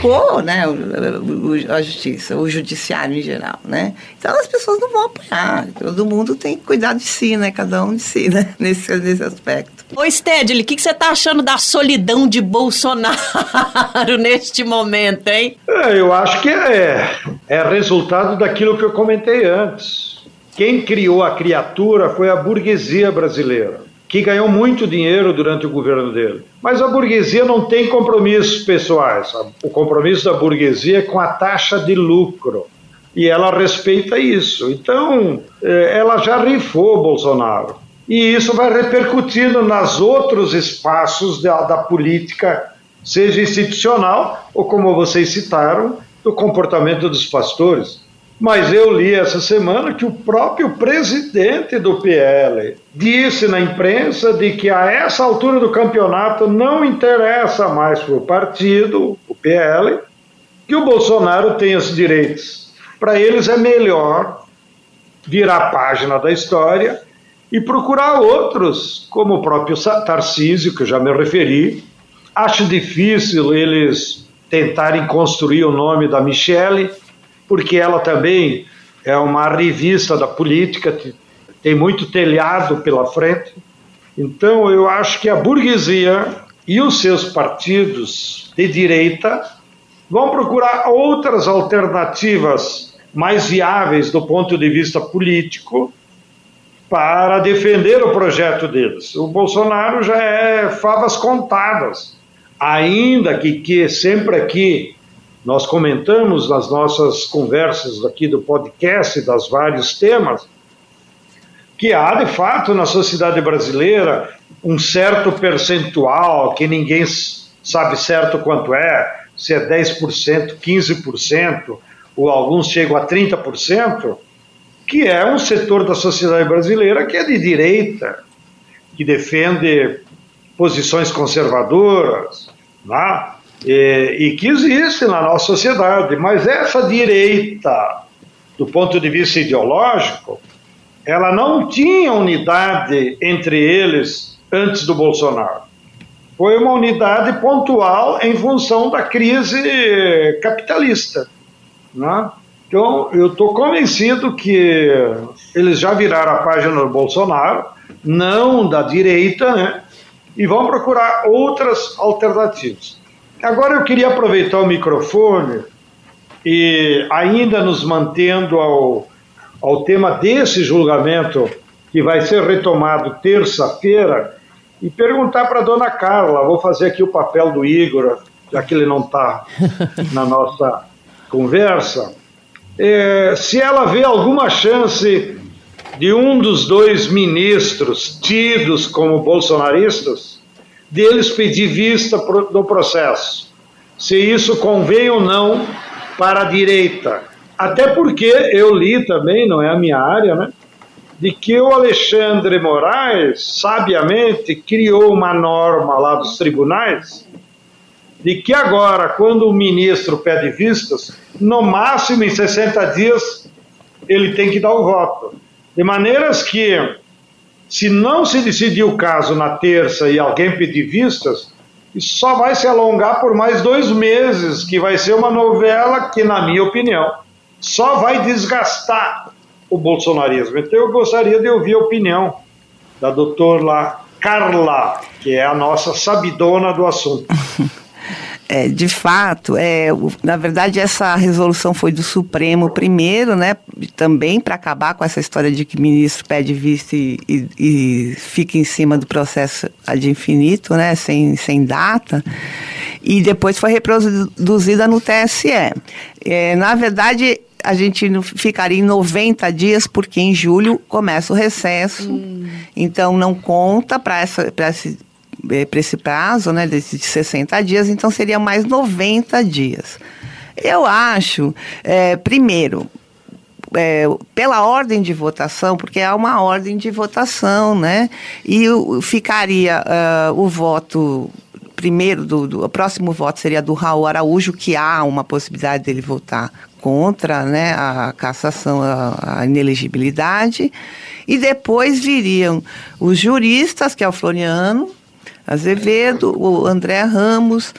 atacou 0.06 0.42
né, 0.42 0.68
o, 0.68 1.74
a 1.74 1.82
justiça, 1.82 2.36
o 2.36 2.50
judiciário 2.50 3.18
em 3.18 3.22
geral, 3.22 3.60
né? 3.64 3.94
Então 4.18 4.38
as 4.40 4.48
pessoas 4.48 4.80
não 4.80 4.92
vão 4.92 5.06
apoiar. 5.06 5.68
Todo 5.78 6.06
mundo 6.06 6.36
tem 6.36 6.58
que 6.58 6.64
cuidar 6.64 6.94
de 6.94 7.04
si, 7.04 7.36
né? 7.36 7.52
Cada 7.52 7.84
um 7.84 7.96
de 7.96 8.02
si, 8.02 8.30
né? 8.30 8.54
Nesse, 8.60 8.96
nesse 8.98 9.24
aspecto. 9.24 9.86
Ô, 9.96 10.10
Stedley, 10.10 10.62
o 10.62 10.66
que, 10.66 10.76
que 10.76 10.82
você 10.82 10.94
tá 10.94 11.10
achando 11.10 11.44
da 11.44 11.58
solidão 11.58 12.28
de 12.28 12.42
Bolsonaro 12.42 13.18
neste 14.20 14.64
momento, 14.64 15.28
hein? 15.28 15.58
É, 15.68 16.00
eu 16.00 16.12
acho 16.12 16.42
que 16.42 16.50
é, 16.50 17.16
é 17.48 17.64
resultado 17.64 18.38
daquilo 18.38 18.78
que 18.78 18.84
eu 18.84 18.92
comentei 18.92 19.46
antes. 19.46 20.15
Quem 20.56 20.82
criou 20.82 21.22
a 21.22 21.32
criatura 21.32 22.10
foi 22.10 22.30
a 22.30 22.36
burguesia 22.36 23.12
brasileira 23.12 23.82
que 24.08 24.22
ganhou 24.22 24.48
muito 24.48 24.88
dinheiro 24.88 25.34
durante 25.34 25.66
o 25.66 25.70
governo 25.70 26.14
dele. 26.14 26.44
Mas 26.62 26.82
a 26.82 26.88
burguesia 26.88 27.44
não 27.44 27.66
tem 27.66 27.88
compromissos 27.88 28.64
pessoais. 28.64 29.34
O 29.64 29.70
compromisso 29.70 30.26
da 30.26 30.34
burguesia 30.34 31.00
é 31.00 31.02
com 31.02 31.20
a 31.20 31.28
taxa 31.28 31.80
de 31.80 31.96
lucro. 31.96 32.68
E 33.16 33.28
ela 33.28 33.52
respeita 33.58 34.18
isso. 34.18 34.72
Então, 34.72 35.42
é, 35.62 35.98
ela 35.98 36.18
já 36.18 36.38
rifou 36.38 37.02
Bolsonaro. 37.02 37.76
E 38.08 38.36
isso 38.36 38.56
vai 38.56 38.72
repercutindo 38.72 39.64
nos 39.64 40.00
outros 40.00 40.54
espaços 40.54 41.42
da, 41.42 41.64
da 41.64 41.78
política, 41.78 42.72
seja 43.04 43.42
institucional 43.42 44.50
ou, 44.54 44.66
como 44.66 44.94
vocês 44.94 45.30
citaram, 45.30 45.98
do 46.24 46.32
comportamento 46.32 47.10
dos 47.10 47.26
pastores. 47.26 48.05
Mas 48.40 48.74
eu 48.74 48.92
li 48.92 49.14
essa 49.14 49.40
semana 49.40 49.94
que 49.94 50.06
o 50.06 50.12
próprio 50.12 50.72
presidente 50.72 51.80
do 51.80 52.02
PL 52.02 52.76
disse 52.94 53.48
na 53.48 53.62
imprensa 53.62 54.34
de 54.34 54.54
que 54.54 54.70
a 54.70 54.92
essa 54.92 55.24
altura 55.24 55.60
do 55.60 55.72
campeonato 55.72 56.46
não 56.46 56.84
interessa 56.84 57.70
mais 57.70 58.02
para 58.02 58.16
o 58.16 58.22
partido, 58.22 59.18
o 59.28 59.34
PL, 59.34 60.00
que 60.68 60.76
o 60.76 60.84
Bolsonaro 60.84 61.54
tenha 61.54 61.78
os 61.78 61.96
direitos. 61.96 62.74
Para 63.00 63.18
eles 63.20 63.48
é 63.48 63.56
melhor 63.56 64.46
virar 65.26 65.58
a 65.58 65.70
página 65.70 66.18
da 66.18 66.32
história 66.32 67.02
e 67.50 67.62
procurar 67.62 68.20
outros, 68.20 69.08
como 69.10 69.36
o 69.36 69.42
próprio 69.42 69.78
Tarcísio, 70.06 70.76
que 70.76 70.84
eu 70.84 70.88
já 70.88 71.00
me 71.00 71.14
referi. 71.14 71.86
Acho 72.36 72.66
difícil 72.66 73.54
eles 73.54 74.28
tentarem 74.50 75.08
construir 75.08 75.64
o 75.64 75.72
nome 75.72 76.08
da 76.08 76.20
Michele 76.20 76.92
porque 77.48 77.78
ela 77.78 78.00
também 78.00 78.66
é 79.04 79.16
uma 79.18 79.50
revista 79.50 80.18
da 80.18 80.28
política, 80.28 80.98
tem 81.62 81.76
muito 81.76 82.12
telhado 82.12 82.78
pela 82.78 83.06
frente. 83.06 83.54
Então, 84.18 84.70
eu 84.70 84.90
acho 84.90 85.20
que 85.20 85.30
a 85.30 85.36
burguesia 85.36 86.28
e 86.68 86.82
os 86.82 87.02
seus 87.02 87.26
partidos 87.26 88.52
de 88.56 88.68
direita 88.68 89.44
vão 90.10 90.30
procurar 90.30 90.90
outras 90.90 91.48
alternativas 91.48 92.98
mais 93.14 93.48
viáveis 93.48 94.12
do 94.12 94.26
ponto 94.26 94.58
de 94.58 94.70
vista 94.70 95.00
político 95.00 95.94
para 96.90 97.40
defender 97.40 98.04
o 98.04 98.12
projeto 98.12 98.68
deles. 98.68 99.16
O 99.16 99.28
Bolsonaro 99.28 100.04
já 100.04 100.18
é 100.18 100.70
favas 100.70 101.18
contadas, 101.18 102.16
ainda 102.60 103.38
que, 103.38 103.60
que 103.60 103.90
sempre 103.90 104.36
aqui 104.36 104.95
nós 105.46 105.68
comentamos 105.68 106.50
nas 106.50 106.72
nossas 106.72 107.26
conversas 107.26 108.04
aqui 108.04 108.28
do 108.28 108.42
podcast, 108.42 109.22
das 109.22 109.48
vários 109.48 110.00
temas, 110.00 110.48
que 111.78 111.94
há 111.94 112.16
de 112.16 112.32
fato 112.32 112.74
na 112.74 112.88
sociedade 112.88 113.40
brasileira 113.42 114.34
um 114.64 114.80
certo 114.80 115.32
percentual 115.34 116.56
que 116.56 116.68
ninguém 116.68 117.06
sabe 117.64 117.96
certo 117.96 118.40
quanto 118.40 118.74
é, 118.74 119.26
se 119.38 119.54
é 119.54 119.70
10%, 119.70 120.58
15%, 120.58 121.78
ou 122.16 122.30
alguns 122.30 122.68
chegam 122.68 122.98
a 122.98 123.06
30%, 123.06 124.18
que 124.88 125.08
é 125.08 125.26
um 125.26 125.38
setor 125.38 125.86
da 125.86 125.94
sociedade 125.94 126.48
brasileira 126.50 127.06
que 127.06 127.18
é 127.18 127.24
de 127.24 127.38
direita, 127.38 128.24
que 128.96 129.04
defende 129.04 130.00
posições 130.58 131.12
conservadoras, 131.12 132.50
né? 132.84 133.36
E, 133.64 134.16
e 134.20 134.36
que 134.36 134.48
existe 134.48 135.06
na 135.06 135.22
nossa 135.22 135.46
sociedade, 135.46 136.16
mas 136.16 136.48
essa 136.48 136.84
direita, 136.88 138.04
do 138.58 138.66
ponto 138.66 139.00
de 139.00 139.10
vista 139.10 139.40
ideológico, 139.40 140.40
ela 141.06 141.32
não 141.32 141.68
tinha 141.68 142.12
unidade 142.14 143.18
entre 143.22 143.60
eles 143.60 144.40
antes 144.52 144.86
do 144.86 144.96
Bolsonaro. 144.96 145.62
Foi 146.38 146.58
uma 146.58 146.74
unidade 146.74 147.40
pontual 147.40 148.20
em 148.22 148.36
função 148.36 148.90
da 148.90 149.04
crise 149.04 149.62
capitalista. 150.42 151.30
Né? 151.94 152.30
Então, 152.68 153.10
eu 153.14 153.28
estou 153.28 153.54
convencido 153.54 154.36
que 154.36 154.92
eles 155.56 155.80
já 155.80 155.94
viraram 155.94 156.34
a 156.34 156.44
página 156.44 156.82
do 156.82 156.90
Bolsonaro, 156.90 157.66
não 158.04 158.68
da 158.68 158.82
direita, 158.82 159.56
né? 159.56 159.84
E 160.36 160.46
vão 160.46 160.68
procurar 160.68 161.28
outras 161.28 161.98
alternativas. 161.98 163.00
Agora 163.42 163.76
eu 163.76 163.84
queria 163.84 164.08
aproveitar 164.08 164.60
o 164.60 164.68
microfone 164.68 165.64
e 166.46 167.06
ainda 167.12 167.64
nos 167.64 167.84
mantendo 167.84 168.60
ao, 168.60 169.08
ao 169.62 169.84
tema 169.84 170.12
desse 170.12 170.64
julgamento 170.64 171.50
que 171.92 172.02
vai 172.02 172.22
ser 172.22 172.44
retomado 172.44 173.18
terça-feira 173.22 174.38
e 174.82 174.90
perguntar 174.90 175.46
para 175.46 175.62
a 175.62 175.64
dona 175.64 175.90
Carla, 175.90 176.46
vou 176.46 176.60
fazer 176.60 176.88
aqui 176.88 177.02
o 177.02 177.08
papel 177.08 177.52
do 177.52 177.66
Igor, 177.66 178.20
já 178.52 178.62
que 178.62 178.74
ele 178.74 178.86
não 178.86 179.00
está 179.00 179.46
na 180.12 180.26
nossa 180.26 180.86
conversa, 181.30 182.14
é, 182.78 183.34
se 183.36 183.60
ela 183.60 183.86
vê 183.86 184.04
alguma 184.04 184.50
chance 184.50 185.40
de 185.98 186.14
um 186.14 186.40
dos 186.40 186.68
dois 186.68 187.08
ministros 187.08 188.20
tidos 188.22 188.86
como 188.86 189.20
bolsonaristas 189.20 190.35
deles 190.96 191.30
pedir 191.30 191.68
vista 191.68 192.18
do 192.18 192.64
processo, 192.64 193.54
se 193.98 194.18
isso 194.18 194.56
convém 194.58 195.10
ou 195.10 195.20
não 195.20 195.68
para 196.18 196.44
a 196.44 196.46
direita. 196.46 197.24
Até 197.58 197.90
porque 197.90 198.26
eu 198.26 198.74
li 198.74 199.06
também, 199.06 199.48
não 199.48 199.62
é 199.62 199.70
a 199.70 199.78
minha 199.78 199.98
área, 199.98 200.36
né? 200.36 200.54
De 201.20 201.32
que 201.32 201.60
o 201.60 201.68
Alexandre 201.68 202.60
Moraes, 202.60 203.60
sabiamente, 203.60 204.56
criou 204.56 205.14
uma 205.14 205.34
norma 205.34 205.98
lá 206.00 206.16
dos 206.16 206.38
tribunais 206.38 207.28
de 208.26 208.38
que 208.38 208.54
agora, 208.54 209.10
quando 209.10 209.48
o 209.48 209.54
ministro 209.54 210.18
pede 210.18 210.50
vistas, 210.50 211.16
no 211.40 211.62
máximo 211.62 212.24
em 212.24 212.30
60 212.30 212.84
dias 212.86 213.48
ele 214.10 214.34
tem 214.34 214.50
que 214.50 214.60
dar 214.60 214.74
o 214.74 214.84
voto. 214.84 215.36
De 215.76 215.84
maneiras 215.84 216.42
que, 216.42 216.98
se 217.68 217.90
não 217.90 218.26
se 218.26 218.42
decidir 218.42 218.84
o 218.84 218.98
caso 218.98 219.36
na 219.36 219.58
terça 219.58 220.10
e 220.10 220.20
alguém 220.20 220.56
pedir 220.58 220.84
vistas, 220.84 221.54
isso 221.94 222.18
só 222.18 222.36
vai 222.36 222.56
se 222.56 222.68
alongar 222.68 223.22
por 223.22 223.34
mais 223.34 223.62
dois 223.62 223.90
meses, 223.90 224.64
que 224.64 224.80
vai 224.80 224.98
ser 224.98 225.14
uma 225.14 225.32
novela 225.32 226.10
que, 226.10 226.24
na 226.24 226.46
minha 226.46 226.64
opinião, 226.64 227.10
só 227.60 227.96
vai 227.96 228.24
desgastar 228.24 229.30
o 229.70 229.78
bolsonarismo. 229.78 230.58
Então 230.58 230.78
eu 230.78 230.92
gostaria 230.92 231.40
de 231.40 231.48
ouvir 231.48 231.74
a 231.74 231.80
opinião 231.80 232.36
da 233.00 233.12
doutora 233.12 233.98
Carla, 234.20 235.02
que 235.22 235.36
é 235.36 235.46
a 235.46 235.54
nossa 235.54 235.94
sabidona 235.94 236.74
do 236.74 236.86
assunto. 236.86 237.26
É, 238.48 238.68
de 238.68 238.88
fato, 238.88 239.58
é, 239.58 239.88
na 240.24 240.38
verdade, 240.38 240.80
essa 240.80 241.16
resolução 241.16 241.74
foi 241.74 241.92
do 241.92 242.04
Supremo 242.04 242.70
primeiro, 242.70 243.36
né? 243.36 243.58
Também 243.96 244.40
para 244.40 244.54
acabar 244.54 244.94
com 244.94 245.04
essa 245.04 245.20
história 245.20 245.52
de 245.52 245.66
que 245.66 245.78
o 245.78 245.82
ministro 245.82 246.24
pede 246.26 246.54
vista 246.54 246.96
e, 246.96 247.18
e, 247.28 247.48
e, 247.58 248.16
fica 248.16 248.58
em 248.60 248.64
cima 248.64 249.00
do 249.00 249.08
processo 249.08 249.68
ad 249.86 250.08
infinito, 250.08 250.76
né? 250.76 250.94
Sem, 250.94 251.36
sem 251.36 251.66
data. 251.66 252.24
E 253.02 253.20
depois 253.22 253.58
foi 253.58 253.72
reproduzida 253.72 254.88
no 254.88 255.02
TSE. 255.02 255.50
É, 256.24 256.56
na 256.56 256.76
verdade, 256.76 257.40
a 257.64 257.74
gente 257.74 258.08
ficaria 258.36 258.78
em 258.78 258.84
90 258.84 259.52
dias, 259.52 259.88
porque 259.88 260.22
em 260.22 260.36
julho 260.36 260.80
começa 260.88 261.34
o 261.34 261.36
recesso. 261.36 262.12
Hum. 262.12 262.48
Então, 262.76 263.18
não 263.18 263.34
conta 263.34 263.98
para 263.98 264.22
esse 264.22 264.42
é, 264.42 265.06
para 265.70 265.80
esse 265.80 265.98
prazo, 265.98 266.52
né, 266.52 266.68
de 266.68 266.82
60 266.82 267.62
dias, 267.62 267.90
então 267.90 268.10
seria 268.10 268.40
mais 268.40 268.66
90 268.66 269.44
dias. 269.44 270.00
Eu 270.56 270.86
acho, 270.86 271.54
é, 271.84 272.16
primeiro, 272.16 272.90
é, 273.76 274.06
pela 274.34 274.66
ordem 274.66 275.02
de 275.02 275.14
votação, 275.14 275.76
porque 275.76 276.00
há 276.00 276.16
uma 276.16 276.42
ordem 276.42 276.78
de 276.78 276.90
votação, 276.90 277.78
né? 277.78 278.10
E 278.46 278.66
ficaria 279.02 279.84
uh, 279.84 280.40
o 280.40 280.48
voto 280.48 281.30
primeiro 281.76 282.26
do, 282.26 282.48
do, 282.48 282.64
o 282.64 282.70
próximo 282.70 283.12
voto 283.12 283.40
seria 283.40 283.62
do 283.62 283.74
Raul 283.74 284.08
Araújo, 284.08 284.54
que 284.54 284.76
há 284.76 285.04
uma 285.04 285.24
possibilidade 285.24 285.84
dele 285.84 286.02
votar 286.02 286.52
contra, 286.80 287.44
né, 287.44 287.74
a 287.74 288.14
cassação, 288.16 288.82
a, 288.82 289.40
a 289.40 289.46
inelegibilidade, 289.46 290.72
e 291.28 291.38
depois 291.38 292.00
viriam 292.00 292.64
os 293.00 293.18
juristas, 293.18 293.96
que 293.96 294.04
é 294.04 294.08
o 294.08 294.12
Floriano, 294.12 294.90
Azevedo, 295.48 296.36
o 296.38 296.66
André 296.66 297.02
Ramos, 297.04 297.74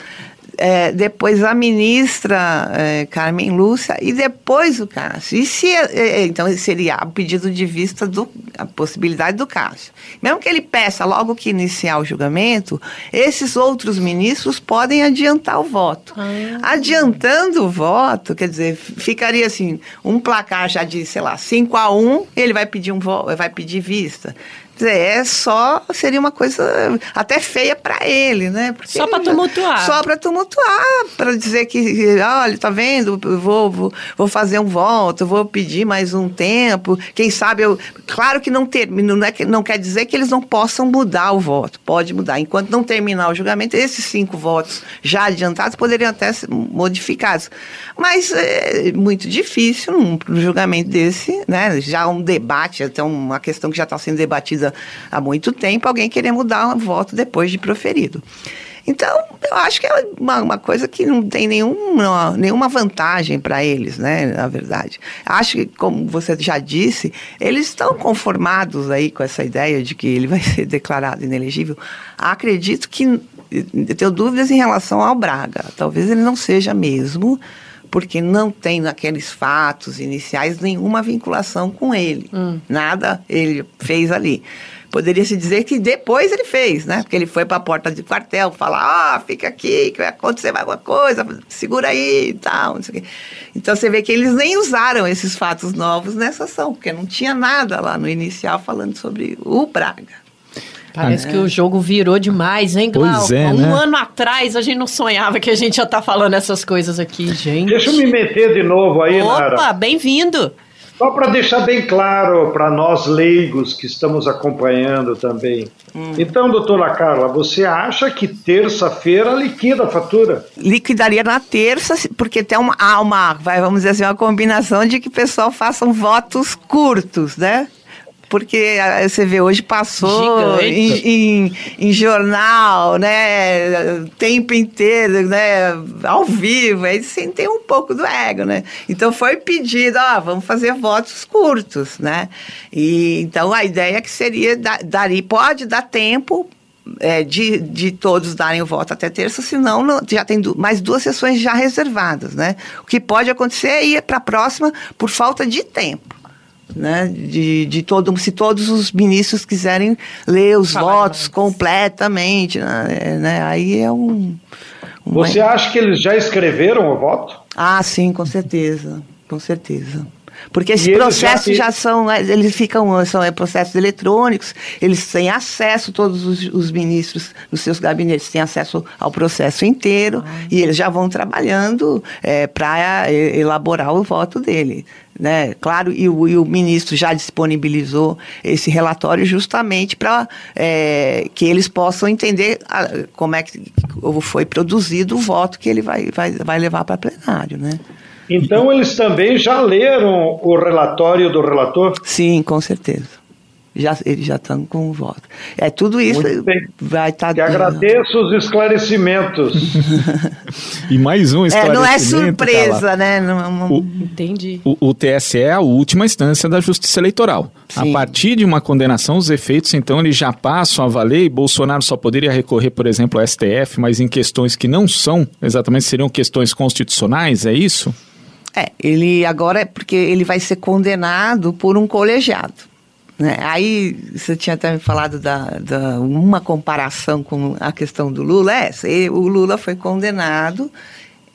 é, 0.59 0.91
depois 0.91 1.43
a 1.43 1.55
ministra 1.55 2.71
é, 2.75 3.07
Carmen 3.07 3.51
Lúcia 3.51 3.97
e 4.01 4.13
depois 4.13 4.81
o 4.81 4.87
Cássio. 4.87 5.39
E 5.39 5.47
se, 5.47 5.67
é, 5.67 5.91
é, 5.95 6.25
então 6.25 6.51
seria 6.57 6.99
o 7.05 7.11
pedido 7.11 7.51
de 7.51 7.67
vista 7.67 8.07
do 8.07 8.29
a 8.57 8.65
possibilidade 8.65 9.37
do 9.37 9.47
Cássio. 9.47 9.93
Mesmo 10.23 10.39
que 10.39 10.49
ele 10.49 10.63
peça 10.63 11.05
logo 11.05 11.35
que 11.35 11.51
iniciar 11.51 11.99
o 11.99 12.05
julgamento, 12.05 12.81
esses 13.13 13.55
outros 13.55 13.99
ministros 13.99 14.59
podem 14.59 15.03
adiantar 15.03 15.61
o 15.61 15.65
voto. 15.65 16.15
Ah. 16.17 16.73
Adiantando 16.73 17.65
o 17.65 17.69
voto, 17.69 18.35
quer 18.35 18.49
dizer, 18.49 18.77
ficaria 18.77 19.47
assim, 19.47 19.79
um 20.03 20.19
placar 20.19 20.69
já 20.71 20.85
de, 20.85 21.05
sei 21.05 21.21
lá, 21.21 21.37
5 21.37 21.77
a 21.77 21.95
1, 21.95 22.27
ele 22.35 22.55
vai 22.55 22.65
pedir 22.65 22.93
um 22.93 22.99
vai 22.99 23.51
pedir 23.51 23.81
vista 23.81 24.35
é 24.85 25.25
só 25.25 25.83
seria 25.93 26.21
uma 26.21 26.31
coisa 26.31 26.99
até 27.15 27.41
feia 27.41 27.75
para 27.75 28.07
ele, 28.07 28.51
né? 28.51 28.73
Porque 28.73 28.99
só 28.99 29.07
para 29.07 29.21
tumultuar. 29.21 29.87
Só 29.87 30.03
para 30.03 30.17
tumultuar, 30.17 31.05
para 31.17 31.37
dizer 31.37 31.67
que, 31.67 32.17
olha, 32.21 32.59
tá 32.59 32.71
vendo? 32.71 33.19
Vou, 33.39 33.71
vou, 33.71 33.93
vou 34.17 34.29
fazer 34.29 34.59
um 34.59 34.67
voto, 34.67 35.27
vou 35.27 35.45
pedir 35.45 35.85
mais 35.85 36.13
um 36.15 36.29
tempo. 36.29 36.99
Quem 37.15 37.31
sabe 37.31 37.63
eu, 37.63 37.79
claro 38.07 38.41
que 38.41 38.51
não 38.51 38.67
termina, 38.67 39.15
não, 39.15 39.27
é, 39.27 39.35
não 39.47 39.63
quer 39.63 39.79
dizer 39.79 40.07
que 40.07 40.17
eles 40.17 40.29
não 40.29 40.43
possam 40.43 40.87
mudar 40.87 41.33
o 41.33 41.41
voto. 41.41 41.81
Pode 41.81 42.13
mudar. 42.13 42.39
Enquanto 42.41 42.71
não 42.71 42.83
terminar 42.83 43.31
o 43.31 43.35
julgamento, 43.35 43.77
esses 43.77 44.05
cinco 44.05 44.37
votos 44.37 44.83
já 45.03 45.25
adiantados 45.25 45.77
poderiam 45.77 46.11
até 46.11 46.33
ser 46.33 46.49
modificados. 46.51 47.51
Mas 47.97 48.33
é 48.33 48.93
muito 48.93 49.29
difícil 49.29 49.99
um 49.99 50.19
julgamento 50.29 50.91
desse, 50.91 51.43
né? 51.47 51.81
Já 51.81 52.07
um 52.07 52.21
debate, 52.21 52.83
até 52.83 53.03
uma 53.03 53.41
questão 53.41 53.71
que 53.71 53.77
já 53.77 53.85
está 53.85 53.99
sendo 53.99 54.17
debatida 54.17 54.66
há 55.11 55.21
muito 55.21 55.53
tempo, 55.53 55.89
alguém 55.89 56.09
querer 56.09 56.33
mudar 56.33 56.75
o 56.75 56.79
voto 56.79 57.15
depois 57.15 57.51
de 57.51 57.59
proferido. 57.59 58.23
Então, 58.87 59.19
eu 59.51 59.57
acho 59.57 59.81
que 59.81 59.87
é 59.87 60.07
uma, 60.19 60.43
uma 60.43 60.59
coisa 60.59 60.87
que 60.87 61.05
não 61.05 61.21
tem 61.29 61.49
nenhuma, 61.49 62.37
nenhuma 62.37 62.69
vantagem 62.69 63.41
para 63.41 63.65
eles, 63.65 63.99
né, 63.99 64.27
na 64.27 64.47
verdade. 64.47 65.01
Acho 65.25 65.57
que, 65.57 65.67
como 65.67 66.07
você 66.07 66.37
já 66.39 66.59
disse, 66.59 67.13
eles 67.41 67.67
estão 67.67 67.95
conformados 67.95 68.89
aí 68.91 69.11
com 69.11 69.25
essa 69.25 69.43
ideia 69.43 69.83
de 69.83 69.95
que 69.95 70.07
ele 70.07 70.29
vai 70.29 70.39
ser 70.41 70.67
declarado 70.67 71.25
inelegível. 71.25 71.77
Acredito 72.17 72.89
que, 72.89 73.21
eu 73.51 73.97
tenho 73.97 74.11
dúvidas 74.11 74.51
em 74.51 74.57
relação 74.57 75.01
ao 75.01 75.15
Braga. 75.17 75.65
Talvez 75.77 76.09
ele 76.09 76.23
não 76.23 76.37
seja 76.37 76.73
mesmo, 76.73 77.41
porque 77.97 78.21
não 78.21 78.51
tem 78.51 78.79
naqueles 78.79 79.33
fatos 79.33 79.99
iniciais 80.01 80.61
nenhuma 80.61 81.01
vinculação 81.01 81.71
com 81.71 81.95
ele. 81.95 82.29
Hum. 82.31 82.61
Nada 82.69 83.25
ele 83.27 83.65
fez 83.79 84.13
ali. 84.13 84.43
Poderia 84.91 85.25
se 85.25 85.35
dizer 85.35 85.65
que 85.65 85.79
depois 85.79 86.31
ele 86.31 86.45
fez, 86.45 86.85
né? 86.85 87.03
Porque 87.03 87.17
ele 87.17 87.25
foi 87.25 87.47
para 87.47 87.57
a 87.57 87.61
porta 87.61 87.91
de 87.91 88.03
quartel 88.03 88.53
falar: 88.53 89.15
ah, 89.15 89.21
fica 89.27 89.49
aqui, 89.49 89.93
que 89.93 89.97
vai 89.97 90.09
acontecer 90.09 90.55
alguma 90.55 90.77
coisa, 90.77 91.27
segura 91.49 91.89
aí 91.89 92.29
e 92.29 92.35
tal. 92.35 92.79
Então 93.55 93.75
você 93.75 93.89
vê 93.89 94.03
que 94.03 94.13
eles 94.13 94.35
nem 94.35 94.59
usaram 94.59 95.09
esses 95.09 95.35
fatos 95.35 95.73
novos 95.73 96.15
nessa 96.15 96.45
ação, 96.45 96.75
porque 96.75 96.93
não 96.93 97.07
tinha 97.07 97.33
nada 97.33 97.81
lá 97.81 97.97
no 97.97 98.07
inicial 98.07 98.59
falando 98.59 98.95
sobre 98.95 99.39
o 99.41 99.65
Braga. 99.65 100.26
Parece 100.97 101.29
é. 101.29 101.31
que 101.31 101.37
o 101.37 101.47
jogo 101.47 101.79
virou 101.79 102.19
demais, 102.19 102.75
hein, 102.75 102.91
Glauco? 102.91 103.19
Pois 103.19 103.31
é, 103.31 103.49
um 103.49 103.59
né? 103.59 103.71
ano 103.71 103.99
atrás 103.99 104.57
a 104.57 104.63
gente 104.63 104.79
não 104.79 104.87
sonhava 104.87 105.39
que 105.39 105.51
a 105.51 105.55
gente 105.55 105.77
ia 105.77 105.85
estar 105.85 105.99
tá 105.99 106.03
falando 106.03 106.33
essas 106.33 106.65
coisas 106.65 106.99
aqui, 106.99 107.35
gente. 107.35 107.69
Deixa 107.69 107.91
eu 107.91 107.97
me 107.99 108.07
meter 108.07 108.55
de 108.55 108.63
novo 108.63 109.03
aí, 109.03 109.21
Opa, 109.21 109.39
Nara. 109.39 109.55
Opa, 109.57 109.73
bem-vindo. 109.75 110.51
Só 110.97 111.11
para 111.11 111.29
deixar 111.29 111.61
bem 111.61 111.87
claro 111.87 112.51
para 112.53 112.71
nós 112.71 113.07
leigos 113.07 113.75
que 113.75 113.85
estamos 113.85 114.27
acompanhando 114.27 115.15
também. 115.15 115.69
Hum. 115.95 116.15
Então, 116.17 116.49
doutora 116.49 116.89
Carla, 116.95 117.29
você 117.29 117.67
acha 117.67 118.11
que 118.11 118.27
terça-feira 118.27 119.35
liquida 119.35 119.85
a 119.85 119.89
fatura? 119.89 120.47
Liquidaria 120.57 121.23
na 121.23 121.39
terça, 121.39 121.95
porque 122.17 122.43
tem 122.43 122.57
uma, 122.57 122.75
há 122.79 122.99
uma, 123.03 123.35
vamos 123.35 123.81
dizer 123.81 123.91
assim, 123.91 124.05
uma 124.05 124.15
combinação 124.15 124.87
de 124.87 124.99
que 124.99 125.09
o 125.09 125.13
pessoal 125.13 125.53
façam 125.53 125.93
votos 125.93 126.55
curtos, 126.55 127.37
né? 127.37 127.69
Porque 128.29 128.79
você 129.03 129.25
vê 129.25 129.41
hoje 129.41 129.63
passou 129.63 130.61
em, 130.61 131.47
em, 131.47 131.57
em, 131.79 131.93
jornal, 131.93 132.99
né, 132.99 134.01
o 134.01 134.09
tempo 134.09 134.53
inteiro, 134.53 135.27
né, 135.29 135.73
ao 136.03 136.25
vivo, 136.25 136.85
aí 136.85 137.03
você 137.03 137.29
tem 137.29 137.49
um 137.49 137.61
pouco 137.61 137.95
do 137.95 138.05
ego, 138.05 138.45
né? 138.45 138.65
Então 138.89 139.13
foi 139.13 139.37
pedido, 139.37 139.99
ó, 139.99 140.21
vamos 140.21 140.45
fazer 140.45 140.75
votos 140.75 141.25
curtos, 141.25 141.99
né? 141.99 142.29
E 142.73 143.21
então 143.21 143.53
a 143.53 143.65
ideia 143.65 143.97
é 143.97 144.01
que 144.01 144.11
seria 144.11 144.57
daria 144.57 145.23
pode 145.23 145.67
dar 145.67 145.83
tempo 145.83 146.49
é, 147.01 147.23
de, 147.23 147.59
de 147.59 147.91
todos 147.91 148.35
darem 148.35 148.63
o 148.63 148.67
voto 148.67 148.93
até 148.93 149.11
terça, 149.11 149.43
senão 149.43 149.83
não, 149.83 150.01
já 150.09 150.25
tem 150.25 150.41
du 150.41 150.57
mais 150.57 150.81
duas 150.81 151.03
sessões 151.03 151.41
já 151.41 151.53
reservadas, 151.53 152.35
né? 152.35 152.57
O 152.83 152.87
que 152.87 153.01
pode 153.01 153.31
acontecer 153.31 153.69
é 153.69 153.87
ir 153.87 154.03
para 154.03 154.19
a 154.19 154.21
próxima 154.21 154.73
por 154.97 155.11
falta 155.11 155.47
de 155.47 155.65
tempo. 155.65 156.16
Né, 156.75 157.07
de, 157.07 157.65
de 157.65 157.83
todo, 157.83 158.15
se 158.19 158.33
todos 158.33 158.69
os 158.69 158.91
ministros 158.91 159.45
quiserem 159.45 159.97
ler 160.27 160.59
os 160.59 160.73
Fala 160.73 160.93
votos 160.93 161.21
mais. 161.21 161.29
completamente, 161.29 162.59
né, 162.59 163.19
né, 163.21 163.43
aí 163.43 163.79
é 163.79 163.91
um. 163.91 164.37
Você 165.07 165.41
acha 165.41 165.71
que 165.71 165.79
eles 165.79 166.03
já 166.03 166.17
escreveram 166.17 166.93
o 166.93 166.99
voto? 166.99 167.41
Ah, 167.57 167.81
sim, 167.85 168.13
com 168.13 168.27
certeza, 168.27 169.01
com 169.29 169.39
certeza. 169.39 170.05
Porque 170.53 170.73
esses 170.73 170.95
processos 170.95 171.57
já, 171.57 171.67
já, 171.67 171.73
são, 171.73 172.11
é, 172.11 172.21
eles 172.21 172.55
ficam, 172.55 173.05
são 173.05 173.23
é, 173.23 173.31
processos 173.31 173.75
eletrônicos, 173.75 174.55
eles 174.81 175.11
têm 175.11 175.31
acesso, 175.31 175.93
todos 175.93 176.25
os, 176.25 176.47
os, 176.53 176.71
ministros 176.71 177.35
dos 177.51 177.61
seus 177.61 177.79
gabinetes 177.79 178.29
têm 178.29 178.41
acesso 178.41 178.85
ao 178.99 179.11
processo 179.11 179.65
inteiro 179.65 180.23
ah. 180.27 180.47
e 180.51 180.63
eles 180.63 180.77
já 180.77 180.89
vão 180.89 181.09
trabalhando 181.09 182.03
é, 182.23 182.47
para 182.47 183.11
é, 183.11 183.37
elaborar 183.37 183.95
o 183.95 184.03
voto 184.03 184.41
dele. 184.41 184.85
Né? 185.19 185.55
Claro, 185.55 185.93
e 185.93 186.09
o, 186.09 186.29
e 186.29 186.37
o, 186.37 186.45
ministro 186.45 186.97
já 186.97 187.13
disponibilizou 187.15 188.19
esse 188.45 188.71
relatório 188.71 189.25
justamente 189.25 189.97
para 189.97 190.29
é, 190.55 191.29
que 191.35 191.47
eles 191.47 191.69
possam 191.69 192.09
entender 192.09 192.59
a, 192.69 192.89
como 193.15 193.35
é 193.35 193.43
que 193.43 193.63
foi 194.21 194.45
produzido 194.45 195.17
o 195.17 195.19
voto 195.19 195.59
que 195.59 195.69
ele 195.69 195.83
vai, 195.83 196.11
vai, 196.11 196.33
vai 196.33 196.59
levar 196.59 196.85
para 196.85 196.97
plenário. 196.97 197.57
Né? 197.57 197.79
Então 198.29 198.73
eles 198.73 198.95
também 198.95 199.39
já 199.39 199.61
leram 199.61 200.39
o 200.43 200.57
relatório 200.59 201.31
do 201.31 201.41
relator? 201.41 201.95
Sim, 202.03 202.43
com 202.43 202.61
certeza. 202.61 203.26
Já, 203.77 203.97
eles 204.07 204.25
já 204.25 204.37
estão 204.37 204.65
com 204.65 204.89
o 204.89 204.93
voto. 204.93 205.23
É 205.59 205.69
tudo 205.69 206.01
isso 206.01 206.23
vai 206.81 207.11
estar. 207.11 207.29
Tá 207.29 207.35
que 207.35 207.41
agradeço 207.41 208.19
os 208.19 208.45
esclarecimentos. 208.45 209.75
e 210.91 210.99
mais 210.99 211.35
um 211.35 211.45
esclarecimento. 211.45 211.73
É, 211.73 211.75
não 211.75 211.85
é 211.85 211.99
surpresa, 211.99 212.97
né? 212.97 213.21
Não, 213.21 213.71
o, 213.71 213.79
Entendi. 213.79 214.61
O, 214.65 214.77
o, 214.81 214.95
TSE 214.95 215.39
é 215.39 215.53
a 215.53 215.61
última 215.61 216.07
instância 216.07 216.49
da 216.49 216.59
Justiça 216.61 217.01
Eleitoral. 217.01 217.53
Sim. 217.69 217.91
A 217.91 217.93
partir 217.93 218.37
de 218.37 218.45
uma 218.45 218.61
condenação, 218.61 219.19
os 219.19 219.29
efeitos, 219.29 219.75
então, 219.75 220.01
eles 220.01 220.17
já 220.17 220.33
passam 220.33 220.85
a 220.85 220.89
valer 220.89 221.25
e 221.25 221.29
Bolsonaro 221.29 221.83
só 221.83 221.97
poderia 221.97 222.33
recorrer, 222.33 222.71
por 222.71 222.87
exemplo, 222.87 223.21
ao 223.21 223.27
STF, 223.27 223.79
mas 223.79 224.01
em 224.01 224.09
questões 224.09 224.57
que 224.57 224.67
não 224.67 224.89
são, 224.89 225.29
exatamente 225.43 225.85
seriam 225.85 226.09
questões 226.09 226.55
constitucionais, 226.55 227.45
é 227.45 227.53
isso? 227.53 227.95
É, 228.57 228.71
ele 228.83 229.27
agora 229.27 229.61
é 229.61 229.65
porque 229.67 229.95
ele 229.95 230.25
vai 230.25 230.41
ser 230.41 230.57
condenado 230.57 231.53
por 231.53 231.77
um 231.77 231.87
colegiado. 231.87 232.55
Né? 233.19 233.37
Aí 233.41 233.97
você 234.15 234.37
tinha 234.37 234.55
até 234.55 234.73
me 234.73 234.79
falado 234.79 235.19
da, 235.19 235.59
da 235.59 236.01
uma 236.01 236.41
comparação 236.41 237.23
com 237.23 237.57
a 237.59 237.73
questão 237.73 238.13
do 238.13 238.23
Lula. 238.23 238.53
É, 238.53 238.71
o 239.11 239.27
Lula 239.27 239.57
foi 239.57 239.75
condenado 239.75 240.71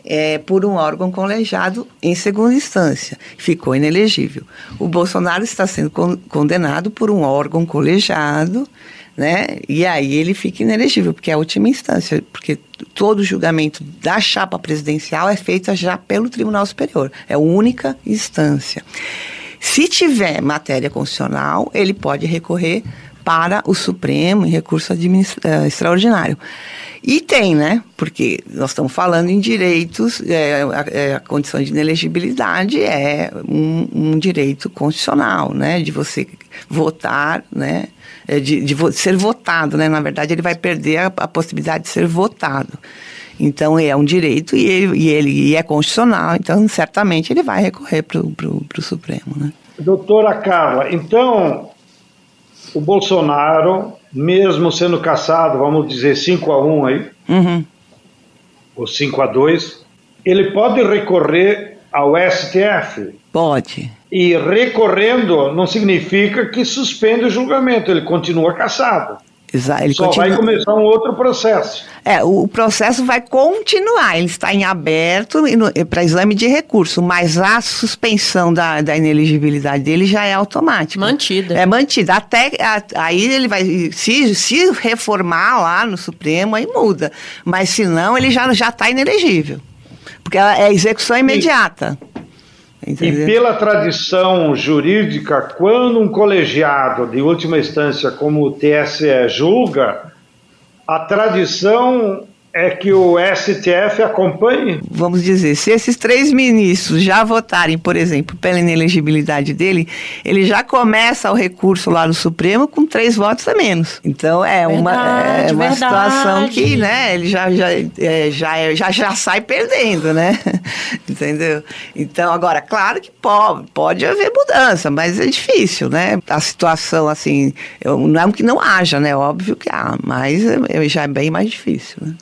é, 0.03 0.37
por 0.37 0.65
um 0.65 0.73
órgão 0.73 1.11
colegiado 1.11 1.87
em 2.01 2.15
segunda 2.15 2.53
instância, 2.53 3.17
ficou 3.37 3.75
inelegível. 3.75 4.43
O 4.79 4.87
Bolsonaro 4.87 5.43
está 5.43 5.65
sendo 5.65 5.89
con 5.89 6.17
condenado 6.29 6.91
por 6.91 7.09
um 7.09 7.21
órgão 7.21 7.65
colegiado 7.65 8.67
né? 9.15 9.59
E 9.67 9.85
aí 9.85 10.15
ele 10.15 10.33
fica 10.33 10.63
inelegível, 10.63 11.13
porque 11.13 11.31
é 11.31 11.33
a 11.33 11.37
última 11.37 11.69
instância, 11.69 12.23
porque 12.31 12.57
todo 12.95 13.23
julgamento 13.23 13.83
da 14.01 14.19
chapa 14.19 14.57
presidencial 14.57 15.29
é 15.29 15.35
feito 15.35 15.73
já 15.75 15.97
pelo 15.97 16.29
Tribunal 16.29 16.65
Superior, 16.65 17.11
é 17.27 17.33
a 17.33 17.37
única 17.37 17.97
instância. 18.05 18.83
Se 19.61 19.87
tiver 19.87 20.41
matéria 20.41 20.89
constitucional, 20.89 21.71
ele 21.73 21.93
pode 21.93 22.25
recorrer 22.25 22.83
para 23.23 23.61
o 23.67 23.75
Supremo 23.75 24.45
em 24.45 24.49
recurso 24.49 24.91
uh, 24.91 25.67
extraordinário. 25.67 26.35
E 27.03 27.21
tem, 27.21 27.55
né? 27.55 27.83
Porque 27.95 28.39
nós 28.49 28.71
estamos 28.71 28.91
falando 28.91 29.29
em 29.29 29.39
direitos, 29.39 30.19
é, 30.21 30.63
a, 30.63 30.85
é, 30.87 31.15
a, 31.15 31.19
condição 31.19 31.61
de 31.61 31.69
inelegibilidade 31.69 32.81
é 32.81 33.31
um, 33.47 33.87
um, 33.93 34.19
direito 34.19 34.67
constitucional, 34.67 35.53
né? 35.53 35.79
De 35.79 35.91
você 35.91 36.27
votar, 36.67 37.43
né? 37.51 37.87
De, 38.27 38.61
de 38.61 38.93
ser 38.93 39.15
votado, 39.15 39.77
né? 39.77 39.87
Na 39.87 40.01
verdade, 40.01 40.33
ele 40.33 40.41
vai 40.41 40.55
perder 40.55 40.97
a, 40.97 41.05
a, 41.17 41.27
possibilidade 41.27 41.83
de 41.83 41.89
ser 41.89 42.07
votado. 42.07 42.73
Então, 43.43 43.79
é 43.79 43.95
um 43.95 44.05
direito 44.05 44.55
e 44.55 44.65
ele, 44.67 44.97
e 44.97 45.09
ele 45.09 45.31
e 45.31 45.55
é 45.55 45.63
constitucional, 45.63 46.35
então, 46.35 46.67
certamente, 46.67 47.33
ele 47.33 47.41
vai 47.41 47.61
recorrer 47.61 48.03
para 48.03 48.19
o 48.19 48.81
Supremo, 48.81 49.33
né? 49.35 49.51
Doutora 49.79 50.35
Carla, 50.35 50.93
então, 50.93 51.71
o 52.73 52.79
Bolsonaro, 52.79 53.93
mesmo 54.13 54.71
sendo 54.71 54.99
caçado, 54.99 55.57
vamos 55.57 55.89
dizer 55.89 56.15
5 56.15 56.51
a 56.51 56.63
1 56.63 56.85
aí, 56.85 57.09
uhum. 57.27 57.65
ou 58.75 58.85
5 58.85 59.21
a 59.21 59.27
2, 59.27 59.85
ele 60.23 60.51
pode 60.51 60.83
recorrer 60.83 61.79
ao 61.91 62.13
STF? 62.15 63.15
Pode. 63.33 63.91
E 64.11 64.37
recorrendo 64.37 65.51
não 65.53 65.65
significa 65.65 66.45
que 66.45 66.63
suspende 66.63 67.25
o 67.25 67.29
julgamento, 67.29 67.89
ele 67.89 68.01
continua 68.01 68.53
caçado. 68.53 69.17
Ele 69.53 69.93
Só 69.93 70.05
continua... 70.05 70.29
vai 70.29 70.37
começar 70.37 70.73
um 70.73 70.83
outro 70.83 71.13
processo. 71.13 71.83
É, 72.05 72.23
o 72.23 72.47
processo 72.47 73.03
vai 73.03 73.21
continuar, 73.21 74.17
ele 74.17 74.25
está 74.25 74.53
em 74.53 74.63
aberto 74.63 75.43
para 75.89 76.03
exame 76.03 76.33
de 76.33 76.47
recurso, 76.47 77.01
mas 77.01 77.37
a 77.37 77.59
suspensão 77.59 78.53
da, 78.53 78.81
da 78.81 78.95
ineligibilidade 78.95 79.83
dele 79.83 80.05
já 80.05 80.25
é 80.25 80.33
automática. 80.33 80.99
Mantida. 80.99 81.53
É 81.53 81.65
mantida. 81.65 82.13
Até 82.13 82.51
a, 82.59 82.81
aí 82.95 83.21
ele 83.21 83.47
vai, 83.47 83.91
se, 83.91 84.33
se 84.33 84.71
reformar 84.71 85.61
lá 85.61 85.85
no 85.85 85.97
Supremo, 85.97 86.55
aí 86.55 86.65
muda. 86.65 87.11
Mas 87.43 87.69
se 87.69 87.85
não, 87.85 88.17
ele 88.17 88.31
já 88.31 88.47
está 88.49 88.89
inelegível. 88.89 89.59
Porque 90.23 90.37
é 90.37 90.71
execução 90.71 91.17
imediata. 91.17 91.97
Sim. 91.99 92.21
Entendeu? 92.85 93.23
E 93.23 93.25
pela 93.25 93.53
tradição 93.53 94.55
jurídica, 94.55 95.41
quando 95.57 95.99
um 95.99 96.07
colegiado 96.07 97.05
de 97.05 97.21
última 97.21 97.59
instância, 97.59 98.09
como 98.11 98.43
o 98.43 98.51
TSE, 98.51 99.29
julga, 99.29 100.11
a 100.87 100.99
tradição 100.99 102.27
é 102.53 102.71
que 102.71 102.91
o 102.91 103.15
STF 103.17 104.03
acompanhe? 104.03 104.81
Vamos 104.89 105.23
dizer, 105.23 105.55
se 105.55 105.71
esses 105.71 105.95
três 105.95 106.31
ministros 106.33 107.01
já 107.01 107.23
votarem, 107.23 107.77
por 107.77 107.95
exemplo, 107.95 108.35
pela 108.37 108.59
inelegibilidade 108.59 109.53
dele, 109.53 109.87
ele 110.25 110.45
já 110.45 110.63
começa 110.63 111.31
o 111.31 111.33
recurso 111.33 111.89
lá 111.89 112.05
no 112.05 112.13
Supremo 112.13 112.67
com 112.67 112.85
três 112.85 113.15
votos 113.15 113.47
a 113.47 113.55
menos. 113.55 114.01
Então 114.03 114.43
é 114.43 114.67
verdade, 114.67 114.81
uma, 114.81 114.93
é 114.93 115.51
uma 115.51 115.71
situação 115.73 116.49
que, 116.49 116.75
né, 116.75 117.15
ele 117.15 117.27
já, 117.27 117.49
já, 117.51 117.71
é, 117.71 118.31
já, 118.31 118.57
é, 118.57 118.75
já, 118.75 118.91
já 118.91 119.15
sai 119.15 119.41
perdendo, 119.41 120.13
né? 120.13 120.37
Entendeu? 121.09 121.63
Então, 121.95 122.33
agora, 122.33 122.61
claro 122.61 122.99
que 122.99 123.11
pode, 123.11 123.71
pode 123.73 124.05
haver 124.05 124.31
mudança, 124.35 124.91
mas 124.91 125.19
é 125.19 125.25
difícil, 125.25 125.89
né? 125.89 126.19
A 126.27 126.39
situação, 126.39 127.07
assim, 127.07 127.53
não 127.85 128.21
é 128.21 128.31
que 128.31 128.43
não 128.43 128.59
haja, 128.59 128.99
né? 128.99 129.15
Óbvio 129.15 129.55
que 129.55 129.69
há, 129.69 129.95
mas 130.03 130.43
é, 130.45 130.89
já 130.89 131.03
é 131.03 131.07
bem 131.07 131.29
mais 131.29 131.49
difícil, 131.49 131.97
né? 132.01 132.13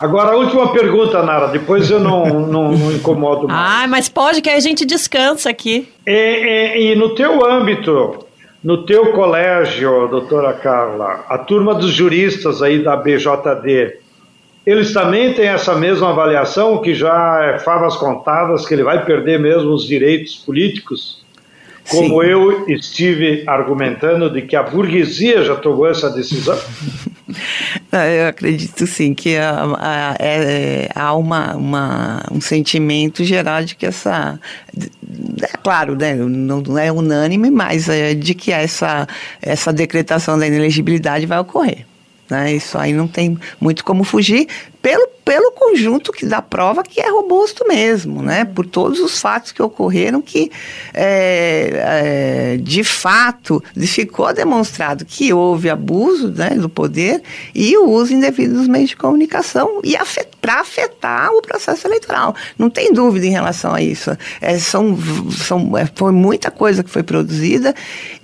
Agora, 0.00 0.32
a 0.32 0.36
última 0.36 0.72
pergunta, 0.72 1.22
Nara, 1.22 1.48
depois 1.48 1.90
eu 1.90 1.98
não, 1.98 2.24
não, 2.46 2.72
não 2.72 2.92
incomodo 2.92 3.48
mais. 3.48 3.82
Ah, 3.82 3.86
mas 3.88 4.08
pode 4.08 4.40
que 4.40 4.48
a 4.48 4.60
gente 4.60 4.84
descansa 4.84 5.50
aqui. 5.50 5.88
E, 6.06 6.12
e, 6.12 6.92
e, 6.92 6.94
no 6.94 7.14
teu 7.14 7.44
âmbito, 7.44 8.24
no 8.62 8.84
teu 8.84 9.12
colégio, 9.12 10.08
doutora 10.08 10.52
Carla, 10.52 11.24
a 11.28 11.38
turma 11.38 11.74
dos 11.74 11.90
juristas 11.92 12.62
aí 12.62 12.82
da 12.82 12.96
BJD, 12.96 13.98
eles 14.64 14.92
também 14.92 15.32
têm 15.32 15.48
essa 15.48 15.74
mesma 15.74 16.10
avaliação, 16.10 16.82
que 16.82 16.94
já 16.94 17.40
é 17.42 17.58
favas 17.58 17.96
contadas, 17.96 18.66
que 18.66 18.74
ele 18.74 18.82
vai 18.82 19.04
perder 19.04 19.38
mesmo 19.38 19.72
os 19.72 19.86
direitos 19.86 20.36
políticos? 20.36 21.24
Como 21.88 22.22
Sim. 22.22 22.28
eu 22.28 22.68
estive 22.68 23.44
argumentando 23.46 24.30
de 24.30 24.42
que 24.42 24.54
a 24.54 24.62
burguesia 24.62 25.42
já 25.42 25.56
tomou 25.56 25.86
essa 25.86 26.10
decisão? 26.10 26.58
Eu 27.92 28.28
acredito 28.28 28.86
sim 28.86 29.12
que 29.12 29.36
há, 29.36 29.64
há, 29.78 30.16
é, 30.18 30.88
há 30.94 31.14
uma, 31.14 31.54
uma, 31.56 32.22
um 32.30 32.40
sentimento 32.40 33.22
geral 33.22 33.62
de 33.64 33.74
que 33.74 33.84
essa. 33.86 34.40
É 35.42 35.56
claro, 35.62 35.94
né, 35.94 36.14
não, 36.14 36.60
não 36.60 36.78
é 36.78 36.90
unânime, 36.90 37.50
mas 37.50 37.88
é 37.88 38.14
de 38.14 38.34
que 38.34 38.50
essa, 38.50 39.06
essa 39.42 39.72
decretação 39.72 40.38
da 40.38 40.46
inelegibilidade 40.46 41.26
vai 41.26 41.38
ocorrer. 41.38 41.86
Né? 42.30 42.54
Isso 42.54 42.76
aí 42.76 42.92
não 42.92 43.08
tem 43.08 43.38
muito 43.60 43.84
como 43.84 44.04
fugir, 44.04 44.46
pelo, 44.80 45.08
pelo 45.24 45.50
conjunto 45.52 46.12
que 46.12 46.24
da 46.24 46.40
prova 46.40 46.82
que 46.82 47.00
é 47.00 47.10
robusto 47.10 47.66
mesmo, 47.66 48.22
né? 48.22 48.44
Por 48.44 48.64
todos 48.64 49.00
os 49.00 49.20
fatos 49.20 49.52
que 49.52 49.62
ocorreram 49.62 50.22
que, 50.22 50.50
é, 50.94 52.52
é, 52.54 52.56
de 52.58 52.84
fato, 52.84 53.62
ficou 53.86 54.32
demonstrado 54.32 55.04
que 55.04 55.32
houve 55.32 55.68
abuso 55.68 56.28
né, 56.28 56.50
do 56.50 56.68
poder 56.68 57.22
e 57.54 57.76
o 57.76 57.90
uso 57.90 58.12
indevido 58.12 58.54
dos 58.54 58.68
meios 58.68 58.90
de 58.90 58.96
comunicação 58.96 59.80
e 59.82 59.96
afet, 59.96 60.28
para 60.40 60.60
afetar 60.60 61.30
o 61.32 61.42
processo 61.42 61.86
eleitoral. 61.86 62.34
Não 62.56 62.70
tem 62.70 62.92
dúvida 62.92 63.26
em 63.26 63.30
relação 63.30 63.74
a 63.74 63.82
isso. 63.82 64.16
É, 64.40 64.58
são, 64.58 64.96
são, 65.30 65.76
é, 65.76 65.88
foi 65.94 66.12
muita 66.12 66.50
coisa 66.50 66.84
que 66.84 66.90
foi 66.90 67.02
produzida 67.02 67.74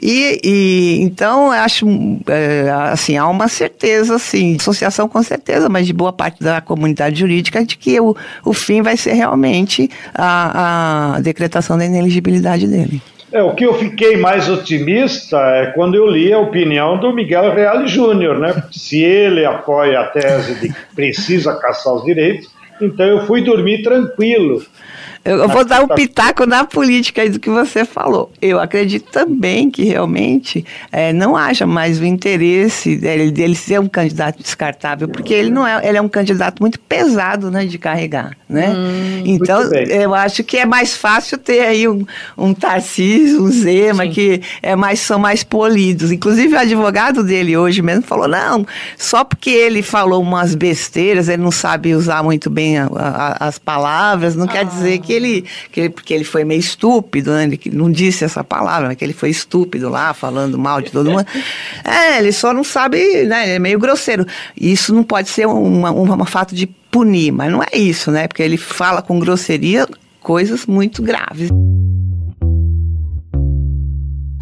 e, 0.01 0.41
e 0.45 0.99
então 1.03 1.51
acho 1.51 1.87
é, 2.27 2.71
assim 2.93 3.17
há 3.17 3.27
uma 3.29 3.49
certeza, 3.49 4.17
assim, 4.17 4.57
associação 4.61 5.09
com 5.09 5.23
certeza, 5.23 5.69
mas 5.69 5.87
de 5.87 5.93
boa 5.93 6.13
parte 6.13 6.44
da 6.45 6.61
comunidade 6.61 7.19
jurídica 7.19 7.65
de 7.65 7.77
que 7.77 7.99
o, 7.99 8.15
o 8.45 8.53
fim 8.53 8.83
vai 8.83 8.97
ser 8.97 9.15
realmente 9.15 9.91
a, 10.15 11.17
a 11.17 11.21
decretação 11.21 11.77
da 11.77 11.85
ineligibilidade 11.85 12.69
dele. 12.69 13.03
É, 13.33 13.43
o 13.43 13.53
que 13.53 13.67
eu 13.67 13.75
fiquei 13.75 14.17
mais 14.17 14.49
otimista 14.49 15.37
é 15.39 15.67
quando 15.73 15.97
eu 15.97 16.07
li 16.07 16.33
a 16.33 16.39
opinião 16.39 17.01
do 17.01 17.13
Miguel 17.13 17.53
Reale 17.53 17.89
Júnior, 17.89 18.39
né? 18.39 18.63
Se 18.71 19.03
ele 19.03 19.45
apoia 19.45 20.01
a 20.01 20.05
tese 20.05 20.55
de 20.61 20.69
que 20.69 20.95
precisa 20.95 21.53
caçar 21.57 21.95
os 21.95 22.05
direitos, 22.05 22.49
então 22.81 23.05
eu 23.05 23.27
fui 23.27 23.43
dormir 23.43 23.83
tranquilo. 23.83 24.63
Eu, 25.25 25.39
eu 25.39 25.49
vou 25.49 25.65
dar 25.65 25.83
um 25.83 25.89
pitaco 25.89 26.45
na 26.45 26.65
política 26.65 27.23
aí 27.23 27.31
do 27.31 27.41
que 27.41 27.49
você 27.49 27.85
falou. 27.85 28.31
Eu 28.43 28.61
acredito 28.61 29.11
também 29.11 29.71
que 29.71 29.83
realmente 29.85 30.65
é, 30.93 31.15
não 31.15 31.35
haja 31.35 31.67
mais 31.67 31.99
o 31.99 32.05
interesse 32.05 32.97
dele, 32.97 33.31
dele 33.31 33.55
ser 33.55 33.81
um 33.81 33.89
candidato 33.89 34.43
descartável, 34.43 35.09
porque 35.09 35.33
ele 35.33 35.49
não 35.49 35.67
é, 35.67 35.89
ele 35.89 35.97
é 35.97 36.03
um 36.03 36.09
candidato 36.11 36.61
muito 36.61 36.79
pesado, 36.79 37.51
né, 37.51 37.65
de 37.65 37.79
carregar, 37.79 38.37
né? 38.47 38.69
Hum, 38.69 39.23
então, 39.25 39.63
eu 39.73 40.15
acho 40.15 40.45
que 40.45 40.59
é 40.59 40.67
mais 40.67 40.95
fácil 40.95 41.39
ter 41.39 41.61
aí 41.61 41.89
um, 41.89 42.05
um 42.37 42.53
Tarcísio, 42.53 43.43
um 43.43 43.51
Zema, 43.51 44.05
Sim. 44.05 44.11
que 44.11 44.43
é 44.63 44.77
mais, 44.77 45.01
são 45.01 45.19
mais 45.19 45.43
polidos. 45.43 46.13
Inclusive, 46.13 46.55
o 46.55 46.59
advogado 46.59 47.25
dele 47.25 47.57
hoje 47.57 47.81
mesmo 47.81 48.03
falou, 48.03 48.29
não, 48.29 48.67
só 48.99 49.25
porque 49.25 49.51
ele 49.51 49.83
falou 49.83 50.21
umas 50.21 50.55
besteiras, 50.55 51.31
ele 51.31 51.43
não 51.43 51.51
sabe 51.51 51.95
usar 51.95 52.23
muito 52.23 52.51
bem 52.51 52.79
a, 52.79 52.89
a, 52.95 53.49
as 53.49 53.59
palavras, 53.59 54.37
não 54.37 54.45
ah. 54.45 54.49
quer 54.49 54.67
dizer 54.67 54.99
que 54.99 55.14
ele, 55.15 55.45
que 55.71 55.81
ele, 55.81 55.89
porque 55.89 56.13
ele 56.13 56.25
foi 56.25 56.45
meio 56.45 56.61
estúpido, 56.61 57.31
né? 57.33 57.45
Ele 57.45 57.61
não 57.73 57.91
disse 57.91 58.25
essa 58.25 58.45
palavra, 58.45 58.89
mas 58.89 58.97
que 58.97 59.05
ele 59.05 59.13
foi 59.13 59.31
estúpido 59.31 59.89
lá, 59.89 60.13
falando 60.13 60.59
mal 60.59 60.81
de 60.81 60.91
todo 60.91 61.11
mundo. 61.11 61.27
É, 61.85 62.19
ele 62.19 62.33
só 62.33 62.53
não 62.53 62.65
sabe, 62.65 63.25
né? 63.25 63.45
Ele 63.45 63.53
é 63.53 63.59
meio 63.59 63.79
grosseiro. 63.79 64.27
Isso 64.59 64.95
não 64.95 65.05
pode 65.05 65.29
ser 65.29 65.47
uma, 65.47 65.91
uma, 65.91 66.15
uma 66.15 66.27
fato 66.27 66.55
de 66.55 66.67
punir, 66.67 67.31
mas 67.31 67.53
não 67.53 67.63
é 67.63 67.77
isso, 67.77 68.11
né? 68.11 68.27
Porque 68.27 68.43
ele 68.43 68.57
fala 68.57 69.03
com 69.03 69.19
grosseria 69.19 69.87
coisas 70.21 70.67
muito 70.67 71.03
graves. 71.03 71.51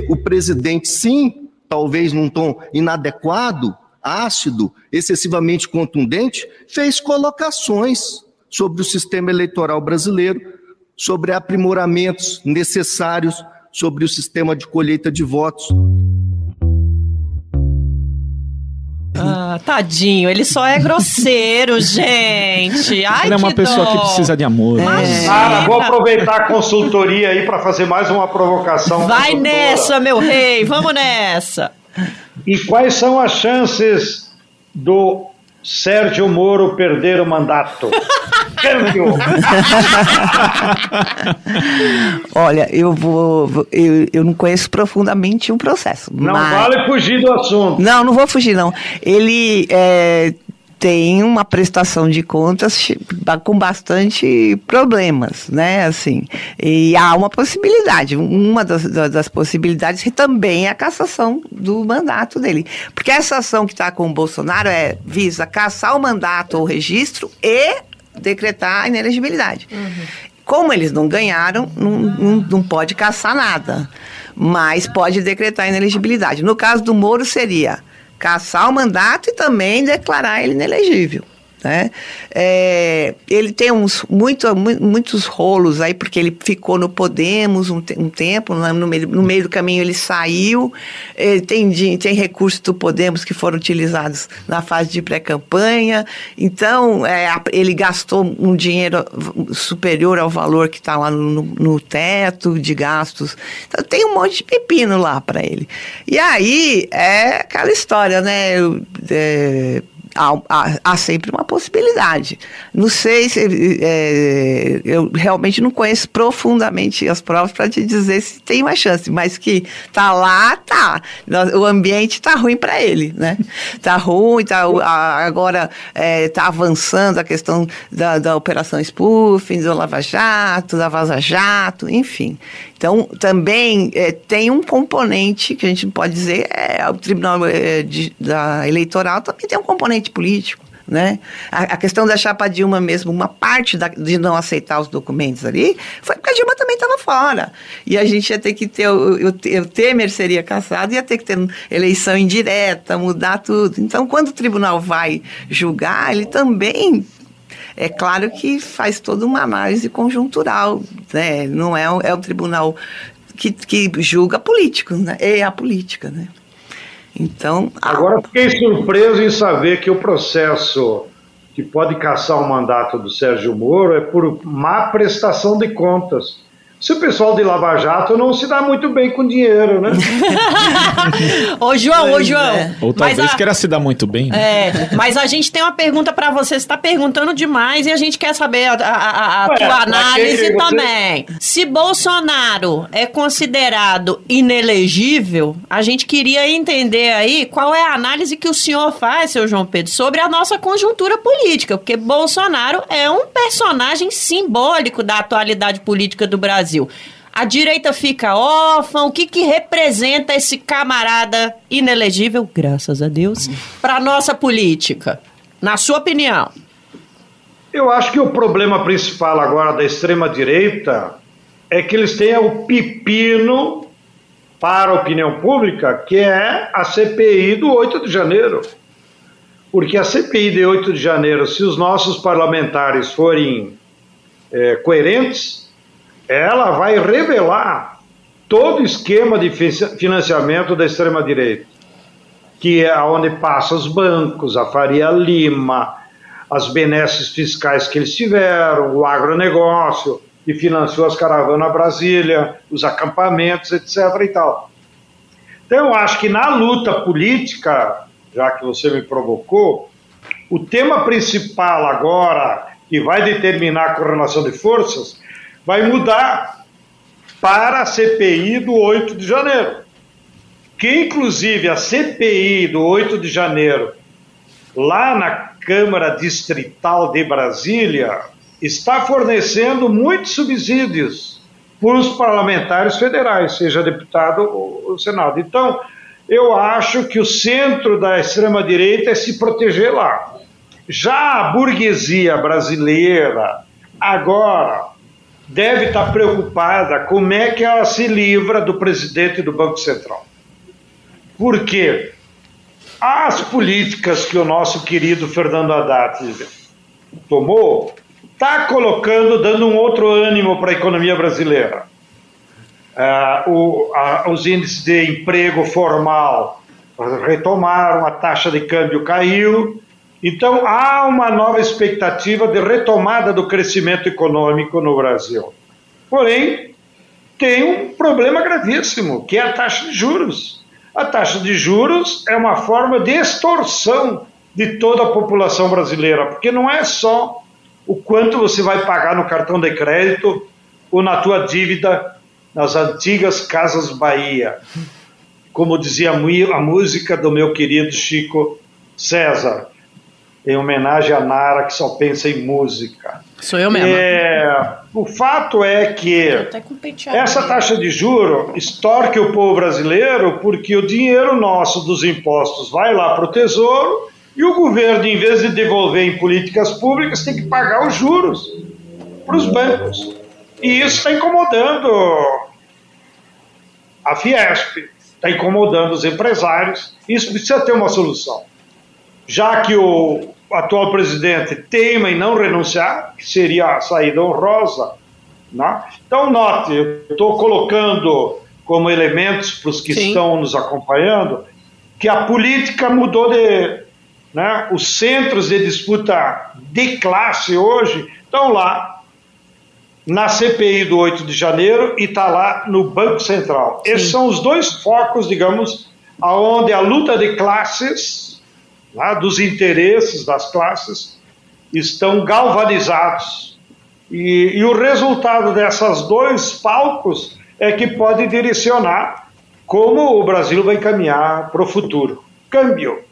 O 0.09 0.17
presidente, 0.23 0.89
sim, 0.89 1.49
talvez 1.69 2.13
num 2.13 2.29
tom 2.29 2.61
inadequado, 2.73 3.75
ácido, 4.03 4.73
excessivamente 4.91 5.69
contundente, 5.69 6.47
fez 6.69 7.01
colocações 7.01 8.23
sobre 8.51 8.83
o 8.83 8.85
sistema 8.85 9.31
eleitoral 9.31 9.81
brasileiro, 9.81 10.41
sobre 10.97 11.33
aprimoramentos 11.33 12.41
necessários 12.45 13.45
sobre 13.73 14.05
o 14.05 14.09
sistema 14.09 14.55
de 14.55 14.67
colheita 14.67 15.11
de 15.11 15.25
votos. 15.25 15.69
Ah, 19.17 19.61
tadinho, 19.65 20.29
ele 20.29 20.45
só 20.45 20.67
é 20.67 20.79
grosseiro, 20.79 21.81
gente. 21.83 23.05
Ai, 23.05 23.27
ele 23.27 23.35
é 23.35 23.37
uma 23.37 23.49
que 23.49 23.57
pessoa 23.57 23.85
dó. 23.85 23.93
que 23.93 23.99
precisa 23.99 24.37
de 24.37 24.45
amor. 24.45 24.81
É. 24.81 25.05
Sara, 25.27 25.67
vou 25.67 25.81
aproveitar 25.81 26.43
a 26.43 26.47
consultoria 26.47 27.31
aí 27.31 27.45
para 27.47 27.61
fazer 27.61 27.87
mais 27.87 28.11
uma 28.11 28.29
provocação. 28.29 29.07
Vai 29.07 29.35
nessa, 29.35 30.01
meu 30.01 30.19
rei, 30.19 30.65
vamos 30.65 30.93
nessa. 30.95 31.73
E 32.47 32.59
quais 32.59 32.95
são 32.95 33.21
as 33.21 33.33
chances 33.33 34.33
do 34.75 35.32
Sérgio 35.63 36.29
Moro 36.29 36.75
perder 36.77 37.21
o 37.21 37.27
mandato? 37.27 37.91
Câmbio! 38.57 39.15
Olha, 42.35 42.69
eu 42.71 42.93
vou. 42.93 43.67
Eu, 43.73 44.07
eu 44.13 44.25
não 44.25 44.35
conheço 44.35 44.71
profundamente 44.71 45.51
o 45.51 45.57
processo. 45.57 46.11
Não 46.15 46.33
mas... 46.33 46.53
vale 46.53 46.87
fugir 46.87 47.21
do 47.21 47.33
assunto. 47.33 47.81
Não, 47.81 48.05
não 48.05 48.13
vou 48.13 48.27
fugir, 48.27 48.55
não. 48.55 48.73
Ele 49.03 49.67
é, 49.71 50.35
tem 50.83 51.23
uma 51.23 51.45
prestação 51.45 52.11
de 52.11 52.25
contas 52.25 52.89
com 53.45 53.57
bastante 53.57 54.61
problemas, 54.67 55.49
né? 55.49 55.87
Assim, 55.87 56.25
e 56.61 56.97
há 56.97 57.15
uma 57.15 57.31
possibilidade. 57.31 58.17
Uma 58.17 58.65
das, 58.65 58.83
das 58.83 59.29
possibilidades 59.29 60.05
também 60.13 60.67
é 60.67 60.71
a 60.71 60.75
cassação 60.75 61.41
do 61.53 61.85
mandato 61.85 62.41
dele, 62.41 62.67
porque 62.97 63.13
essa 63.13 63.37
ação 63.37 63.65
que 63.65 63.73
está 63.73 63.93
com 63.93 64.11
o 64.11 64.13
Bolsonaro 64.13 64.69
é 64.69 64.99
visa 65.07 65.47
caçar 65.47 65.97
o 65.97 66.01
mandato 66.01 66.55
ou 66.55 66.65
o 66.65 66.67
registro 66.67 67.31
e 67.41 67.77
decretar 68.21 68.83
a 68.83 68.89
inelegibilidade. 68.89 69.69
Uhum. 69.71 70.07
Como 70.45 70.73
eles 70.73 70.91
não 70.91 71.07
ganharam, 71.07 71.71
não, 71.77 71.91
não, 71.93 72.37
não 72.51 72.61
pode 72.61 72.97
caçar 72.97 73.37
nada, 73.37 73.89
mas 74.35 74.89
pode 74.89 75.23
decretar 75.23 75.67
a 75.67 75.69
inelegibilidade. 75.69 76.43
No 76.43 76.57
caso 76.57 76.83
do 76.83 76.93
Moro 76.93 77.25
seria 77.25 77.79
caçar 78.23 78.71
o 78.71 78.73
mandato 78.73 79.31
e 79.31 79.33
também 79.33 79.85
declarar 79.85 80.45
ele 80.45 80.53
inelegível. 80.53 81.25
Né? 81.63 81.91
É, 82.35 83.15
ele 83.31 83.53
tem 83.53 83.71
uns 83.71 84.05
muito, 84.09 84.55
muitos 84.57 85.27
rolos 85.27 85.81
aí, 85.81 85.95
porque 85.95 86.19
ele 86.19 86.37
ficou 86.45 86.77
no 86.77 86.89
Podemos 86.89 87.71
um, 87.71 87.83
um 87.97 88.09
tempo, 88.09 88.55
no 88.55 88.87
meio, 88.87 89.09
no 89.09 89.23
meio, 89.23 89.45
do 89.45 89.49
caminho 89.49 89.81
ele 89.81 89.95
saiu. 89.95 90.73
Tem, 91.47 91.97
tem 91.99 92.15
recursos 92.15 92.61
do 92.61 92.75
Podemos 92.75 93.25
que 93.25 93.33
foram 93.33 93.57
utilizados 93.57 94.29
na 94.49 94.61
fase 94.61 94.91
de 94.91 95.01
pré-campanha. 95.03 96.05
Então, 96.37 97.07
é, 97.07 97.33
ele 97.53 97.75
gastou 97.75 98.25
um 98.39 98.57
dinheiro 98.57 99.05
superior 99.53 100.19
ao 100.19 100.29
valor 100.29 100.69
que 100.69 100.79
está 100.79 100.97
lá 100.97 101.11
no, 101.11 101.43
no, 101.43 101.81
teto 101.81 102.59
de 102.59 102.75
gastos. 102.75 103.37
Então, 103.69 103.85
tem 103.85 104.05
um 104.05 104.15
monte 104.15 104.39
de 104.39 104.45
pepino 104.45 104.99
lá 104.99 105.21
para 105.21 105.45
ele. 105.45 105.69
E 106.07 106.19
aí 106.19 106.89
é 106.91 107.37
aquela 107.37 107.71
história, 107.71 108.21
né? 108.21 108.55
É, 109.11 109.83
há, 110.15 110.41
há, 110.49 110.79
há, 110.85 110.97
sempre 110.97 111.31
uma 111.31 111.45
possibilidade. 111.45 112.39
Não 112.73 112.89
sei 112.89 113.29
se. 113.29 113.79
É, 113.81 114.81
eu 114.85 115.11
realmente 115.13 115.61
não 115.61 115.71
conheço 115.71 116.09
profundamente 116.09 117.09
as 117.09 117.21
provas 117.21 117.53
para 117.53 117.69
te 117.69 117.85
dizer 117.85 118.21
se 118.21 118.41
tem 118.41 118.63
uma 118.63 118.77
chance, 118.77 119.11
mas 119.11 119.39
que 119.39 119.65
tá 119.93 120.13
lá, 120.13 120.57
tá. 120.57 121.03
O 121.55 121.65
ambiente 121.65 122.21
tá 122.21 122.35
ruim 122.35 122.57
para 122.57 122.81
ele, 122.83 123.15
né? 123.17 123.37
Tá 123.81 123.97
ruim, 123.97 124.45
tá, 124.45 124.63
agora 125.25 125.71
é, 125.95 126.29
tá 126.29 126.47
avançando 126.47 127.19
a 127.19 127.25
questão 127.25 127.67
da, 127.91 128.19
da 128.19 128.37
operação 128.37 128.81
spoofing, 128.81 129.61
do 129.61 129.75
Lava 129.75 130.01
Jato, 130.01 130.77
da 130.77 130.89
Vaza 130.89 131.21
Jato, 131.21 131.89
enfim. 131.89 132.39
Então, 132.83 133.05
também 133.05 133.93
é, 133.95 134.11
tem 134.11 134.51
um 134.51 134.61
componente 134.61 135.55
que 135.55 135.65
a 135.65 135.69
gente 135.69 135.87
pode 135.87 136.15
dizer, 136.15 136.49
é, 136.51 136.85
o 136.91 136.95
Tribunal 136.95 137.47
é, 137.47 137.81
de, 137.85 138.13
da 138.19 138.67
Eleitoral 138.67 139.23
também 139.23 139.47
tem 139.47 139.57
um 139.57 139.63
componente 139.63 140.11
político. 140.11 140.65
Né? 140.89 141.21
A, 141.53 141.63
a, 141.63 141.77
questão 141.77 142.05
da 142.05 142.17
chapa 142.17 142.49
Dilma 142.49 142.81
mesmo, 142.81 143.13
uma 143.13 143.29
parte 143.29 143.79
da, 143.79 143.87
de 143.87 144.19
não 144.19 144.35
aceitar 144.35 144.81
os 144.81 144.89
documentos 144.89 145.45
ali, 145.45 145.77
foi 146.03 146.17
porque 146.17 146.31
a 146.31 146.35
Dilma 146.35 146.57
também 146.57 146.75
estava 146.75 146.99
fora. 146.99 147.53
E 147.87 147.97
a 147.97 148.05
gente 148.05 148.29
ia 148.31 148.39
ter 148.41 148.53
que 148.53 148.67
ter, 148.67 148.89
o, 148.89 149.15
o, 149.15 149.29
o 149.29 149.67
Temer 149.67 150.11
seria 150.11 150.43
caçado, 150.43 150.93
ia 150.93 151.05
ter 151.05 151.19
que 151.19 151.25
ter 151.25 151.39
eleição 151.71 152.19
indireta, 152.19 152.99
mudar 152.99 153.39
tudo. 153.39 153.81
Então, 153.81 154.09
quando 154.09 154.31
o 154.31 154.33
tribunal 154.33 154.81
vai 154.81 155.23
julgar, 155.49 156.13
ele 156.13 156.27
também 156.27 157.07
é 157.77 157.89
claro 157.89 158.31
que 158.31 158.61
faz 158.61 159.01
toda 159.01 159.25
uma 159.25 159.43
análise 159.43 159.89
conjuntural, 159.89 160.83
né? 161.13 161.47
Não 161.47 161.77
é, 161.77 161.85
é 161.85 162.15
um 162.15 162.21
tribunal 162.21 162.77
que, 163.37 163.53
que 163.53 163.91
julga 163.99 164.39
político, 164.39 164.95
né? 164.95 165.17
É 165.19 165.43
a 165.43 165.51
política, 165.51 166.11
né? 166.11 166.29
Então. 167.19 167.73
Agora 167.81 168.23
fiquei 168.23 168.51
surpreso 168.51 169.23
em 169.23 169.31
saber 169.31 169.81
que 169.81 169.91
o 169.91 169.97
processo 169.97 171.07
que 171.55 171.63
pode 171.63 171.97
caçar 171.97 172.41
o 172.41 172.49
mandato 172.49 172.99
do 172.99 173.11
Sérgio 173.11 173.55
Moro 173.55 173.95
é 173.95 174.01
por 174.01 174.41
má 174.45 174.89
prestação 174.89 175.59
de 175.59 175.69
contas. 175.69 176.41
Se 176.83 176.93
o 176.93 176.97
pessoal 176.97 177.37
de 177.37 177.45
Lava 177.45 177.77
Jato 177.77 178.19
não 178.19 178.35
se 178.35 178.49
dá 178.49 178.61
muito 178.61 178.89
bem 178.89 179.13
com 179.13 179.25
dinheiro, 179.25 179.81
né? 179.81 179.91
ô, 181.61 181.77
João, 181.77 182.11
ô, 182.11 182.23
João. 182.25 182.57
É. 182.57 182.75
Ou 182.81 182.93
talvez 182.93 183.21
a... 183.21 183.37
queira 183.37 183.55
se 183.55 183.69
dar 183.69 183.79
muito 183.79 184.05
bem. 184.05 184.31
Né? 184.31 184.67
É, 184.69 184.89
mas 184.97 185.17
a 185.17 185.27
gente 185.27 185.53
tem 185.53 185.63
uma 185.63 185.71
pergunta 185.71 186.13
para 186.13 186.33
você. 186.33 186.43
Você 186.43 186.57
está 186.57 186.77
perguntando 186.77 187.33
demais 187.33 187.87
e 187.87 187.93
a 187.93 187.97
gente 187.97 188.19
quer 188.19 188.35
saber 188.35 188.67
a, 188.67 188.75
a, 188.75 189.45
a 189.45 189.49
Ué, 189.51 189.57
tua 189.59 189.83
análise 189.83 190.37
você... 190.37 190.57
também. 190.57 191.27
Se 191.39 191.65
Bolsonaro 191.65 192.89
é 192.91 193.07
considerado 193.07 194.21
inelegível, 194.29 195.57
a 195.71 195.83
gente 195.83 196.05
queria 196.05 196.51
entender 196.51 197.13
aí 197.13 197.47
qual 197.47 197.73
é 197.73 197.87
a 197.87 197.95
análise 197.95 198.37
que 198.37 198.49
o 198.49 198.53
senhor 198.53 198.91
faz, 198.91 199.31
seu 199.31 199.47
João 199.47 199.65
Pedro, 199.65 199.93
sobre 199.93 200.21
a 200.21 200.29
nossa 200.29 200.59
conjuntura 200.59 201.17
política, 201.17 201.79
porque 201.79 201.97
Bolsonaro 201.97 202.83
é 202.89 203.09
um 203.09 203.27
personagem 203.27 204.11
simbólico 204.11 205.05
da 205.05 205.19
atualidade 205.19 205.79
política 205.79 206.27
do 206.27 206.37
Brasil. 206.37 206.72
Brasil. 206.73 206.89
A 207.33 207.45
direita 207.45 207.93
fica 207.93 208.37
órfã. 208.37 209.05
O 209.05 209.13
que, 209.13 209.27
que 209.27 209.43
representa 209.43 210.35
esse 210.35 210.59
camarada 210.59 211.55
inelegível, 211.71 212.49
graças 212.53 213.01
a 213.01 213.09
Deus, 213.09 213.49
para 213.81 214.01
nossa 214.01 214.35
política? 214.35 215.21
Na 215.61 215.77
sua 215.77 215.99
opinião? 215.99 216.51
Eu 217.73 217.91
acho 217.91 218.13
que 218.13 218.21
o 218.21 218.31
problema 218.31 218.85
principal 218.85 219.41
agora 219.41 219.73
da 219.73 219.85
extrema-direita 219.85 221.15
é 221.71 221.81
que 221.81 221.97
eles 221.97 222.17
têm 222.17 222.37
o 222.37 222.67
pepino 222.67 223.87
para 224.61 224.91
a 224.93 224.95
opinião 224.95 225.41
pública, 225.41 225.95
que 226.07 226.19
é 226.19 226.71
a 226.73 226.85
CPI 226.85 227.57
do 227.57 227.73
8 227.73 228.05
de 228.05 228.13
janeiro. 228.13 228.61
Porque 229.71 229.97
a 229.97 230.05
CPI 230.05 230.51
de 230.51 230.67
8 230.67 230.93
de 230.93 231.01
janeiro, 231.01 231.47
se 231.47 231.65
os 231.65 231.79
nossos 231.79 232.19
parlamentares 232.19 233.13
forem 233.13 233.79
é, 234.53 234.77
coerentes, 234.77 235.62
ela 236.33 236.73
vai 236.73 236.99
revelar 236.99 238.01
todo 238.49 238.81
o 238.81 238.85
esquema 238.85 239.39
de 239.39 239.51
financiamento 239.51 240.75
da 240.75 240.87
extrema-direita, 240.87 241.67
que 242.61 242.85
é 242.85 242.99
onde 243.03 243.31
passa 243.31 243.75
os 243.75 243.87
bancos, 243.87 244.57
a 244.57 244.67
Faria 244.67 245.11
Lima, 245.11 245.97
as 246.51 246.69
benesses 246.69 247.29
fiscais 247.29 247.89
que 247.89 247.99
eles 247.99 248.15
tiveram, 248.15 248.97
o 248.97 249.07
agronegócio, 249.07 250.21
que 250.45 250.55
financiou 250.55 251.07
as 251.07 251.17
caravanas 251.17 251.73
Brasília, 251.73 252.57
os 252.71 252.85
acampamentos, 252.85 253.73
etc. 253.73 253.97
e 254.23 254.29
tal. 254.29 254.71
Então, 255.65 255.87
eu 255.87 255.95
acho 255.95 256.19
que 256.19 256.29
na 256.29 256.57
luta 256.57 256.93
política, 257.01 258.07
já 258.35 258.51
que 258.51 258.65
você 258.65 258.91
me 258.91 259.03
provocou, 259.03 259.91
o 260.51 260.59
tema 260.59 261.05
principal 261.05 261.87
agora, 261.87 262.67
que 262.91 263.01
vai 263.01 263.23
determinar 263.23 263.87
a 263.87 263.95
correlação 263.95 264.43
de 264.43 264.53
forças, 264.53 265.22
vai 265.65 265.83
mudar 265.83 266.65
para 267.41 267.83
a 267.83 267.87
CPI 267.87 268.61
do 268.61 268.75
8 268.75 269.15
de 269.15 269.27
janeiro. 269.27 269.83
Que, 270.79 271.05
inclusive, 271.05 271.69
a 271.69 271.77
CPI 271.77 272.69
do 272.69 272.85
8 272.85 273.19
de 273.19 273.29
janeiro, 273.29 273.93
lá 274.77 275.15
na 275.17 275.31
Câmara 275.61 276.17
Distrital 276.17 277.13
de 277.13 277.25
Brasília, 277.25 278.21
está 278.61 279.03
fornecendo 279.03 279.89
muitos 279.89 280.33
subsídios 280.33 281.41
para 281.81 281.99
os 281.99 282.17
parlamentares 282.17 282.97
federais, 282.97 283.59
seja 283.59 283.83
deputado 283.83 284.43
ou 284.43 284.99
Senado. 284.99 285.41
Então, 285.41 285.81
eu 286.29 286.57
acho 286.57 287.05
que 287.09 287.19
o 287.19 287.27
centro 287.27 287.99
da 287.99 288.21
extrema-direita 288.21 289.11
é 289.11 289.15
se 289.15 289.39
proteger 289.39 289.93
lá. 289.93 290.35
Já 290.89 291.41
a 291.41 291.45
burguesia 291.53 292.37
brasileira, 292.37 293.65
agora, 294.01 294.92
deve 295.53 295.87
estar 295.87 296.13
preocupada 296.13 297.01
como 297.01 297.33
é 297.33 297.51
que 297.51 297.63
ela 297.63 297.85
se 297.85 298.07
livra 298.07 298.61
do 298.61 298.75
presidente 298.75 299.43
do 299.43 299.53
Banco 299.53 299.77
Central. 299.77 300.27
Por 301.37 301.65
quê? 301.65 302.13
As 303.01 303.41
políticas 303.43 304.25
que 304.25 304.39
o 304.39 304.45
nosso 304.45 304.85
querido 304.85 305.29
Fernando 305.29 305.73
Haddad 305.73 306.47
tomou 307.29 307.95
está 308.33 308.67
colocando, 308.67 309.43
dando 309.43 309.69
um 309.69 309.77
outro 309.77 310.09
ânimo 310.09 310.59
para 310.59 310.71
a 310.71 310.75
economia 310.75 311.15
brasileira. 311.15 311.85
Uh, 312.97 313.51
o, 313.51 313.95
a, 313.95 314.31
os 314.31 314.47
índices 314.47 314.85
de 314.85 315.05
emprego 315.05 315.65
formal 315.65 316.63
retomaram, 317.27 318.07
a 318.07 318.11
taxa 318.11 318.51
de 318.51 318.61
câmbio 318.61 319.03
caiu, 319.03 319.82
então, 320.23 320.65
há 320.65 321.09
uma 321.09 321.31
nova 321.31 321.61
expectativa 321.61 322.47
de 322.47 322.61
retomada 322.61 323.33
do 323.33 323.49
crescimento 323.49 324.09
econômico 324.09 324.81
no 324.81 324.97
Brasil. 324.97 325.53
Porém, 326.09 326.77
tem 327.37 327.65
um 327.65 327.95
problema 327.95 328.41
gravíssimo, 328.41 329.25
que 329.25 329.37
é 329.37 329.41
a 329.41 329.53
taxa 329.53 329.87
de 329.87 329.93
juros. 329.93 330.65
A 330.95 331.07
taxa 331.07 331.41
de 331.41 331.55
juros 331.55 332.25
é 332.29 332.37
uma 332.37 332.55
forma 332.55 333.01
de 333.01 333.11
extorsão 333.11 334.27
de 334.55 334.79
toda 334.79 335.03
a 335.03 335.13
população 335.13 335.69
brasileira, 335.69 336.27
porque 336.27 336.53
não 336.53 336.71
é 336.71 336.85
só 336.85 337.43
o 337.85 337.97
quanto 337.97 338.39
você 338.39 338.63
vai 338.63 338.85
pagar 338.87 339.17
no 339.17 339.25
cartão 339.25 339.59
de 339.59 339.75
crédito 339.75 340.47
ou 340.89 341.03
na 341.03 341.17
tua 341.17 341.47
dívida 341.47 342.15
nas 342.55 342.77
antigas 342.77 343.41
Casas 343.41 343.91
Bahia. 343.91 344.59
Como 345.53 345.79
dizia 345.79 346.13
a 346.13 346.61
música 346.61 347.17
do 347.17 347.31
meu 347.31 347.53
querido 347.53 347.91
Chico 347.91 348.61
César 348.97 349.72
em 350.47 350.57
homenagem 350.57 351.15
a 351.15 351.21
Nara, 351.21 351.65
que 351.65 351.75
só 351.75 351.91
pensa 351.91 352.29
em 352.29 352.45
música. 352.45 353.21
Sou 353.41 353.59
eu 353.59 353.71
mesmo. 353.71 353.89
É, 353.89 354.79
o 354.93 355.07
fato 355.07 355.63
é 355.63 355.93
que 355.93 356.29
essa 357.07 357.47
taxa 357.47 357.77
de 357.77 357.91
juro 357.91 358.53
extorque 358.57 359.19
o 359.19 359.33
povo 359.33 359.55
brasileiro 359.55 360.39
porque 360.41 360.77
o 360.77 360.87
dinheiro 360.87 361.37
nosso 361.37 361.81
dos 361.85 362.03
impostos 362.03 362.71
vai 362.71 362.93
lá 362.93 363.15
para 363.15 363.25
o 363.25 363.29
Tesouro 363.29 364.11
e 364.37 364.45
o 364.45 364.55
governo, 364.55 365.05
em 365.05 365.17
vez 365.17 365.43
de 365.43 365.49
devolver 365.51 366.03
em 366.03 366.19
políticas 366.19 366.73
públicas, 366.73 367.25
tem 367.25 367.37
que 367.37 367.43
pagar 367.43 367.87
os 367.87 367.95
juros 367.95 368.51
para 369.25 369.37
os 369.37 369.47
bancos. 369.47 370.17
E 370.63 370.81
isso 370.81 370.97
está 370.97 371.13
incomodando 371.13 371.91
a 374.05 374.17
Fiesp, 374.17 374.89
está 375.15 375.31
incomodando 375.31 375.93
os 375.93 376.05
empresários. 376.05 376.97
Isso 377.09 377.31
precisa 377.31 377.61
ter 377.61 377.73
uma 377.73 377.89
solução 377.89 378.45
já 379.27 379.61
que 379.63 379.75
o 379.75 380.33
atual 380.53 380.91
presidente 380.91 381.55
teima 381.55 382.11
em 382.11 382.19
não 382.19 382.35
renunciar, 382.35 383.15
que 383.17 383.27
seria 383.27 383.77
a 383.77 383.81
saída 383.81 384.23
honrosa. 384.23 384.93
Né? 385.51 385.83
Então, 386.07 386.31
note, 386.31 386.75
eu 386.75 387.03
estou 387.11 387.37
colocando 387.39 388.39
como 388.65 388.91
elementos 388.91 389.53
para 389.53 389.71
os 389.71 389.81
que 389.81 389.95
Sim. 389.95 390.09
estão 390.09 390.41
nos 390.41 390.55
acompanhando 390.55 391.45
que 391.99 392.09
a 392.09 392.25
política 392.25 392.91
mudou 392.91 393.31
de. 393.31 393.83
Né? 394.35 394.69
Os 394.73 394.99
centros 394.99 395.49
de 395.49 395.59
disputa 395.59 396.53
de 396.57 396.97
classe 396.97 397.57
hoje 397.57 398.11
estão 398.25 398.53
lá 398.53 399.03
na 400.07 400.29
CPI 400.29 400.87
do 400.87 400.99
8 400.99 401.25
de 401.25 401.33
janeiro 401.33 401.95
e 401.99 402.05
está 402.05 402.27
lá 402.29 402.65
no 402.67 402.91
Banco 402.91 403.21
Central. 403.21 403.83
Sim. 403.85 403.93
Esses 403.93 404.11
são 404.11 404.27
os 404.27 404.41
dois 404.41 404.83
focos, 404.83 405.29
digamos, 405.29 405.91
aonde 406.21 406.73
a 406.73 406.81
luta 406.81 407.17
de 407.17 407.37
classes 407.37 408.32
lá, 408.95 409.15
dos 409.15 409.39
interesses 409.39 410.25
das 410.25 410.51
classes 410.51 411.19
estão 411.73 412.25
galvanizados. 412.25 413.59
E, 414.11 414.53
e 414.55 414.65
o 414.65 414.75
resultado 414.75 415.55
dessas 415.55 416.03
dois 416.07 416.53
palcos 416.53 417.39
é 417.59 417.73
que 417.73 417.87
pode 417.87 418.27
direcionar 418.27 419.31
como 419.67 420.21
o 420.21 420.25
Brasil 420.25 420.63
vai 420.63 420.77
caminhar 420.77 421.51
para 421.51 421.63
o 421.63 421.67
futuro. 421.67 422.23
Câmbio. 422.51 423.03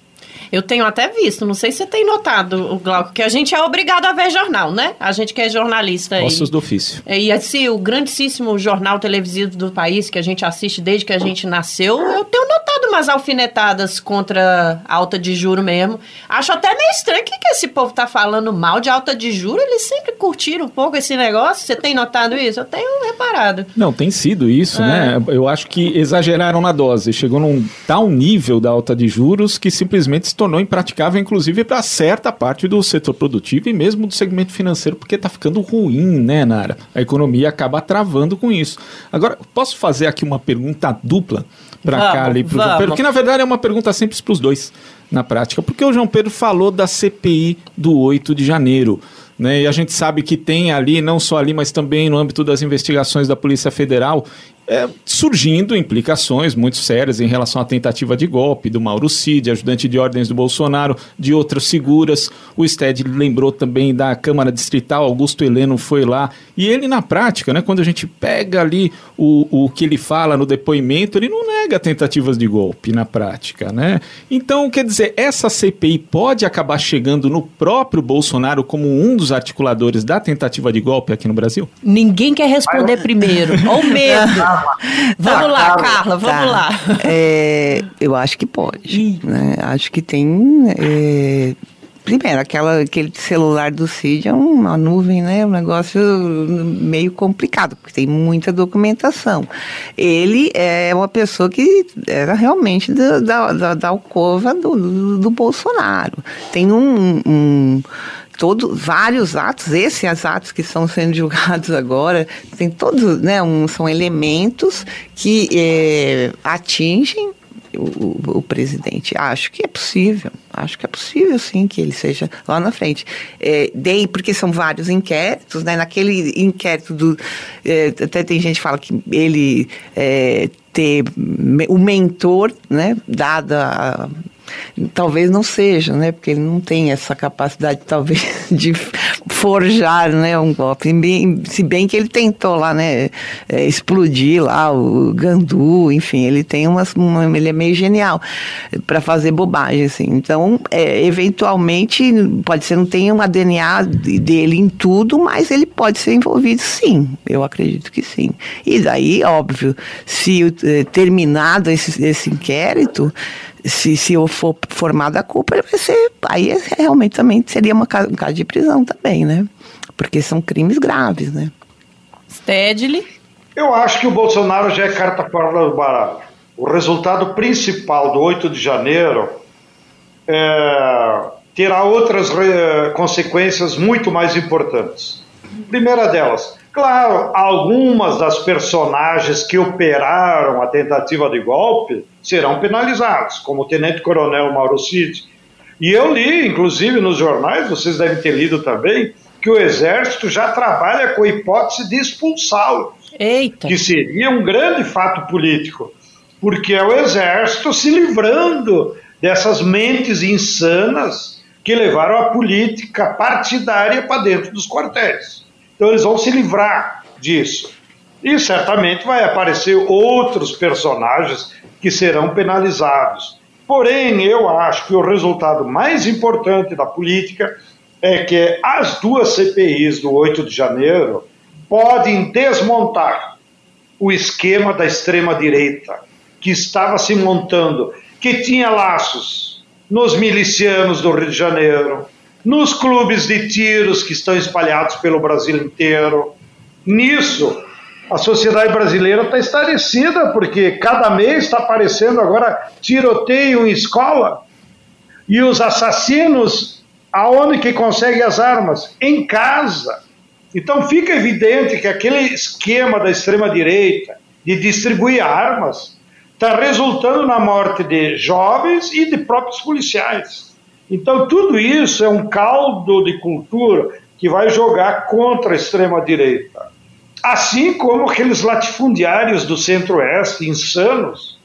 Eu 0.53 0.63
tenho 0.63 0.85
até 0.85 1.09
visto, 1.09 1.47
não 1.47 1.55
sei 1.55 1.71
se 1.71 1.79
você 1.79 1.87
tem 1.87 2.05
notado, 2.05 2.73
o 2.73 2.79
Glauco, 2.79 3.13
que 3.13 3.23
a 3.23 3.29
gente 3.29 3.55
é 3.55 3.63
obrigado 3.63 4.05
a 4.05 4.13
ver 4.13 4.31
jornal, 4.31 4.73
né? 4.73 4.97
A 4.99 5.13
gente 5.13 5.33
que 5.33 5.41
é 5.41 5.49
jornalista. 5.49 6.21
Ossos 6.23 6.49
e, 6.49 6.53
do 6.53 6.59
ofício. 6.59 7.03
E 7.07 7.31
assim, 7.31 7.69
o 7.69 7.79
grandíssimo 7.79 8.59
jornal 8.59 8.99
televisivo 8.99 9.57
do 9.57 9.71
país 9.71 10.11
que 10.11 10.19
a 10.19 10.23
gente 10.23 10.45
assiste 10.45 10.81
desde 10.81 11.07
que 11.07 11.13
a 11.13 11.19
gente 11.19 11.47
nasceu, 11.47 12.01
eu 12.01 12.25
tenho 12.25 12.49
notado 12.49 12.80
umas 12.91 13.09
alfinetadas 13.09 13.99
contra 13.99 14.83
alta 14.87 15.19
de 15.19 15.35
juro 15.35 15.63
mesmo. 15.63 15.99
Acho 16.29 16.53
até 16.53 16.69
meio 16.69 16.91
estranho. 16.91 17.25
Que, 17.25 17.39
que 17.39 17.49
esse 17.49 17.69
povo 17.69 17.93
tá 17.93 18.07
falando 18.07 18.53
mal 18.53 18.81
de 18.81 18.91
alta 18.91 19.15
de 19.15 19.33
juro? 19.33 19.61
Eles 19.61 19.83
sempre 19.83 20.13
curtiram 20.13 20.67
um 20.67 20.69
pouco 20.69 20.97
esse 20.97 21.17
negócio. 21.17 21.67
Você 21.67 21.77
tem 21.77 21.95
notado 21.95 22.35
isso? 22.37 22.61
Eu 22.61 22.65
tenho 22.65 23.05
reparado. 23.07 23.65
Não, 23.77 23.93
tem 23.93 24.11
sido 24.11 24.51
isso, 24.51 24.83
é. 24.83 24.87
né? 24.87 25.25
Eu 25.29 25.49
acho 25.49 25.67
que 25.69 25.97
exageraram 25.97 26.61
na 26.61 26.73
dose. 26.73 27.13
Chegou 27.13 27.41
num 27.41 27.67
tal 27.87 28.09
nível 28.09 28.61
da 28.61 28.71
alta 28.71 28.95
de 28.95 29.09
juros 29.09 29.57
que 29.57 29.71
simplesmente 29.71 30.29
se 30.29 30.35
tornou 30.35 30.61
impraticável, 30.61 31.21
inclusive, 31.21 31.65
para 31.65 31.83
certa 31.83 32.33
parte 32.33 32.67
do 32.67 32.83
setor 32.83 33.15
produtivo 33.15 33.69
e 33.69 33.73
mesmo 33.73 34.07
do 34.07 34.15
segmento 34.15 34.53
financeiro, 34.53 34.97
porque 34.97 35.15
está 35.15 35.29
ficando 35.29 35.61
ruim, 35.61 36.21
né, 36.21 36.45
Nara? 36.45 36.77
A 36.95 37.01
economia 37.01 37.49
acaba 37.49 37.81
travando 37.81 38.37
com 38.37 38.51
isso. 38.51 38.79
Agora, 39.13 39.39
posso 39.55 39.77
fazer 39.77 40.07
aqui 40.07 40.25
uma 40.25 40.39
pergunta 40.39 40.99
dupla 41.03 41.45
para 41.83 41.99
cá 42.13 42.31
e 42.39 42.45
para 42.45 42.57
o 42.57 42.63
João 42.63 42.79
Pedro? 42.79 42.95
Que 42.97 43.03
na 43.03 43.11
verdade 43.11 43.41
é 43.43 43.45
uma 43.45 43.59
pergunta 43.59 43.93
simples 43.93 44.21
para 44.21 44.33
os 44.33 44.41
dois 44.41 44.73
na 45.11 45.25
prática, 45.25 45.63
porque 45.63 45.85
o 45.85 45.93
João 45.93 46.07
Pedro 46.07 46.31
falou 46.31 46.71
da 46.71 46.87
CPI 46.87 47.59
do 47.77 47.99
8 47.99 48.35
de 48.35 48.45
janeiro. 48.45 49.01
né? 49.39 49.63
E 49.63 49.67
a 49.67 49.73
gente 49.73 49.93
sabe 49.93 50.23
que 50.23 50.37
tem 50.37 50.71
ali, 50.71 51.01
não 51.01 51.19
só 51.19 51.39
ali, 51.39 51.53
mas 51.55 51.73
também 51.73 52.11
no 52.11 52.19
âmbito 52.19 52.45
das 52.45 52.63
investigações 52.63 53.27
da 53.27 53.35
Polícia 53.35 53.71
Federal, 53.71 54.25
é, 54.71 54.89
surgindo 55.05 55.77
implicações 55.77 56.55
muito 56.55 56.77
sérias 56.77 57.21
em 57.21 57.27
relação 57.27 57.61
à 57.61 57.65
tentativa 57.65 58.17
de 58.17 58.25
golpe 58.25 58.71
do 58.71 58.81
Mauro 58.81 59.09
Cid, 59.09 59.51
ajudante 59.51 59.89
de 59.89 59.99
ordens 59.99 60.29
do 60.29 60.35
Bolsonaro, 60.35 60.97
de 61.19 61.35
outras 61.35 61.69
figuras. 61.69 62.31
O 62.57 62.67
STED 62.67 63.03
lembrou 63.03 63.51
também 63.51 63.93
da 63.93 64.15
Câmara 64.15 64.53
Distrital, 64.53 65.03
Augusto 65.03 65.43
Heleno 65.43 65.77
foi 65.77 66.05
lá. 66.05 66.31
E 66.57 66.69
ele, 66.69 66.87
na 66.87 67.03
prática, 67.03 67.53
né, 67.53 67.61
quando 67.61 67.81
a 67.81 67.85
gente 67.85 68.07
pega 68.07 68.61
ali 68.61 68.93
o, 69.19 69.65
o 69.65 69.69
que 69.69 69.85
ele 69.85 69.99
fala 69.99 70.37
no 70.37 70.47
depoimento, 70.47 71.19
ele 71.19 71.29
não 71.29 71.45
nega 71.45 71.77
tentativas 71.81 72.39
de 72.39 72.47
golpe 72.47 72.93
na 72.93 73.05
prática. 73.05 73.73
Né? 73.73 74.01
Então, 74.31 74.71
quer 74.71 74.85
dizer, 74.85 75.15
essa 75.17 75.51
CPI 75.51 75.99
pode 75.99 76.45
acabar 76.47 76.79
chegando 76.79 77.29
no 77.29 77.43
próprio 77.43 78.01
Bolsonaro 78.01 78.63
como 78.63 78.87
um 78.87 79.17
dos 79.17 79.33
articuladores 79.33 80.05
da 80.05 80.21
tentativa 80.21 80.73
de 80.73 80.81
golpe 80.81 81.13
aqui 81.13 81.27
no 81.27 81.35
Brasil? 81.35 81.69
Ninguém 81.83 82.35
quer 82.35 82.49
responder 82.49 82.99
primeiro. 82.99 83.55
Olha 83.69 83.81
o 83.81 83.87
medo. 83.91 84.60
Vamos 85.19 85.41
tá, 85.41 85.47
lá, 85.47 85.77
Carla, 85.77 86.17
vamos 86.17 86.37
tá. 86.37 86.45
lá. 86.45 86.69
É, 87.05 87.83
eu 88.01 88.15
acho 88.15 88.39
que 88.39 88.47
pode. 88.47 89.21
Né? 89.23 89.57
Acho 89.63 89.91
que 89.91 90.03
tem. 90.03 90.65
É, 90.79 91.55
primeiro, 92.05 92.41
aquela, 92.41 92.81
aquele 92.81 93.13
celular 93.15 93.71
do 93.71 93.87
Cid 93.87 94.29
é 94.29 94.33
uma 94.33 94.77
nuvem, 94.77 95.23
né? 95.23 95.45
Um 95.47 95.51
negócio 95.51 96.01
meio 96.01 97.13
complicado, 97.13 97.77
porque 97.77 97.95
tem 97.95 98.07
muita 98.07 98.53
documentação. 98.53 99.47
Ele 99.97 100.51
é 100.55 100.93
uma 100.95 101.09
pessoa 101.09 101.49
que 101.49 101.87
era 102.07 102.35
realmente 102.35 102.93
da, 102.93 103.53
da, 103.53 103.75
da 103.75 103.89
alcova 103.89 104.55
do, 104.55 104.77
do, 104.77 105.19
do 105.19 105.31
Bolsonaro. 105.31 106.19
Tem 106.53 106.73
um, 106.73 107.23
um 107.27 107.83
todo, 108.41 108.75
vários 108.75 109.37
atos, 109.37 109.71
esses 109.71 110.25
atos 110.25 110.51
que 110.51 110.63
estão 110.63 110.89
sendo 110.89 111.15
julgados 111.15 111.71
agora, 111.71 112.27
tem 112.57 112.71
todos, 112.71 113.21
né, 113.21 113.43
um, 113.43 113.69
são 113.69 113.87
elementos 113.87 114.87
que 115.15 115.47
é, 115.53 116.33
atingem 116.43 117.33
o, 117.77 118.39
o, 118.39 118.43
presidente. 118.43 119.15
Acho 119.15 119.53
que 119.53 119.63
é 119.63 119.69
possível, 119.69 120.33
acho 120.55 120.79
que 120.79 120.87
é 120.87 120.89
possível 120.89 121.39
sim 121.39 121.69
que 121.69 121.83
ele 121.83 121.93
seja 121.93 122.31
lá 122.49 122.59
na 122.59 122.73
frente. 122.73 123.05
É, 123.39 123.71
dei, 123.75 124.07
porque 124.07 124.33
são 124.33 124.51
vários 124.51 124.89
inquéritos, 124.89 125.63
né? 125.63 125.77
Naquele 125.77 126.33
inquérito 126.41 126.95
do. 126.95 127.19
É, 127.63 127.89
até 127.89 128.25
tem 128.25 128.41
gente 128.41 128.57
que 128.57 128.63
fala 128.63 128.79
que 128.79 129.01
ele 129.13 129.69
é, 129.95 130.49
ter 130.73 131.05
o 131.69 131.79
mentor, 131.79 132.53
né? 132.69 132.97
Dada 133.07 133.67
a 133.69 134.09
talvez 134.95 135.31
não 135.31 135.43
seja, 135.43 135.93
né? 135.95 136.13
Porque 136.13 136.31
ele 136.31 136.41
não 136.41 136.61
tem 136.61 136.91
essa 136.91 137.15
capacidade, 137.15 137.81
talvez, 137.87 138.23
de 138.51 138.73
forjar, 139.29 140.11
né, 140.11 140.39
um 140.39 140.53
golpe. 140.55 140.91
Se 141.45 141.63
bem 141.63 141.87
que 141.87 141.97
ele 141.97 142.09
tentou 142.09 142.57
lá, 142.57 142.75
né, 142.75 143.11
é, 143.49 143.67
explodir 143.67 144.43
lá 144.43 144.73
o 144.73 145.13
Gandu, 145.15 145.93
enfim, 145.93 146.25
ele 146.25 146.43
tem 146.43 146.67
umas, 146.67 146.95
uma, 146.95 147.25
ele 147.37 147.49
é 147.49 147.53
meio 147.53 147.75
genial 147.75 148.21
para 148.87 149.01
fazer 149.01 149.31
bobagem, 149.31 149.85
assim. 149.85 150.05
Então, 150.09 150.61
é, 150.71 151.05
eventualmente, 151.05 152.13
pode 152.45 152.65
ser 152.65 152.77
não 152.77 152.87
tenha 152.87 153.13
uma 153.13 153.29
DNA 153.29 153.83
dele 153.83 154.57
em 154.57 154.69
tudo, 154.69 155.19
mas 155.19 155.51
ele 155.51 155.67
pode 155.67 155.99
ser 155.99 156.15
envolvido, 156.15 156.63
sim. 156.63 157.09
Eu 157.27 157.45
acredito 157.45 157.93
que 157.93 158.03
sim. 158.03 158.31
E 158.65 158.81
daí, 158.81 159.23
óbvio, 159.23 159.77
se 160.07 160.55
é, 160.65 160.85
terminado 160.85 161.71
esse, 161.71 162.05
esse 162.05 162.31
inquérito 162.31 163.13
se, 163.65 163.97
se 163.97 164.15
eu 164.15 164.27
for 164.27 164.57
formada 164.69 165.21
a 165.21 165.23
culpa, 165.23 165.57
vai 165.57 165.79
ser. 165.79 166.13
Aí 166.29 166.51
é, 166.51 166.59
realmente 166.79 167.17
também 167.17 167.43
seria 167.47 167.75
uma, 167.75 167.85
um 168.09 168.15
caso 168.15 168.35
de 168.35 168.45
prisão 168.45 168.85
também, 168.85 169.25
né? 169.25 169.47
Porque 169.97 170.23
são 170.23 170.41
crimes 170.41 170.79
graves, 170.79 171.33
né? 171.33 171.51
Stedley? 172.31 173.07
Eu 173.55 173.75
acho 173.75 174.01
que 174.01 174.07
o 174.07 174.11
Bolsonaro 174.11 174.71
já 174.71 174.85
é 174.85 174.93
carta 174.93 175.29
fora 175.29 175.69
do 175.69 175.77
baralho. 175.77 176.19
O 176.57 176.71
resultado 176.71 177.35
principal 177.35 178.13
do 178.13 178.21
8 178.21 178.49
de 178.49 178.61
janeiro 178.61 179.29
é, 180.27 181.23
terá 181.55 181.85
outras 181.85 182.31
re, 182.31 182.91
consequências 182.95 183.77
muito 183.77 184.11
mais 184.11 184.37
importantes. 184.37 185.23
Primeira 185.69 186.07
delas, 186.07 186.59
Claro, 186.73 187.33
algumas 187.35 188.19
das 188.19 188.39
personagens 188.41 189.43
que 189.43 189.59
operaram 189.59 190.63
a 190.63 190.69
tentativa 190.69 191.29
de 191.29 191.41
golpe 191.41 192.07
serão 192.23 192.61
penalizadas, 192.61 193.39
como 193.39 193.63
o 193.63 193.65
tenente-coronel 193.65 194.53
Mauro 194.53 194.79
Cid. 194.79 195.25
E 195.81 195.91
eu 195.91 196.13
li, 196.13 196.47
inclusive 196.47 197.01
nos 197.01 197.17
jornais, 197.17 197.69
vocês 197.69 197.99
devem 197.99 198.21
ter 198.21 198.33
lido 198.33 198.63
também, 198.63 199.15
que 199.41 199.49
o 199.49 199.59
Exército 199.59 200.29
já 200.29 200.53
trabalha 200.53 201.15
com 201.15 201.23
a 201.23 201.29
hipótese 201.29 201.89
de 201.89 201.97
expulsá-los. 201.97 202.95
Eita! 203.19 203.67
Que 203.67 203.79
seria 203.79 204.31
um 204.31 204.45
grande 204.45 204.85
fato 204.85 205.31
político, 205.31 205.93
porque 206.41 206.75
é 206.75 206.83
o 206.83 206.93
Exército 206.93 207.73
se 207.73 207.91
livrando 207.91 208.97
dessas 209.21 209.63
mentes 209.63 210.23
insanas 210.23 211.43
que 211.65 211.75
levaram 211.75 212.19
a 212.19 212.25
política 212.31 213.15
partidária 213.15 214.03
para 214.03 214.23
dentro 214.23 214.53
dos 214.53 214.67
quartéis. 214.67 215.45
Então 215.77 215.89
eles 215.89 216.03
vão 216.03 216.19
se 216.19 216.31
livrar 216.31 217.05
disso. 217.19 217.71
E 218.23 218.39
certamente 218.39 219.07
vai 219.07 219.25
aparecer 219.25 219.75
outros 219.75 220.53
personagens 220.53 221.55
que 221.81 221.91
serão 221.91 222.35
penalizados. 222.35 223.41
Porém, 223.67 224.23
eu 224.25 224.49
acho 224.49 224.87
que 224.87 224.95
o 224.95 225.01
resultado 225.01 225.65
mais 225.65 226.07
importante 226.07 226.75
da 226.75 226.85
política 226.85 227.57
é 228.03 228.25
que 228.25 228.59
as 228.63 229.01
duas 229.01 229.35
CPIs 229.37 230.01
do 230.01 230.13
8 230.13 230.45
de 230.45 230.55
janeiro 230.55 231.25
podem 231.69 232.33
desmontar 232.33 233.39
o 233.99 234.11
esquema 234.11 234.73
da 234.73 234.87
extrema-direita 234.87 236.01
que 236.41 236.51
estava 236.51 236.99
se 236.99 237.15
montando, 237.15 237.93
que 238.19 238.43
tinha 238.43 238.71
laços 238.71 239.63
nos 239.91 240.17
milicianos 240.17 241.03
do 241.03 241.11
Rio 241.11 241.31
de 241.31 241.37
Janeiro, 241.37 242.07
nos 242.45 242.73
clubes 242.73 243.27
de 243.27 243.49
tiros 243.49 244.03
que 244.03 244.15
estão 244.15 244.37
espalhados 244.37 244.97
pelo 244.97 245.21
Brasil 245.21 245.57
inteiro. 245.57 246.35
Nisso, 246.87 247.63
a 248.11 248.19
sociedade 248.19 248.73
brasileira 248.73 249.23
está 249.23 249.39
estarecida, 249.39 250.33
porque 250.33 250.73
cada 250.73 251.11
mês 251.11 251.45
está 251.45 251.59
aparecendo 251.59 252.21
agora 252.21 252.71
tiroteio 252.81 253.67
em 253.67 253.71
escola. 253.71 254.43
E 255.29 255.41
os 255.41 255.61
assassinos, 255.61 256.85
aonde 257.13 257.59
que 257.59 257.73
conseguem 257.73 258.23
as 258.23 258.41
armas? 258.41 258.97
Em 259.01 259.27
casa. 259.27 260.03
Então 260.53 260.89
fica 260.89 261.13
evidente 261.13 261.79
que 261.79 261.87
aquele 261.87 262.19
esquema 262.19 262.99
da 262.99 263.11
extrema-direita 263.11 264.17
de 264.45 264.57
distribuir 264.57 265.25
armas 265.25 265.97
está 266.33 266.57
resultando 266.57 267.27
na 267.27 267.39
morte 267.39 267.85
de 267.85 268.17
jovens 268.17 268.93
e 268.93 269.09
de 269.09 269.19
próprios 269.19 269.61
policiais. 269.61 270.57
Então, 270.91 271.29
tudo 271.29 271.59
isso 271.59 272.05
é 272.05 272.09
um 272.09 272.29
caldo 272.29 273.05
de 273.05 273.19
cultura 273.21 274.01
que 274.19 274.29
vai 274.29 274.51
jogar 274.51 275.07
contra 275.07 275.53
a 275.53 275.57
extrema-direita. 275.57 276.70
Assim 277.23 277.75
como 277.75 278.09
aqueles 278.09 278.43
latifundiários 278.43 279.45
do 279.45 279.57
centro-oeste, 279.57 280.49
insanos, 280.49 281.39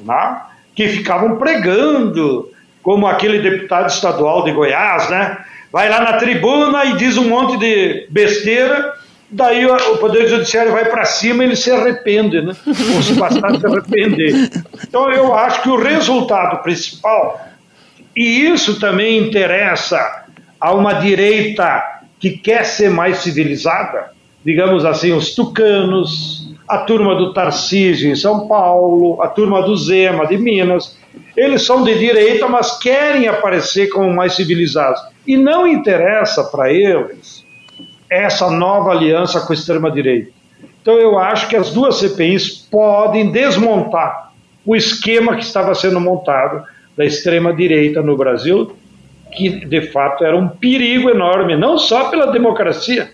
né? 0.00 0.40
que 0.74 0.88
ficavam 0.88 1.36
pregando, 1.36 2.50
como 2.82 3.06
aquele 3.06 3.38
deputado 3.38 3.88
estadual 3.88 4.44
de 4.44 4.52
Goiás, 4.52 5.10
né? 5.10 5.38
vai 5.70 5.88
lá 5.88 6.00
na 6.00 6.14
tribuna 6.14 6.84
e 6.86 6.96
diz 6.96 7.16
um 7.16 7.28
monte 7.28 7.58
de 7.58 8.06
besteira, 8.10 8.94
daí 9.30 9.66
o 9.66 9.96
Poder 9.98 10.28
Judiciário 10.28 10.72
vai 10.72 10.86
para 10.86 11.04
cima 11.04 11.42
e 11.42 11.46
ele 11.46 11.56
se 11.56 11.70
arrepende, 11.70 12.40
né? 12.40 12.54
ou 12.94 13.02
se 13.02 13.14
bastante 13.14 13.60
se 13.60 13.66
arrepender. 13.66 14.50
Então, 14.82 15.10
eu 15.10 15.34
acho 15.34 15.62
que 15.62 15.68
o 15.68 15.76
resultado 15.76 16.62
principal 16.62 17.52
e 18.14 18.46
isso 18.46 18.78
também 18.78 19.18
interessa 19.18 20.24
a 20.60 20.72
uma 20.72 20.94
direita 20.94 21.82
que 22.20 22.30
quer 22.30 22.64
ser 22.64 22.90
mais 22.90 23.18
civilizada, 23.18 24.12
digamos 24.44 24.84
assim, 24.84 25.12
os 25.12 25.34
tucanos, 25.34 26.52
a 26.68 26.78
turma 26.78 27.14
do 27.14 27.32
Tarcísio 27.32 28.10
em 28.10 28.16
São 28.16 28.46
Paulo, 28.46 29.20
a 29.22 29.28
turma 29.28 29.62
do 29.62 29.76
Zema 29.76 30.26
de 30.26 30.38
Minas. 30.38 30.98
Eles 31.36 31.62
são 31.62 31.82
de 31.84 31.98
direita, 31.98 32.48
mas 32.48 32.78
querem 32.78 33.28
aparecer 33.28 33.88
como 33.88 34.12
mais 34.12 34.34
civilizados. 34.34 35.00
E 35.26 35.36
não 35.36 35.66
interessa 35.66 36.44
para 36.44 36.72
eles 36.72 37.44
essa 38.10 38.50
nova 38.50 38.90
aliança 38.90 39.40
com 39.40 39.52
a 39.52 39.56
extrema-direita. 39.56 40.30
Então 40.80 40.94
eu 40.98 41.18
acho 41.18 41.48
que 41.48 41.56
as 41.56 41.72
duas 41.72 41.96
CPIs 41.96 42.48
podem 42.70 43.30
desmontar 43.30 44.32
o 44.64 44.76
esquema 44.76 45.36
que 45.36 45.44
estava 45.44 45.74
sendo 45.74 46.00
montado 46.00 46.64
da 46.96 47.04
extrema-direita 47.04 48.02
no 48.02 48.16
Brasil, 48.16 48.76
que 49.32 49.64
de 49.64 49.82
fato 49.90 50.24
era 50.24 50.36
um 50.36 50.48
perigo 50.48 51.08
enorme, 51.08 51.56
não 51.56 51.78
só 51.78 52.10
pela 52.10 52.26
democracia, 52.26 53.10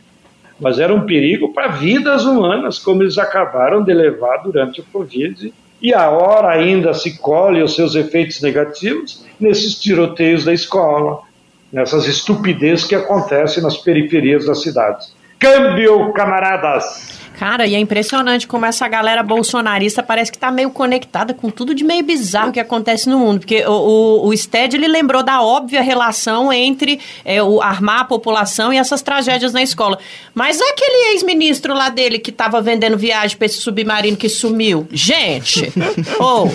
mas 0.61 0.79
era 0.79 0.95
um 0.95 1.07
perigo 1.07 1.53
para 1.53 1.69
vidas 1.69 2.25
humanas, 2.25 2.79
como 2.79 3.03
eles 3.03 3.19
acabaram 3.19 3.83
de 3.83 3.93
levar 3.93 4.39
durante 4.39 4.81
o 4.81 4.85
Covid. 4.93 5.53
E 5.81 5.95
a 5.95 6.11
hora 6.11 6.51
ainda 6.51 6.93
se 6.93 7.19
colhe 7.19 7.63
os 7.63 7.77
seus 7.77 7.95
efeitos 7.95 8.41
negativos 8.43 9.25
nesses 9.39 9.79
tiroteios 9.79 10.45
da 10.45 10.53
escola, 10.53 11.21
nessas 11.73 12.07
estupidezes 12.07 12.85
que 12.85 12.97
acontecem 12.97 13.63
nas 13.63 13.77
periferias 13.77 14.47
das 14.47 14.63
cidades. 14.63 15.15
Câmbio, 15.39 16.13
camaradas! 16.13 17.18
Cara, 17.39 17.69
e 17.69 17.77
é 17.77 17.79
impressionante 17.79 18.49
como 18.49 18.67
essa 18.67 18.89
galera 18.89 19.23
bolsonarista 19.23 20.03
parece 20.03 20.33
que 20.33 20.37
tá 20.37 20.51
meio 20.51 20.71
conectada 20.71 21.33
com 21.33 21.51
tudo 21.51 21.73
de 21.73 21.85
meio 21.85 22.03
bizarro 22.03 22.51
que 22.51 22.59
acontece 22.59 23.09
no 23.09 23.17
mundo. 23.17 23.39
Porque 23.39 23.65
o, 23.65 23.71
o, 23.71 24.27
o 24.27 24.37
Sted, 24.37 24.75
ele 24.75 24.89
lembrou 24.89 25.23
da 25.23 25.41
óbvia 25.41 25.81
relação 25.81 26.53
entre 26.53 26.99
é, 27.25 27.41
o 27.41 27.63
armar 27.63 28.01
a 28.01 28.05
população 28.05 28.73
e 28.73 28.77
essas 28.77 29.03
tragédias 29.03 29.53
na 29.53 29.63
escola. 29.63 30.01
Mas 30.35 30.61
aquele 30.61 31.13
ex-ministro 31.13 31.73
lá 31.75 31.91
dele 31.91 32.19
que 32.19 32.33
tava 32.33 32.61
vendendo 32.61 32.99
viagem 32.99 33.37
pra 33.37 33.47
esse 33.47 33.59
submarino 33.59 34.17
que 34.17 34.29
sumiu. 34.29 34.89
Gente! 34.91 35.73
oh, 36.19 36.47
o 36.47 36.51